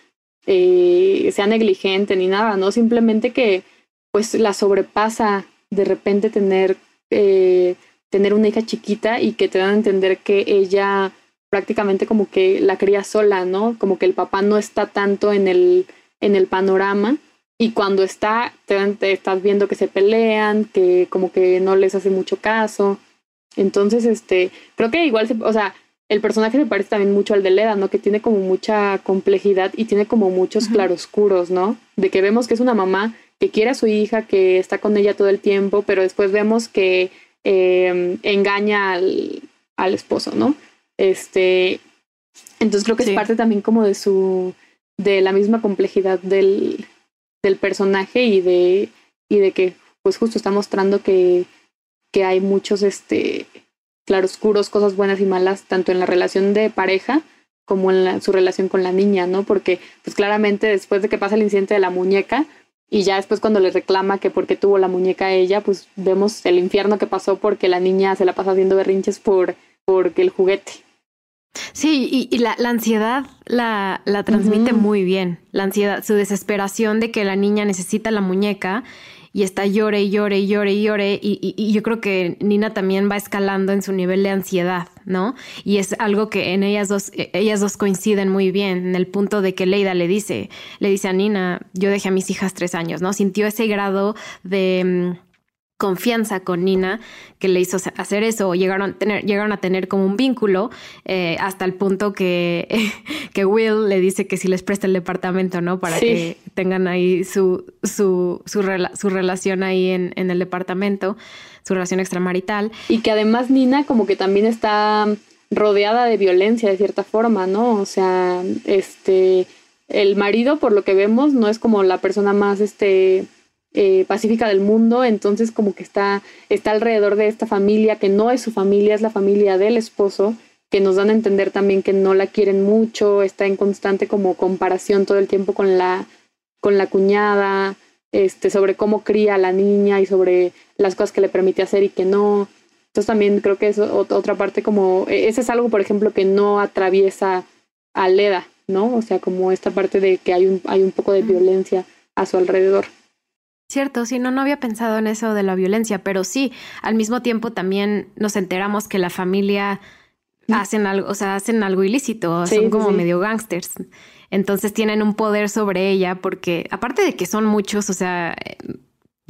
eh, 0.46 1.30
sea 1.32 1.46
negligente 1.46 2.16
ni 2.16 2.26
nada, 2.26 2.56
¿no? 2.56 2.72
Simplemente 2.72 3.32
que 3.32 3.62
pues 4.10 4.34
la 4.34 4.54
sobrepasa 4.54 5.44
de 5.70 5.84
repente 5.84 6.30
tener 6.30 6.78
eh, 7.10 7.76
tener 8.08 8.34
una 8.34 8.48
hija 8.48 8.64
chiquita 8.64 9.20
y 9.20 9.32
que 9.32 9.48
te 9.48 9.58
dan 9.58 9.70
a 9.70 9.74
entender 9.74 10.18
que 10.18 10.44
ella 10.46 11.12
prácticamente 11.50 12.06
como 12.06 12.30
que 12.30 12.60
la 12.60 12.78
cría 12.78 13.04
sola, 13.04 13.44
¿no? 13.44 13.76
Como 13.78 13.98
que 13.98 14.06
el 14.06 14.14
papá 14.14 14.42
no 14.42 14.56
está 14.56 14.86
tanto 14.86 15.32
en 15.32 15.48
el, 15.48 15.86
en 16.20 16.36
el 16.36 16.46
panorama 16.46 17.16
y 17.58 17.72
cuando 17.72 18.02
está, 18.02 18.54
te, 18.64 19.12
estás 19.12 19.42
viendo 19.42 19.68
que 19.68 19.74
se 19.74 19.88
pelean, 19.88 20.64
que 20.64 21.08
como 21.10 21.30
que 21.30 21.60
no 21.60 21.76
les 21.76 21.94
hace 21.94 22.08
mucho 22.08 22.36
caso. 22.36 22.98
Entonces, 23.56 24.06
este, 24.06 24.50
creo 24.76 24.90
que 24.90 25.04
igual, 25.04 25.28
se, 25.28 25.34
o 25.34 25.52
sea, 25.52 25.74
el 26.08 26.20
personaje 26.20 26.56
me 26.56 26.66
parece 26.66 26.88
también 26.90 27.12
mucho 27.12 27.34
al 27.34 27.42
de 27.42 27.50
Leda, 27.50 27.74
¿no? 27.74 27.90
Que 27.90 27.98
tiene 27.98 28.22
como 28.22 28.38
mucha 28.38 28.98
complejidad 28.98 29.72
y 29.76 29.84
tiene 29.84 30.06
como 30.06 30.30
muchos 30.30 30.68
claroscuros, 30.68 31.50
¿no? 31.50 31.76
De 31.96 32.10
que 32.10 32.22
vemos 32.22 32.48
que 32.48 32.54
es 32.54 32.60
una 32.60 32.74
mamá 32.74 33.14
que 33.40 33.50
quiere 33.50 33.70
a 33.70 33.74
su 33.74 33.86
hija, 33.86 34.26
que 34.26 34.58
está 34.58 34.78
con 34.78 34.96
ella 34.96 35.16
todo 35.16 35.28
el 35.28 35.40
tiempo, 35.40 35.82
pero 35.82 36.02
después 36.02 36.30
vemos 36.30 36.68
que 36.68 37.10
eh, 37.42 38.18
engaña 38.22 38.92
al, 38.92 39.42
al, 39.76 39.94
esposo, 39.94 40.32
¿no? 40.34 40.54
Este, 40.98 41.80
entonces 42.60 42.84
creo 42.84 42.96
que 42.96 43.04
es 43.04 43.10
parte 43.10 43.36
también 43.36 43.62
como 43.62 43.82
de 43.82 43.94
su, 43.94 44.54
de 44.98 45.22
la 45.22 45.32
misma 45.32 45.62
complejidad 45.62 46.20
del, 46.20 46.86
del 47.42 47.56
personaje 47.56 48.24
y 48.24 48.42
de, 48.42 48.90
y 49.30 49.38
de 49.38 49.52
que 49.52 49.72
pues 50.02 50.18
justo 50.18 50.36
está 50.36 50.50
mostrando 50.50 51.02
que, 51.02 51.46
que 52.12 52.24
hay 52.24 52.40
muchos 52.40 52.82
este, 52.82 53.46
claroscuros, 54.06 54.68
cosas 54.68 54.96
buenas 54.96 55.20
y 55.20 55.24
malas, 55.24 55.62
tanto 55.62 55.92
en 55.92 56.00
la 56.00 56.06
relación 56.06 56.52
de 56.52 56.68
pareja 56.68 57.22
como 57.64 57.92
en 57.92 58.20
su 58.20 58.32
relación 58.32 58.68
con 58.68 58.82
la 58.82 58.90
niña, 58.90 59.26
¿no? 59.26 59.44
Porque 59.44 59.78
pues 60.02 60.16
claramente 60.16 60.66
después 60.66 61.02
de 61.02 61.08
que 61.08 61.18
pasa 61.18 61.36
el 61.36 61.42
incidente 61.42 61.74
de 61.74 61.80
la 61.80 61.90
muñeca, 61.90 62.46
y 62.90 63.02
ya 63.04 63.16
después 63.16 63.40
cuando 63.40 63.60
le 63.60 63.70
reclama 63.70 64.18
que 64.18 64.30
porque 64.30 64.56
tuvo 64.56 64.76
la 64.76 64.88
muñeca 64.88 65.26
a 65.26 65.32
ella, 65.32 65.60
pues 65.60 65.88
vemos 65.94 66.44
el 66.44 66.58
infierno 66.58 66.98
que 66.98 67.06
pasó 67.06 67.36
porque 67.36 67.68
la 67.68 67.78
niña 67.78 68.16
se 68.16 68.24
la 68.24 68.32
pasa 68.32 68.50
haciendo 68.50 68.76
berrinches 68.76 69.20
por 69.20 69.54
porque 69.84 70.22
el 70.22 70.30
juguete. 70.30 70.72
Sí, 71.72 72.28
y, 72.30 72.38
la, 72.38 72.56
ansiedad 72.64 73.24
la, 73.44 74.02
la 74.04 74.24
transmite 74.24 74.72
muy 74.72 75.04
bien. 75.04 75.40
La 75.50 75.64
ansiedad, 75.64 76.04
su 76.04 76.14
desesperación 76.14 77.00
de 77.00 77.10
que 77.10 77.24
la 77.24 77.36
niña 77.36 77.64
necesita 77.64 78.10
la 78.10 78.20
muñeca 78.20 78.84
y 79.32 79.42
está 79.42 79.64
llore 79.66 80.02
y 80.02 80.10
llore 80.10 80.40
y 80.40 80.46
llore 80.48 80.72
y 80.72 80.82
llore 80.82 81.20
y, 81.22 81.72
yo 81.72 81.82
creo 81.82 82.00
que 82.00 82.36
Nina 82.40 82.74
también 82.74 83.08
va 83.10 83.16
escalando 83.16 83.72
en 83.72 83.82
su 83.82 83.92
nivel 83.92 84.22
de 84.22 84.30
ansiedad, 84.30 84.88
¿no? 85.04 85.34
Y 85.64 85.76
es 85.76 85.94
algo 85.98 86.30
que 86.30 86.52
en 86.52 86.62
ellas 86.62 86.88
dos, 86.88 87.12
ellas 87.14 87.60
dos 87.60 87.76
coinciden 87.76 88.28
muy 88.28 88.50
bien, 88.50 88.88
en 88.88 88.96
el 88.96 89.06
punto 89.06 89.40
de 89.40 89.54
que 89.54 89.66
Leida 89.66 89.94
le 89.94 90.08
dice, 90.08 90.50
le 90.80 90.90
dice 90.90 91.08
a 91.08 91.12
Nina, 91.12 91.60
yo 91.74 91.90
dejé 91.90 92.08
a 92.08 92.12
mis 92.12 92.30
hijas 92.30 92.54
tres 92.54 92.74
años, 92.74 93.02
¿no? 93.02 93.12
Sintió 93.12 93.46
ese 93.46 93.66
grado 93.66 94.16
de 94.42 95.14
mm, 95.16 95.29
confianza 95.80 96.40
con 96.40 96.62
Nina 96.62 97.00
que 97.38 97.48
le 97.48 97.58
hizo 97.58 97.78
hacer 97.96 98.22
eso, 98.22 98.54
llegaron 98.54 98.90
a 98.90 98.92
tener, 98.92 99.24
llegaron 99.24 99.50
a 99.50 99.56
tener 99.56 99.88
como 99.88 100.04
un 100.04 100.18
vínculo 100.18 100.70
eh, 101.06 101.38
hasta 101.40 101.64
el 101.64 101.72
punto 101.72 102.12
que, 102.12 102.68
que 103.32 103.46
Will 103.46 103.88
le 103.88 103.98
dice 103.98 104.26
que 104.26 104.36
si 104.36 104.46
les 104.46 104.62
presta 104.62 104.86
el 104.86 104.92
departamento, 104.92 105.62
¿no? 105.62 105.80
Para 105.80 105.98
que 105.98 106.36
tengan 106.52 106.86
ahí 106.86 107.24
su, 107.24 107.64
su, 107.82 108.42
su, 108.44 108.60
relación 109.08 109.62
ahí 109.62 109.88
en, 109.88 110.12
en, 110.16 110.30
el 110.30 110.38
departamento, 110.38 111.16
su 111.64 111.72
relación 111.72 111.98
extramarital. 111.98 112.70
Y 112.90 112.98
que 112.98 113.10
además 113.10 113.48
Nina 113.48 113.84
como 113.84 114.06
que 114.06 114.16
también 114.16 114.44
está 114.44 115.08
rodeada 115.50 116.04
de 116.04 116.18
violencia 116.18 116.68
de 116.68 116.76
cierta 116.76 117.04
forma, 117.04 117.46
¿no? 117.46 117.76
O 117.76 117.86
sea, 117.86 118.42
este, 118.66 119.46
el 119.88 120.14
marido, 120.14 120.58
por 120.58 120.72
lo 120.72 120.84
que 120.84 120.92
vemos, 120.92 121.32
no 121.32 121.48
es 121.48 121.58
como 121.58 121.82
la 121.82 121.98
persona 121.98 122.34
más, 122.34 122.60
este, 122.60 123.24
eh, 123.72 124.04
pacífica 124.06 124.48
del 124.48 124.60
mundo, 124.60 125.04
entonces 125.04 125.52
como 125.52 125.74
que 125.74 125.82
está, 125.82 126.22
está 126.48 126.72
alrededor 126.72 127.16
de 127.16 127.28
esta 127.28 127.46
familia 127.46 127.96
que 127.96 128.08
no 128.08 128.30
es 128.30 128.42
su 128.42 128.50
familia, 128.50 128.94
es 128.94 129.00
la 129.00 129.10
familia 129.10 129.58
del 129.58 129.76
esposo, 129.76 130.34
que 130.70 130.80
nos 130.80 130.96
dan 130.96 131.10
a 131.10 131.12
entender 131.12 131.50
también 131.50 131.82
que 131.82 131.92
no 131.92 132.14
la 132.14 132.26
quieren 132.26 132.62
mucho, 132.62 133.22
está 133.22 133.46
en 133.46 133.56
constante 133.56 134.08
como 134.08 134.34
comparación 134.34 135.06
todo 135.06 135.18
el 135.18 135.28
tiempo 135.28 135.52
con 135.52 135.78
la, 135.78 136.06
con 136.60 136.78
la 136.78 136.88
cuñada, 136.88 137.76
este, 138.12 138.50
sobre 138.50 138.74
cómo 138.74 139.04
cría 139.04 139.36
a 139.36 139.38
la 139.38 139.52
niña 139.52 140.00
y 140.00 140.06
sobre 140.06 140.52
las 140.76 140.94
cosas 140.94 141.12
que 141.12 141.20
le 141.20 141.28
permite 141.28 141.62
hacer 141.62 141.82
y 141.82 141.88
que 141.88 142.04
no. 142.04 142.48
Entonces 142.88 143.06
también 143.06 143.40
creo 143.40 143.56
que 143.56 143.68
es 143.68 143.78
otra 143.78 144.34
parte 144.34 144.62
como, 144.62 145.06
e, 145.08 145.28
ese 145.28 145.42
es 145.42 145.50
algo, 145.50 145.68
por 145.68 145.80
ejemplo, 145.80 146.12
que 146.12 146.24
no 146.24 146.60
atraviesa 146.60 147.44
a 147.94 148.08
Leda, 148.08 148.48
¿no? 148.66 148.94
O 148.96 149.02
sea, 149.02 149.20
como 149.20 149.52
esta 149.52 149.70
parte 149.70 150.00
de 150.00 150.18
que 150.18 150.32
hay 150.32 150.46
un, 150.46 150.60
hay 150.66 150.82
un 150.82 150.90
poco 150.90 151.12
de 151.12 151.22
violencia 151.22 151.84
a 152.16 152.26
su 152.26 152.36
alrededor. 152.36 152.86
Cierto, 153.70 154.04
sí, 154.04 154.18
no, 154.18 154.32
no 154.32 154.40
había 154.40 154.58
pensado 154.58 154.98
en 154.98 155.06
eso 155.06 155.32
de 155.32 155.44
la 155.44 155.54
violencia, 155.54 156.02
pero 156.02 156.24
sí, 156.24 156.50
al 156.82 156.96
mismo 156.96 157.22
tiempo 157.22 157.52
también 157.52 158.08
nos 158.16 158.34
enteramos 158.34 158.88
que 158.88 158.98
la 158.98 159.10
familia 159.10 159.80
mm. 160.48 160.54
hacen 160.54 160.86
algo, 160.88 161.08
o 161.08 161.14
sea, 161.14 161.36
hacen 161.36 161.62
algo 161.62 161.84
ilícito, 161.84 162.48
son 162.48 162.68
como 162.68 162.90
medio 162.90 163.20
gangsters. 163.20 163.70
Entonces 164.30 164.74
tienen 164.74 165.02
un 165.02 165.14
poder 165.14 165.48
sobre 165.48 165.88
ella 165.88 166.16
porque, 166.16 166.66
aparte 166.72 167.02
de 167.02 167.14
que 167.14 167.26
son 167.26 167.44
muchos, 167.44 167.88
o 167.90 167.92
sea, 167.92 168.36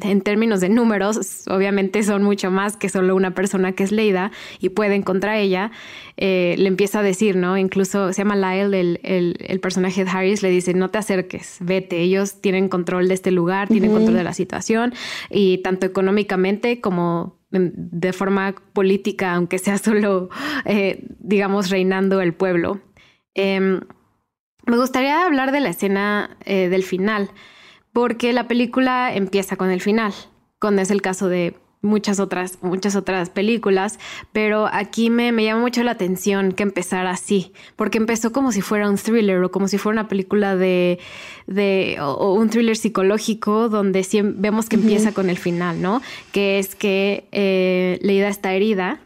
en 0.02 0.20
términos 0.20 0.60
de 0.60 0.68
números, 0.68 1.44
obviamente 1.48 2.02
son 2.02 2.22
mucho 2.22 2.50
más 2.50 2.76
que 2.76 2.88
solo 2.88 3.14
una 3.16 3.34
persona 3.34 3.72
que 3.72 3.84
es 3.84 3.92
Leida 3.92 4.30
y 4.58 4.70
pueden 4.70 5.02
contra 5.02 5.38
ella, 5.38 5.70
eh, 6.16 6.54
le 6.58 6.68
empieza 6.68 7.00
a 7.00 7.02
decir, 7.02 7.36
¿no? 7.36 7.56
Incluso 7.56 8.12
se 8.12 8.22
llama 8.22 8.36
Lyle, 8.36 8.78
el, 9.02 9.36
el, 9.40 9.60
personaje 9.60 10.04
de 10.04 10.10
Harris, 10.10 10.42
le 10.42 10.50
dice, 10.50 10.74
no 10.74 10.90
te 10.90 10.98
acerques, 10.98 11.58
vete, 11.60 12.00
ellos 12.00 12.40
tienen 12.40 12.68
control 12.68 13.08
de 13.08 13.14
este 13.14 13.30
lugar, 13.30 13.68
tienen 13.68 13.92
control 13.92 14.16
de 14.16 14.24
la 14.24 14.34
situación 14.34 14.92
y 15.30 15.58
tanto 15.58 15.86
económicamente 15.86 16.80
como 16.80 17.40
de 17.50 18.12
forma 18.12 18.54
política, 18.72 19.34
aunque 19.34 19.58
sea 19.58 19.78
solo, 19.78 20.28
eh, 20.64 21.04
digamos, 21.18 21.70
reinando 21.70 22.20
el 22.20 22.32
pueblo. 22.32 22.80
Em, 23.34 23.80
me 24.66 24.76
gustaría 24.76 25.24
hablar 25.24 25.52
de 25.52 25.60
la 25.60 25.70
escena 25.70 26.36
eh, 26.44 26.68
del 26.68 26.82
final 26.82 27.30
porque 27.92 28.32
la 28.32 28.48
película 28.48 29.14
empieza 29.14 29.56
con 29.56 29.70
el 29.70 29.80
final, 29.80 30.12
cuando 30.58 30.82
es 30.82 30.90
el 30.90 31.02
caso 31.02 31.28
de 31.28 31.54
muchas 31.82 32.20
otras, 32.20 32.58
muchas 32.62 32.94
otras 32.94 33.30
películas, 33.30 33.98
pero 34.32 34.68
aquí 34.70 35.08
me, 35.10 35.32
me 35.32 35.44
llama 35.44 35.62
mucho 35.62 35.82
la 35.82 35.92
atención 35.92 36.52
que 36.52 36.62
empezara 36.62 37.10
así, 37.10 37.52
porque 37.76 37.98
empezó 37.98 38.32
como 38.32 38.52
si 38.52 38.60
fuera 38.60 38.88
un 38.88 38.96
thriller 38.96 39.42
o 39.42 39.50
como 39.50 39.68
si 39.68 39.78
fuera 39.78 40.00
una 40.00 40.08
película 40.08 40.56
de, 40.56 40.98
de 41.46 41.96
o, 42.00 42.34
un 42.34 42.50
thriller 42.50 42.76
psicológico 42.76 43.68
donde 43.68 44.06
vemos 44.36 44.68
que 44.68 44.76
empieza 44.76 45.12
con 45.12 45.30
el 45.30 45.38
final, 45.38 45.80
¿no? 45.80 46.02
Que 46.32 46.58
es 46.58 46.74
que 46.74 47.28
eh, 47.32 47.98
Leida 48.02 48.28
está 48.28 48.52
herida, 48.52 49.00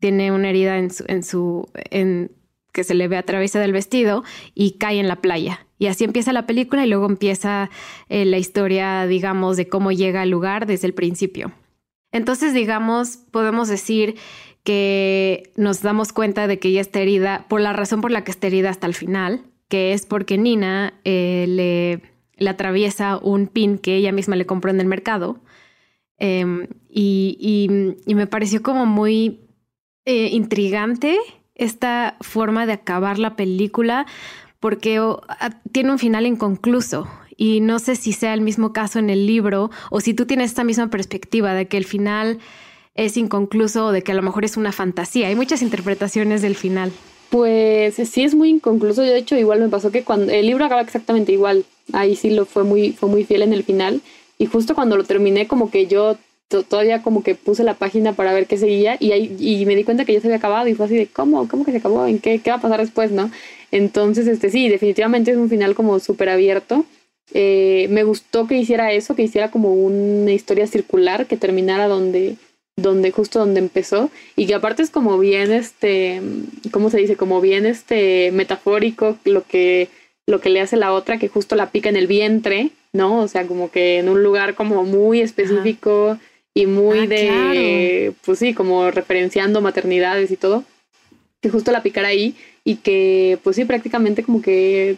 tiene 0.00 0.32
una 0.32 0.50
herida 0.50 0.78
en 0.78 0.90
su, 0.90 1.04
en 1.08 1.22
su, 1.22 1.68
en, 1.90 2.30
que 2.76 2.84
se 2.84 2.92
le 2.92 3.08
ve 3.08 3.16
a 3.16 3.22
través 3.22 3.54
del 3.54 3.72
vestido 3.72 4.22
y 4.54 4.72
cae 4.72 5.00
en 5.00 5.08
la 5.08 5.16
playa. 5.16 5.66
Y 5.78 5.86
así 5.86 6.04
empieza 6.04 6.34
la 6.34 6.46
película 6.46 6.84
y 6.84 6.88
luego 6.90 7.06
empieza 7.06 7.70
eh, 8.10 8.26
la 8.26 8.36
historia, 8.36 9.06
digamos, 9.06 9.56
de 9.56 9.66
cómo 9.66 9.92
llega 9.92 10.20
al 10.20 10.28
lugar 10.28 10.66
desde 10.66 10.86
el 10.86 10.92
principio. 10.92 11.52
Entonces, 12.12 12.52
digamos, 12.52 13.16
podemos 13.30 13.68
decir 13.68 14.16
que 14.62 15.54
nos 15.56 15.80
damos 15.80 16.12
cuenta 16.12 16.46
de 16.46 16.58
que 16.58 16.68
ella 16.68 16.82
está 16.82 17.00
herida 17.00 17.46
por 17.48 17.62
la 17.62 17.72
razón 17.72 18.02
por 18.02 18.10
la 18.10 18.24
que 18.24 18.30
está 18.30 18.46
herida 18.46 18.68
hasta 18.68 18.86
el 18.86 18.94
final, 18.94 19.40
que 19.68 19.94
es 19.94 20.04
porque 20.04 20.36
Nina 20.36 20.92
eh, 21.04 21.46
le, 21.48 22.02
le, 22.36 22.50
atraviesa 22.50 23.16
un 23.16 23.46
pin 23.46 23.78
que 23.78 23.96
ella 23.96 24.12
misma 24.12 24.36
le 24.36 24.44
compró 24.44 24.70
en 24.70 24.80
el 24.80 24.86
mercado. 24.86 25.40
Em, 26.18 26.66
y, 26.90 27.96
y, 28.06 28.14
me 28.14 28.26
pareció 28.26 28.62
como 28.62 28.84
muy 28.84 29.40
eh, 30.04 30.28
intrigante 30.32 31.16
esta 31.56 32.16
forma 32.20 32.66
de 32.66 32.74
acabar 32.74 33.18
la 33.18 33.34
película 33.36 34.06
porque 34.60 35.00
tiene 35.72 35.92
un 35.92 35.98
final 35.98 36.26
inconcluso 36.26 37.08
y 37.36 37.60
no 37.60 37.78
sé 37.78 37.96
si 37.96 38.12
sea 38.12 38.34
el 38.34 38.40
mismo 38.40 38.72
caso 38.72 38.98
en 38.98 39.10
el 39.10 39.26
libro 39.26 39.70
o 39.90 40.00
si 40.00 40.14
tú 40.14 40.26
tienes 40.26 40.50
esta 40.50 40.64
misma 40.64 40.88
perspectiva 40.88 41.54
de 41.54 41.66
que 41.66 41.76
el 41.76 41.84
final 41.84 42.38
es 42.94 43.16
inconcluso 43.16 43.86
o 43.86 43.92
de 43.92 44.02
que 44.02 44.12
a 44.12 44.14
lo 44.14 44.22
mejor 44.22 44.44
es 44.44 44.56
una 44.56 44.72
fantasía. 44.72 45.28
Hay 45.28 45.34
muchas 45.34 45.62
interpretaciones 45.62 46.40
del 46.40 46.56
final. 46.56 46.92
Pues 47.28 47.96
sí 47.96 48.22
es 48.24 48.34
muy 48.34 48.48
inconcluso. 48.48 49.02
De 49.02 49.18
hecho, 49.18 49.36
igual 49.36 49.60
me 49.60 49.68
pasó 49.68 49.90
que 49.90 50.02
cuando 50.02 50.32
el 50.32 50.46
libro 50.46 50.64
acaba 50.64 50.80
exactamente 50.80 51.32
igual. 51.32 51.64
Ahí 51.92 52.16
sí 52.16 52.30
lo 52.30 52.46
fue 52.46 52.64
muy, 52.64 52.92
fue 52.92 53.08
muy 53.08 53.24
fiel 53.24 53.42
en 53.42 53.52
el 53.52 53.64
final. 53.64 54.00
Y 54.38 54.46
justo 54.46 54.74
cuando 54.74 54.96
lo 54.96 55.04
terminé, 55.04 55.46
como 55.46 55.70
que 55.70 55.86
yo 55.86 56.16
todavía 56.48 57.02
como 57.02 57.22
que 57.22 57.34
puse 57.34 57.64
la 57.64 57.74
página 57.74 58.12
para 58.12 58.32
ver 58.32 58.46
qué 58.46 58.56
seguía 58.56 58.96
y, 59.00 59.12
ahí, 59.12 59.36
y 59.38 59.66
me 59.66 59.74
di 59.74 59.84
cuenta 59.84 60.04
que 60.04 60.12
ya 60.12 60.20
se 60.20 60.28
había 60.28 60.38
acabado 60.38 60.68
y 60.68 60.74
fue 60.74 60.86
así 60.86 60.96
de 60.96 61.06
cómo, 61.06 61.48
cómo 61.48 61.64
que 61.64 61.72
se 61.72 61.78
acabó, 61.78 62.06
en 62.06 62.18
qué, 62.18 62.40
qué 62.40 62.50
va 62.50 62.56
a 62.56 62.60
pasar 62.60 62.80
después, 62.80 63.10
¿no? 63.10 63.30
Entonces, 63.72 64.26
este 64.26 64.50
sí, 64.50 64.68
definitivamente 64.68 65.32
es 65.32 65.36
un 65.36 65.48
final 65.48 65.74
como 65.74 65.98
súper 65.98 66.28
abierto. 66.28 66.84
Eh, 67.32 67.88
me 67.90 68.04
gustó 68.04 68.46
que 68.46 68.56
hiciera 68.56 68.92
eso, 68.92 69.16
que 69.16 69.22
hiciera 69.22 69.50
como 69.50 69.74
una 69.74 70.32
historia 70.32 70.66
circular, 70.66 71.26
que 71.26 71.36
terminara 71.36 71.88
donde, 71.88 72.36
donde, 72.76 73.10
justo 73.10 73.40
donde 73.40 73.60
empezó, 73.60 74.10
y 74.36 74.46
que 74.46 74.54
aparte 74.54 74.82
es 74.82 74.90
como 74.90 75.18
bien, 75.18 75.52
este, 75.52 76.22
¿cómo 76.70 76.90
se 76.90 76.98
dice? 76.98 77.16
Como 77.16 77.40
bien, 77.40 77.66
este, 77.66 78.30
metafórico 78.32 79.18
lo 79.24 79.44
que, 79.44 79.88
lo 80.26 80.40
que 80.40 80.50
le 80.50 80.60
hace 80.60 80.76
la 80.76 80.92
otra, 80.92 81.18
que 81.18 81.28
justo 81.28 81.56
la 81.56 81.70
pica 81.70 81.88
en 81.88 81.96
el 81.96 82.06
vientre, 82.06 82.70
¿no? 82.92 83.20
O 83.20 83.28
sea, 83.28 83.46
como 83.46 83.70
que 83.70 83.98
en 83.98 84.08
un 84.08 84.22
lugar 84.22 84.54
como 84.54 84.84
muy 84.84 85.20
específico 85.20 86.18
y 86.56 86.64
muy 86.64 87.00
ah, 87.00 87.06
de, 87.06 88.14
pues 88.24 88.38
sí, 88.38 88.54
como 88.54 88.90
referenciando 88.90 89.60
maternidades 89.60 90.30
y 90.30 90.38
todo, 90.38 90.64
que 91.42 91.50
justo 91.50 91.70
la 91.70 91.82
picara 91.82 92.08
ahí 92.08 92.34
y 92.64 92.76
que 92.76 93.38
pues 93.44 93.56
sí, 93.56 93.66
prácticamente 93.66 94.22
como 94.22 94.40
que 94.40 94.96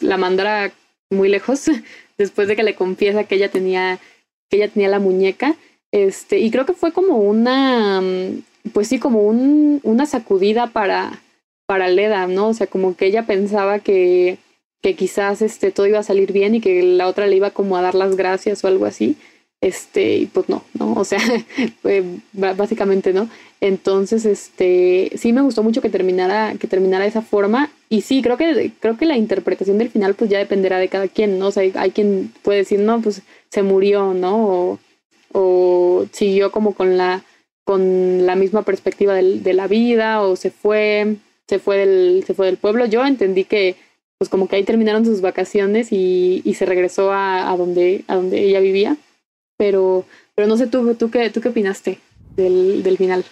la 0.00 0.16
mandara 0.18 0.72
muy 1.10 1.28
lejos 1.28 1.64
después 2.16 2.46
de 2.46 2.54
que 2.54 2.62
le 2.62 2.76
confiesa 2.76 3.24
que 3.24 3.34
ella 3.34 3.50
tenía, 3.50 3.98
que 4.48 4.58
ella 4.58 4.68
tenía 4.68 4.88
la 4.88 5.00
muñeca. 5.00 5.56
Este, 5.90 6.38
y 6.38 6.48
creo 6.52 6.64
que 6.64 6.74
fue 6.74 6.92
como 6.92 7.16
una, 7.16 8.00
pues 8.72 8.86
sí, 8.86 9.00
como 9.00 9.24
un, 9.24 9.80
una 9.82 10.06
sacudida 10.06 10.68
para, 10.68 11.20
para 11.66 11.88
Leda, 11.88 12.28
¿no? 12.28 12.50
O 12.50 12.54
sea, 12.54 12.68
como 12.68 12.94
que 12.94 13.06
ella 13.06 13.26
pensaba 13.26 13.80
que, 13.80 14.38
que 14.80 14.94
quizás 14.94 15.42
este, 15.42 15.72
todo 15.72 15.88
iba 15.88 15.98
a 15.98 16.04
salir 16.04 16.32
bien 16.32 16.54
y 16.54 16.60
que 16.60 16.84
la 16.84 17.08
otra 17.08 17.26
le 17.26 17.34
iba 17.34 17.50
como 17.50 17.76
a 17.76 17.82
dar 17.82 17.96
las 17.96 18.14
gracias 18.14 18.62
o 18.62 18.68
algo 18.68 18.86
así. 18.86 19.16
Este, 19.62 20.16
y 20.16 20.26
pues 20.26 20.48
no, 20.48 20.64
¿no? 20.78 20.94
O 20.94 21.04
sea, 21.04 21.20
básicamente 22.32 23.12
no. 23.12 23.28
Entonces, 23.60 24.24
este, 24.24 25.12
sí 25.16 25.34
me 25.34 25.42
gustó 25.42 25.62
mucho 25.62 25.82
que 25.82 25.90
terminara, 25.90 26.54
que 26.58 26.66
terminara 26.66 27.04
de 27.04 27.10
esa 27.10 27.20
forma. 27.20 27.70
Y 27.90 28.00
sí, 28.02 28.22
creo 28.22 28.38
que, 28.38 28.72
creo 28.80 28.96
que 28.96 29.04
la 29.04 29.18
interpretación 29.18 29.76
del 29.76 29.90
final, 29.90 30.14
pues 30.14 30.30
ya 30.30 30.38
dependerá 30.38 30.78
de 30.78 30.88
cada 30.88 31.08
quien, 31.08 31.38
¿no? 31.38 31.48
O 31.48 31.50
sea, 31.50 31.62
hay, 31.74 31.90
quien 31.90 32.32
puede 32.42 32.60
decir, 32.60 32.80
no, 32.80 33.02
pues 33.02 33.22
se 33.50 33.62
murió, 33.62 34.14
¿no? 34.14 34.46
O, 34.48 34.78
o 35.32 36.06
siguió 36.12 36.52
como 36.52 36.74
con 36.74 36.96
la, 36.96 37.22
con 37.64 38.26
la 38.26 38.36
misma 38.36 38.62
perspectiva 38.62 39.14
del, 39.14 39.42
de 39.42 39.52
la 39.54 39.68
vida, 39.68 40.22
o 40.22 40.36
se 40.36 40.50
fue, 40.50 41.16
se 41.48 41.58
fue 41.58 41.76
del, 41.78 42.24
se 42.26 42.32
fue 42.34 42.46
del 42.46 42.56
pueblo. 42.56 42.86
Yo 42.86 43.04
entendí 43.04 43.44
que, 43.44 43.76
pues 44.16 44.30
como 44.30 44.48
que 44.48 44.56
ahí 44.56 44.64
terminaron 44.64 45.04
sus 45.04 45.20
vacaciones 45.20 45.92
y, 45.92 46.40
y 46.44 46.54
se 46.54 46.64
regresó 46.66 47.12
a, 47.12 47.50
a, 47.50 47.56
donde, 47.58 48.04
a 48.08 48.14
donde 48.16 48.42
ella 48.42 48.60
vivía 48.60 48.96
pero, 49.60 50.06
pero 50.34 50.48
no 50.48 50.56
sé 50.56 50.68
tú, 50.68 50.94
tú 50.94 51.10
qué, 51.10 51.28
tú 51.28 51.42
qué 51.42 51.50
opinaste 51.50 51.98
del, 52.34 52.82
del 52.82 52.96
final. 52.96 53.26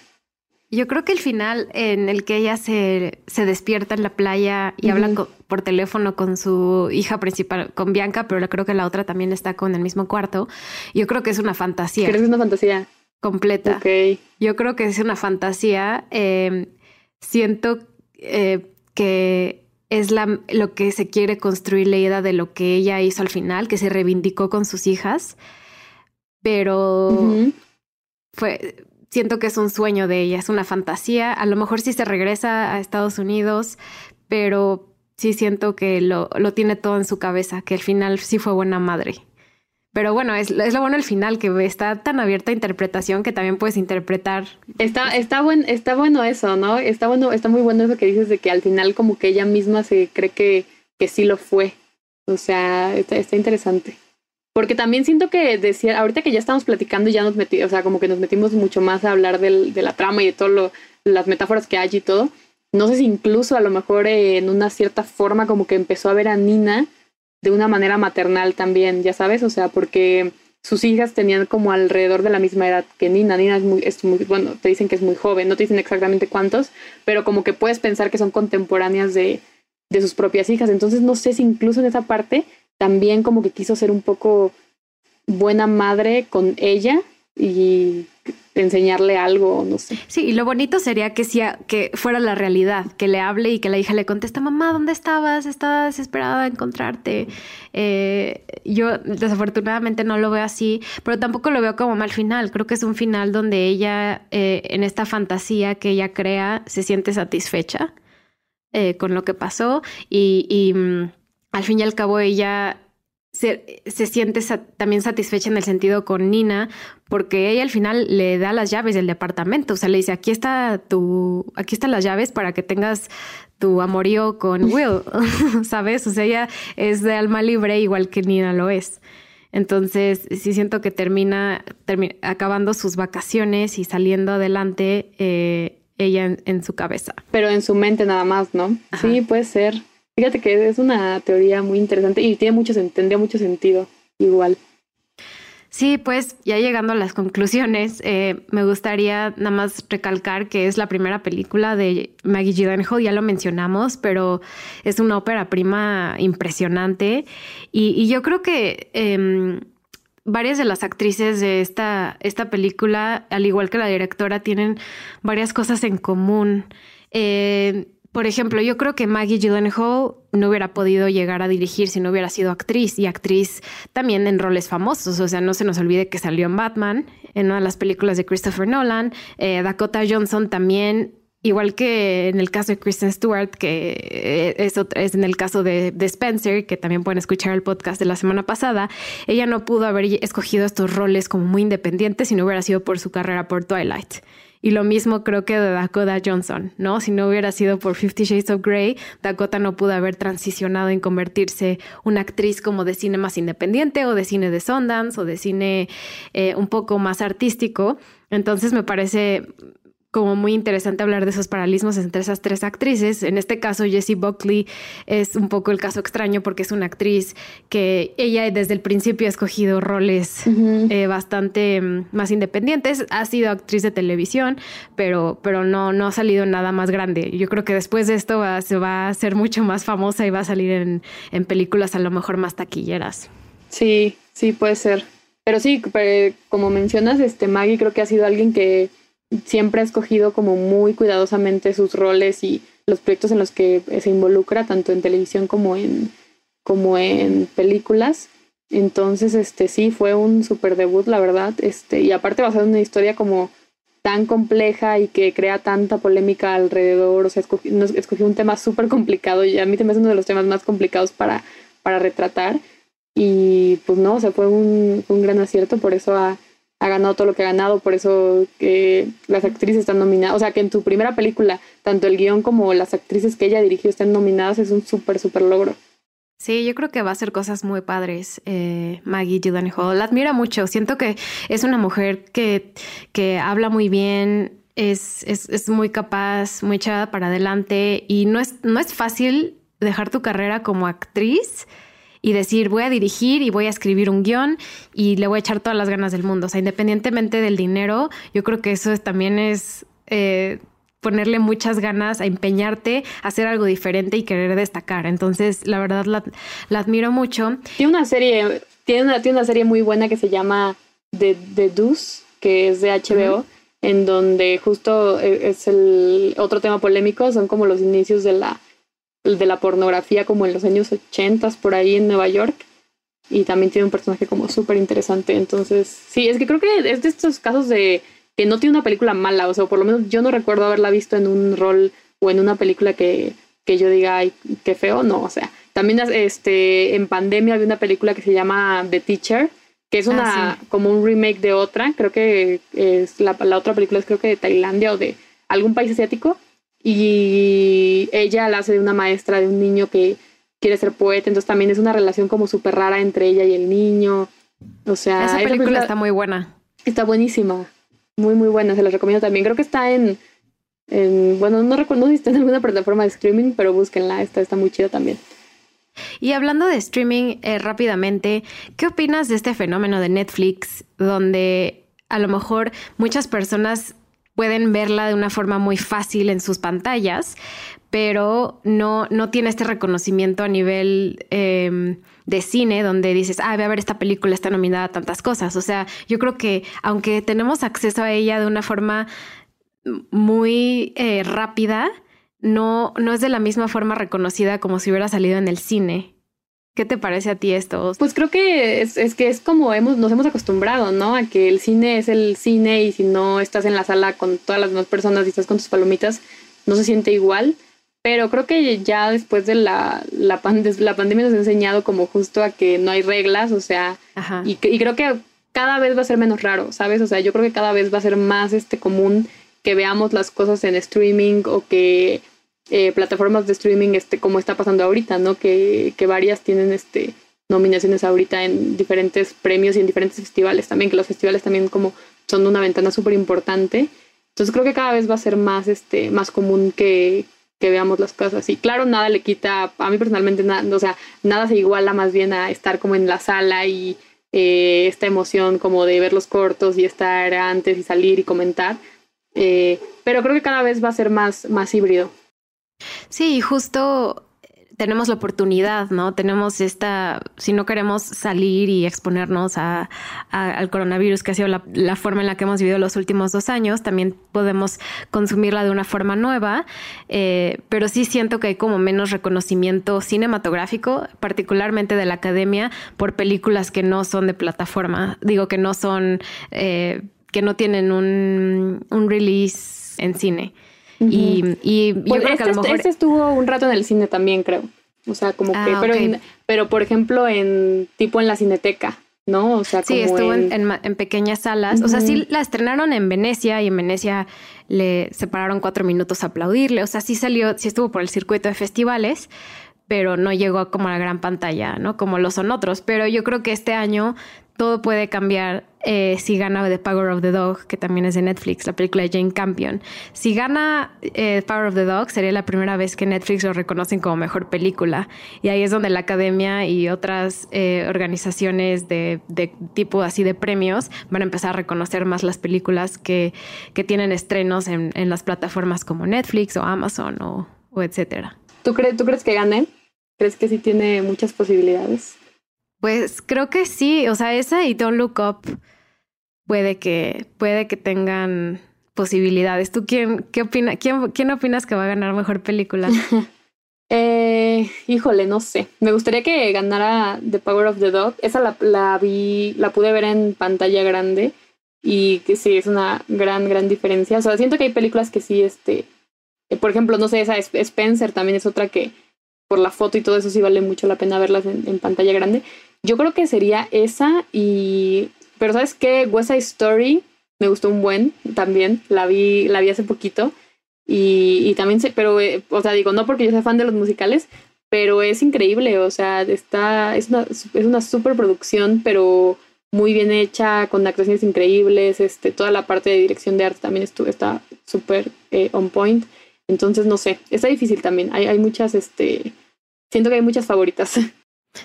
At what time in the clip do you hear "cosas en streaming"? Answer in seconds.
420.31-421.43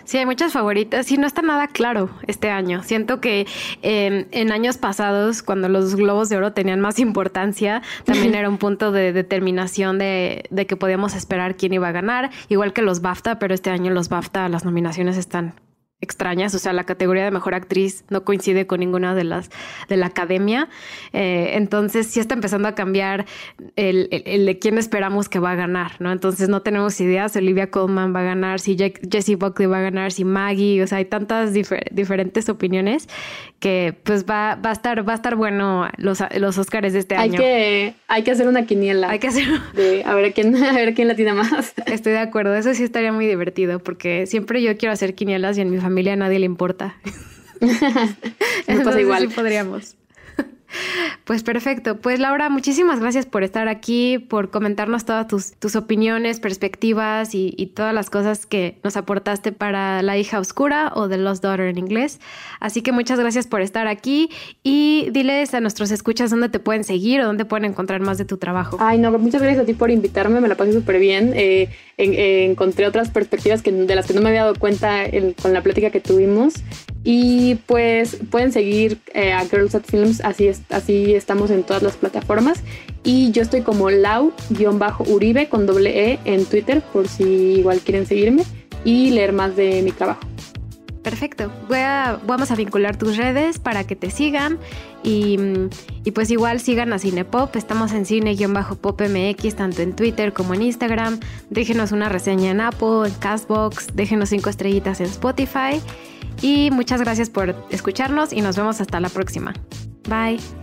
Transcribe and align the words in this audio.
Sí, 0.06 0.18
hay 0.18 0.26
muchas 0.26 0.54
favoritas 0.54 1.12
y 1.12 1.18
no 1.18 1.28
está 1.28 1.42
nada 1.42 1.68
claro 1.68 2.10
este 2.26 2.50
año. 2.50 2.82
Siento 2.84 3.22
que 3.22 3.46
em, 3.82 4.26
en 4.32 4.52
años 4.52 4.78
pasados, 4.78 5.44
cuando 5.44 5.70
los 5.70 5.96
globos 5.96 6.30
de 6.30 6.38
oro 6.38 6.54
tenían 6.54 6.82
más 6.82 7.00
importancia, 7.00 7.84
también 8.06 8.34
era 8.36 8.50
un 8.50 8.58
punto 8.58 8.92
de 8.92 9.14
determinación 9.14 10.00
de, 10.00 10.46
de 10.50 10.66
que 10.66 10.78
podíamos 10.78 11.16
esperar 11.16 11.58
quién 11.58 11.74
iba 11.74 11.90
a 11.90 11.92
ganar, 11.92 12.32
igual 12.50 12.74
que 12.74 12.82
los 12.82 13.02
BAFTA, 13.02 13.40
pero 13.40 13.54
este 13.54 13.70
año 13.70 13.92
los 13.92 14.10
BAFTA, 14.10 14.50
las 14.50 14.66
nominaciones 14.66 15.18
están 15.18 15.54
extrañas, 16.04 16.54
o 16.56 16.60
sea, 16.60 16.74
la 16.74 16.84
categoría 16.84 17.24
de 17.24 17.32
mejor 17.32 17.56
actriz 17.56 18.04
no 18.10 18.24
coincide 18.24 18.68
con 18.68 18.80
ninguna 18.80 19.16
de 19.16 19.24
las 19.24 19.50
de 19.90 19.98
la 19.98 20.08
academia, 20.08 20.70
eh, 21.14 21.52
entonces 21.54 22.08
sí 22.08 22.20
está 22.20 22.36
empezando 22.36 22.68
a 22.68 22.76
cambiar 22.76 23.26
el, 23.76 24.10
de 24.10 24.60
quién 24.60 24.78
esperamos 24.78 25.30
que 25.30 25.40
va 25.40 25.52
a 25.52 25.56
ganar, 25.56 25.94
¿no? 26.00 26.12
Entonces 26.12 26.50
no 26.50 26.62
tenemos 26.62 27.00
ideas, 27.02 27.36
Olivia 27.36 27.70
Colman 27.72 28.16
va 28.16 28.22
a 28.22 28.24
ganar, 28.24 28.60
si 28.60 28.78
Jessie 28.78 29.36
Buckley 29.36 29.68
va 29.68 29.80
a 29.80 29.82
ganar, 29.82 30.12
si 30.12 30.26
Maggie, 30.26 30.82
o 30.84 30.88
sea, 30.88 31.00
hay 31.00 31.06
tantas 31.06 31.54
diferentes 31.54 32.50
opiniones 32.50 33.08
que 33.64 33.96
pues 34.04 34.26
va, 34.26 34.56
va, 34.56 34.72
a 34.72 34.74
estar 34.74 35.08
va 35.08 35.14
a 35.14 35.16
estar 35.16 35.38
bueno 35.38 35.88
los, 35.96 36.22
los 36.36 36.58
Oscars 36.58 36.92
de 36.92 37.00
este 37.00 37.16
hay 37.16 37.30
año. 37.30 37.40
Que, 37.40 37.94
hay 38.10 38.24
que 38.24 38.32
hacer 38.32 38.48
una 38.48 38.66
quiniela. 38.66 39.10
Hay 39.10 39.20
que 39.20 39.28
hacer 39.28 39.48
de 39.74 40.04
a 40.04 40.14
ver 40.16 40.34
quién 40.34 40.54
a 40.64 40.74
ver 40.74 40.94
quién 40.94 41.08
la 41.08 41.16
tiene 41.16 41.32
más. 41.32 41.74
Estoy 41.86 42.12
de 42.12 42.20
acuerdo, 42.20 42.54
eso 42.56 42.74
sí 42.74 42.84
estaría 42.84 43.14
muy 43.14 43.26
divertido 43.26 43.80
porque 43.80 44.26
siempre 44.26 44.62
yo 44.62 44.78
quiero 44.78 44.92
hacer 44.92 45.16
quinielas 45.16 45.58
y 45.58 45.62
en 45.62 45.72
mi 45.72 45.78
familia 45.78 45.93
familia 45.94 46.14
a 46.14 46.16
nadie 46.16 46.40
le 46.40 46.48
importa. 46.48 46.96
Entonces, 48.68 49.02
igual. 49.02 49.30
Sí 49.30 49.36
podríamos. 49.36 49.96
Pues 51.26 51.44
perfecto. 51.44 51.98
Pues 51.98 52.20
Laura, 52.20 52.50
muchísimas 52.50 53.00
gracias 53.00 53.26
por 53.26 53.44
estar 53.44 53.68
aquí, 53.68 54.20
por 54.20 54.50
comentarnos 54.52 55.06
todas 55.06 55.28
tus, 55.28 55.76
opiniones, 55.76 56.40
perspectivas 56.40 57.34
y, 57.34 57.72
todas 57.74 57.94
las 57.94 58.10
cosas 58.10 58.46
que 58.46 58.78
nos 58.84 58.98
aportaste 58.98 59.52
para 59.52 60.02
La 60.04 60.18
hija 60.18 60.40
oscura 60.40 60.92
o 60.96 61.08
The 61.08 61.18
Lost 61.18 61.44
Daughter 61.44 61.68
en 61.68 61.78
inglés. 61.78 62.20
Así 62.60 62.82
que 62.82 62.92
muchas 62.92 63.20
gracias 63.20 63.48
por 63.48 63.62
estar 63.62 63.88
aquí 63.88 64.30
y 64.64 65.10
diles 65.12 65.54
a 65.54 65.62
nuestros 65.62 65.92
escuchas 65.92 66.30
dónde 66.30 66.50
te 66.50 66.60
pueden 66.60 66.84
seguir 66.84 67.22
o 67.22 67.26
dónde 67.26 67.46
pueden 67.46 67.66
encontrar 67.66 68.02
más 68.02 68.18
de 68.18 68.26
tu 68.26 68.38
trabajo. 68.38 68.78
Ay, 68.80 68.98
no, 68.98 69.12
muchas 69.18 69.42
gracias 69.42 69.64
a 69.64 69.66
ti 69.66 69.74
por 69.74 69.90
invitarme, 69.92 70.42
me 70.42 70.48
la 70.48 70.56
pasé 70.56 70.74
súper 70.74 71.00
bien. 71.00 71.34
Eh, 71.36 71.70
encontré 71.98 72.86
otras 72.88 73.10
perspectivas 73.10 73.62
que, 73.62 73.72
de 73.72 73.96
las 73.96 74.08
que 74.08 74.14
no 74.14 74.22
me 74.22 74.30
había 74.30 74.44
dado 74.44 74.56
cuenta 74.56 75.06
con 75.42 75.54
la 75.54 75.62
plática 75.62 75.90
que 75.90 76.00
tuvimos. 76.00 76.56
Y 77.04 77.56
pues 77.68 78.18
pueden 78.32 78.52
seguir 78.52 79.00
eh, 79.14 79.34
a 79.34 79.46
Girls 79.46 79.76
at 79.76 79.84
Films, 79.84 80.22
así, 80.22 80.48
es, 80.48 80.62
así 80.70 81.14
estamos 81.16 81.52
en 81.52 81.64
todas 81.64 81.84
las 81.84 81.98
plataformas. 81.98 82.62
Y 83.04 83.32
yo 83.32 83.42
estoy 83.42 83.62
como 83.62 83.90
Lau-Uribe 83.90 85.50
con 85.50 85.66
doble 85.66 86.12
E 86.12 86.20
en 86.24 86.46
Twitter 86.46 86.82
por 86.94 87.08
si 87.08 87.24
igual 87.24 87.80
quieren 87.82 88.06
seguirme 88.06 88.44
y 88.86 89.12
leer 89.12 89.34
más 89.34 89.56
de 89.56 89.82
mi 89.82 89.92
trabajo. 89.92 90.22
Perfecto. 91.04 91.52
Voy 91.68 91.80
a, 91.80 92.18
vamos 92.26 92.50
a 92.52 92.56
vincular 92.56 92.96
tus 92.96 93.18
redes 93.18 93.60
para 93.60 93.84
que 93.84 93.96
te 93.96 94.10
sigan 94.10 94.58
y, 95.04 95.38
pues 96.16 96.32
igual 96.32 96.62
sigan 96.62 96.94
a 96.94 97.00
Cinepop. 97.00 97.54
Estamos 97.58 97.92
en 97.92 98.06
cine-popmx 98.06 99.56
tanto 99.56 99.82
en 99.82 99.96
Twitter 99.96 100.32
como 100.32 100.54
en 100.54 100.62
Instagram. 100.62 101.20
Déjenos 101.50 101.92
una 101.92 102.08
reseña 102.08 102.52
en 102.52 102.62
Apple, 102.62 103.08
en 103.08 103.14
Castbox, 103.16 103.88
déjenos 103.94 104.30
cinco 104.30 104.50
estrellitas 104.50 105.02
en 105.02 105.08
Spotify. 105.08 105.82
Y 106.42 106.72
muchas 106.72 107.02
gracias 107.02 107.30
por 107.30 107.54
escucharnos 107.70 108.32
y 108.32 108.42
nos 108.42 108.56
vemos 108.56 108.80
hasta 108.80 109.02
la 109.02 109.10
próxima. 109.10 109.54
Bye. 110.08 110.63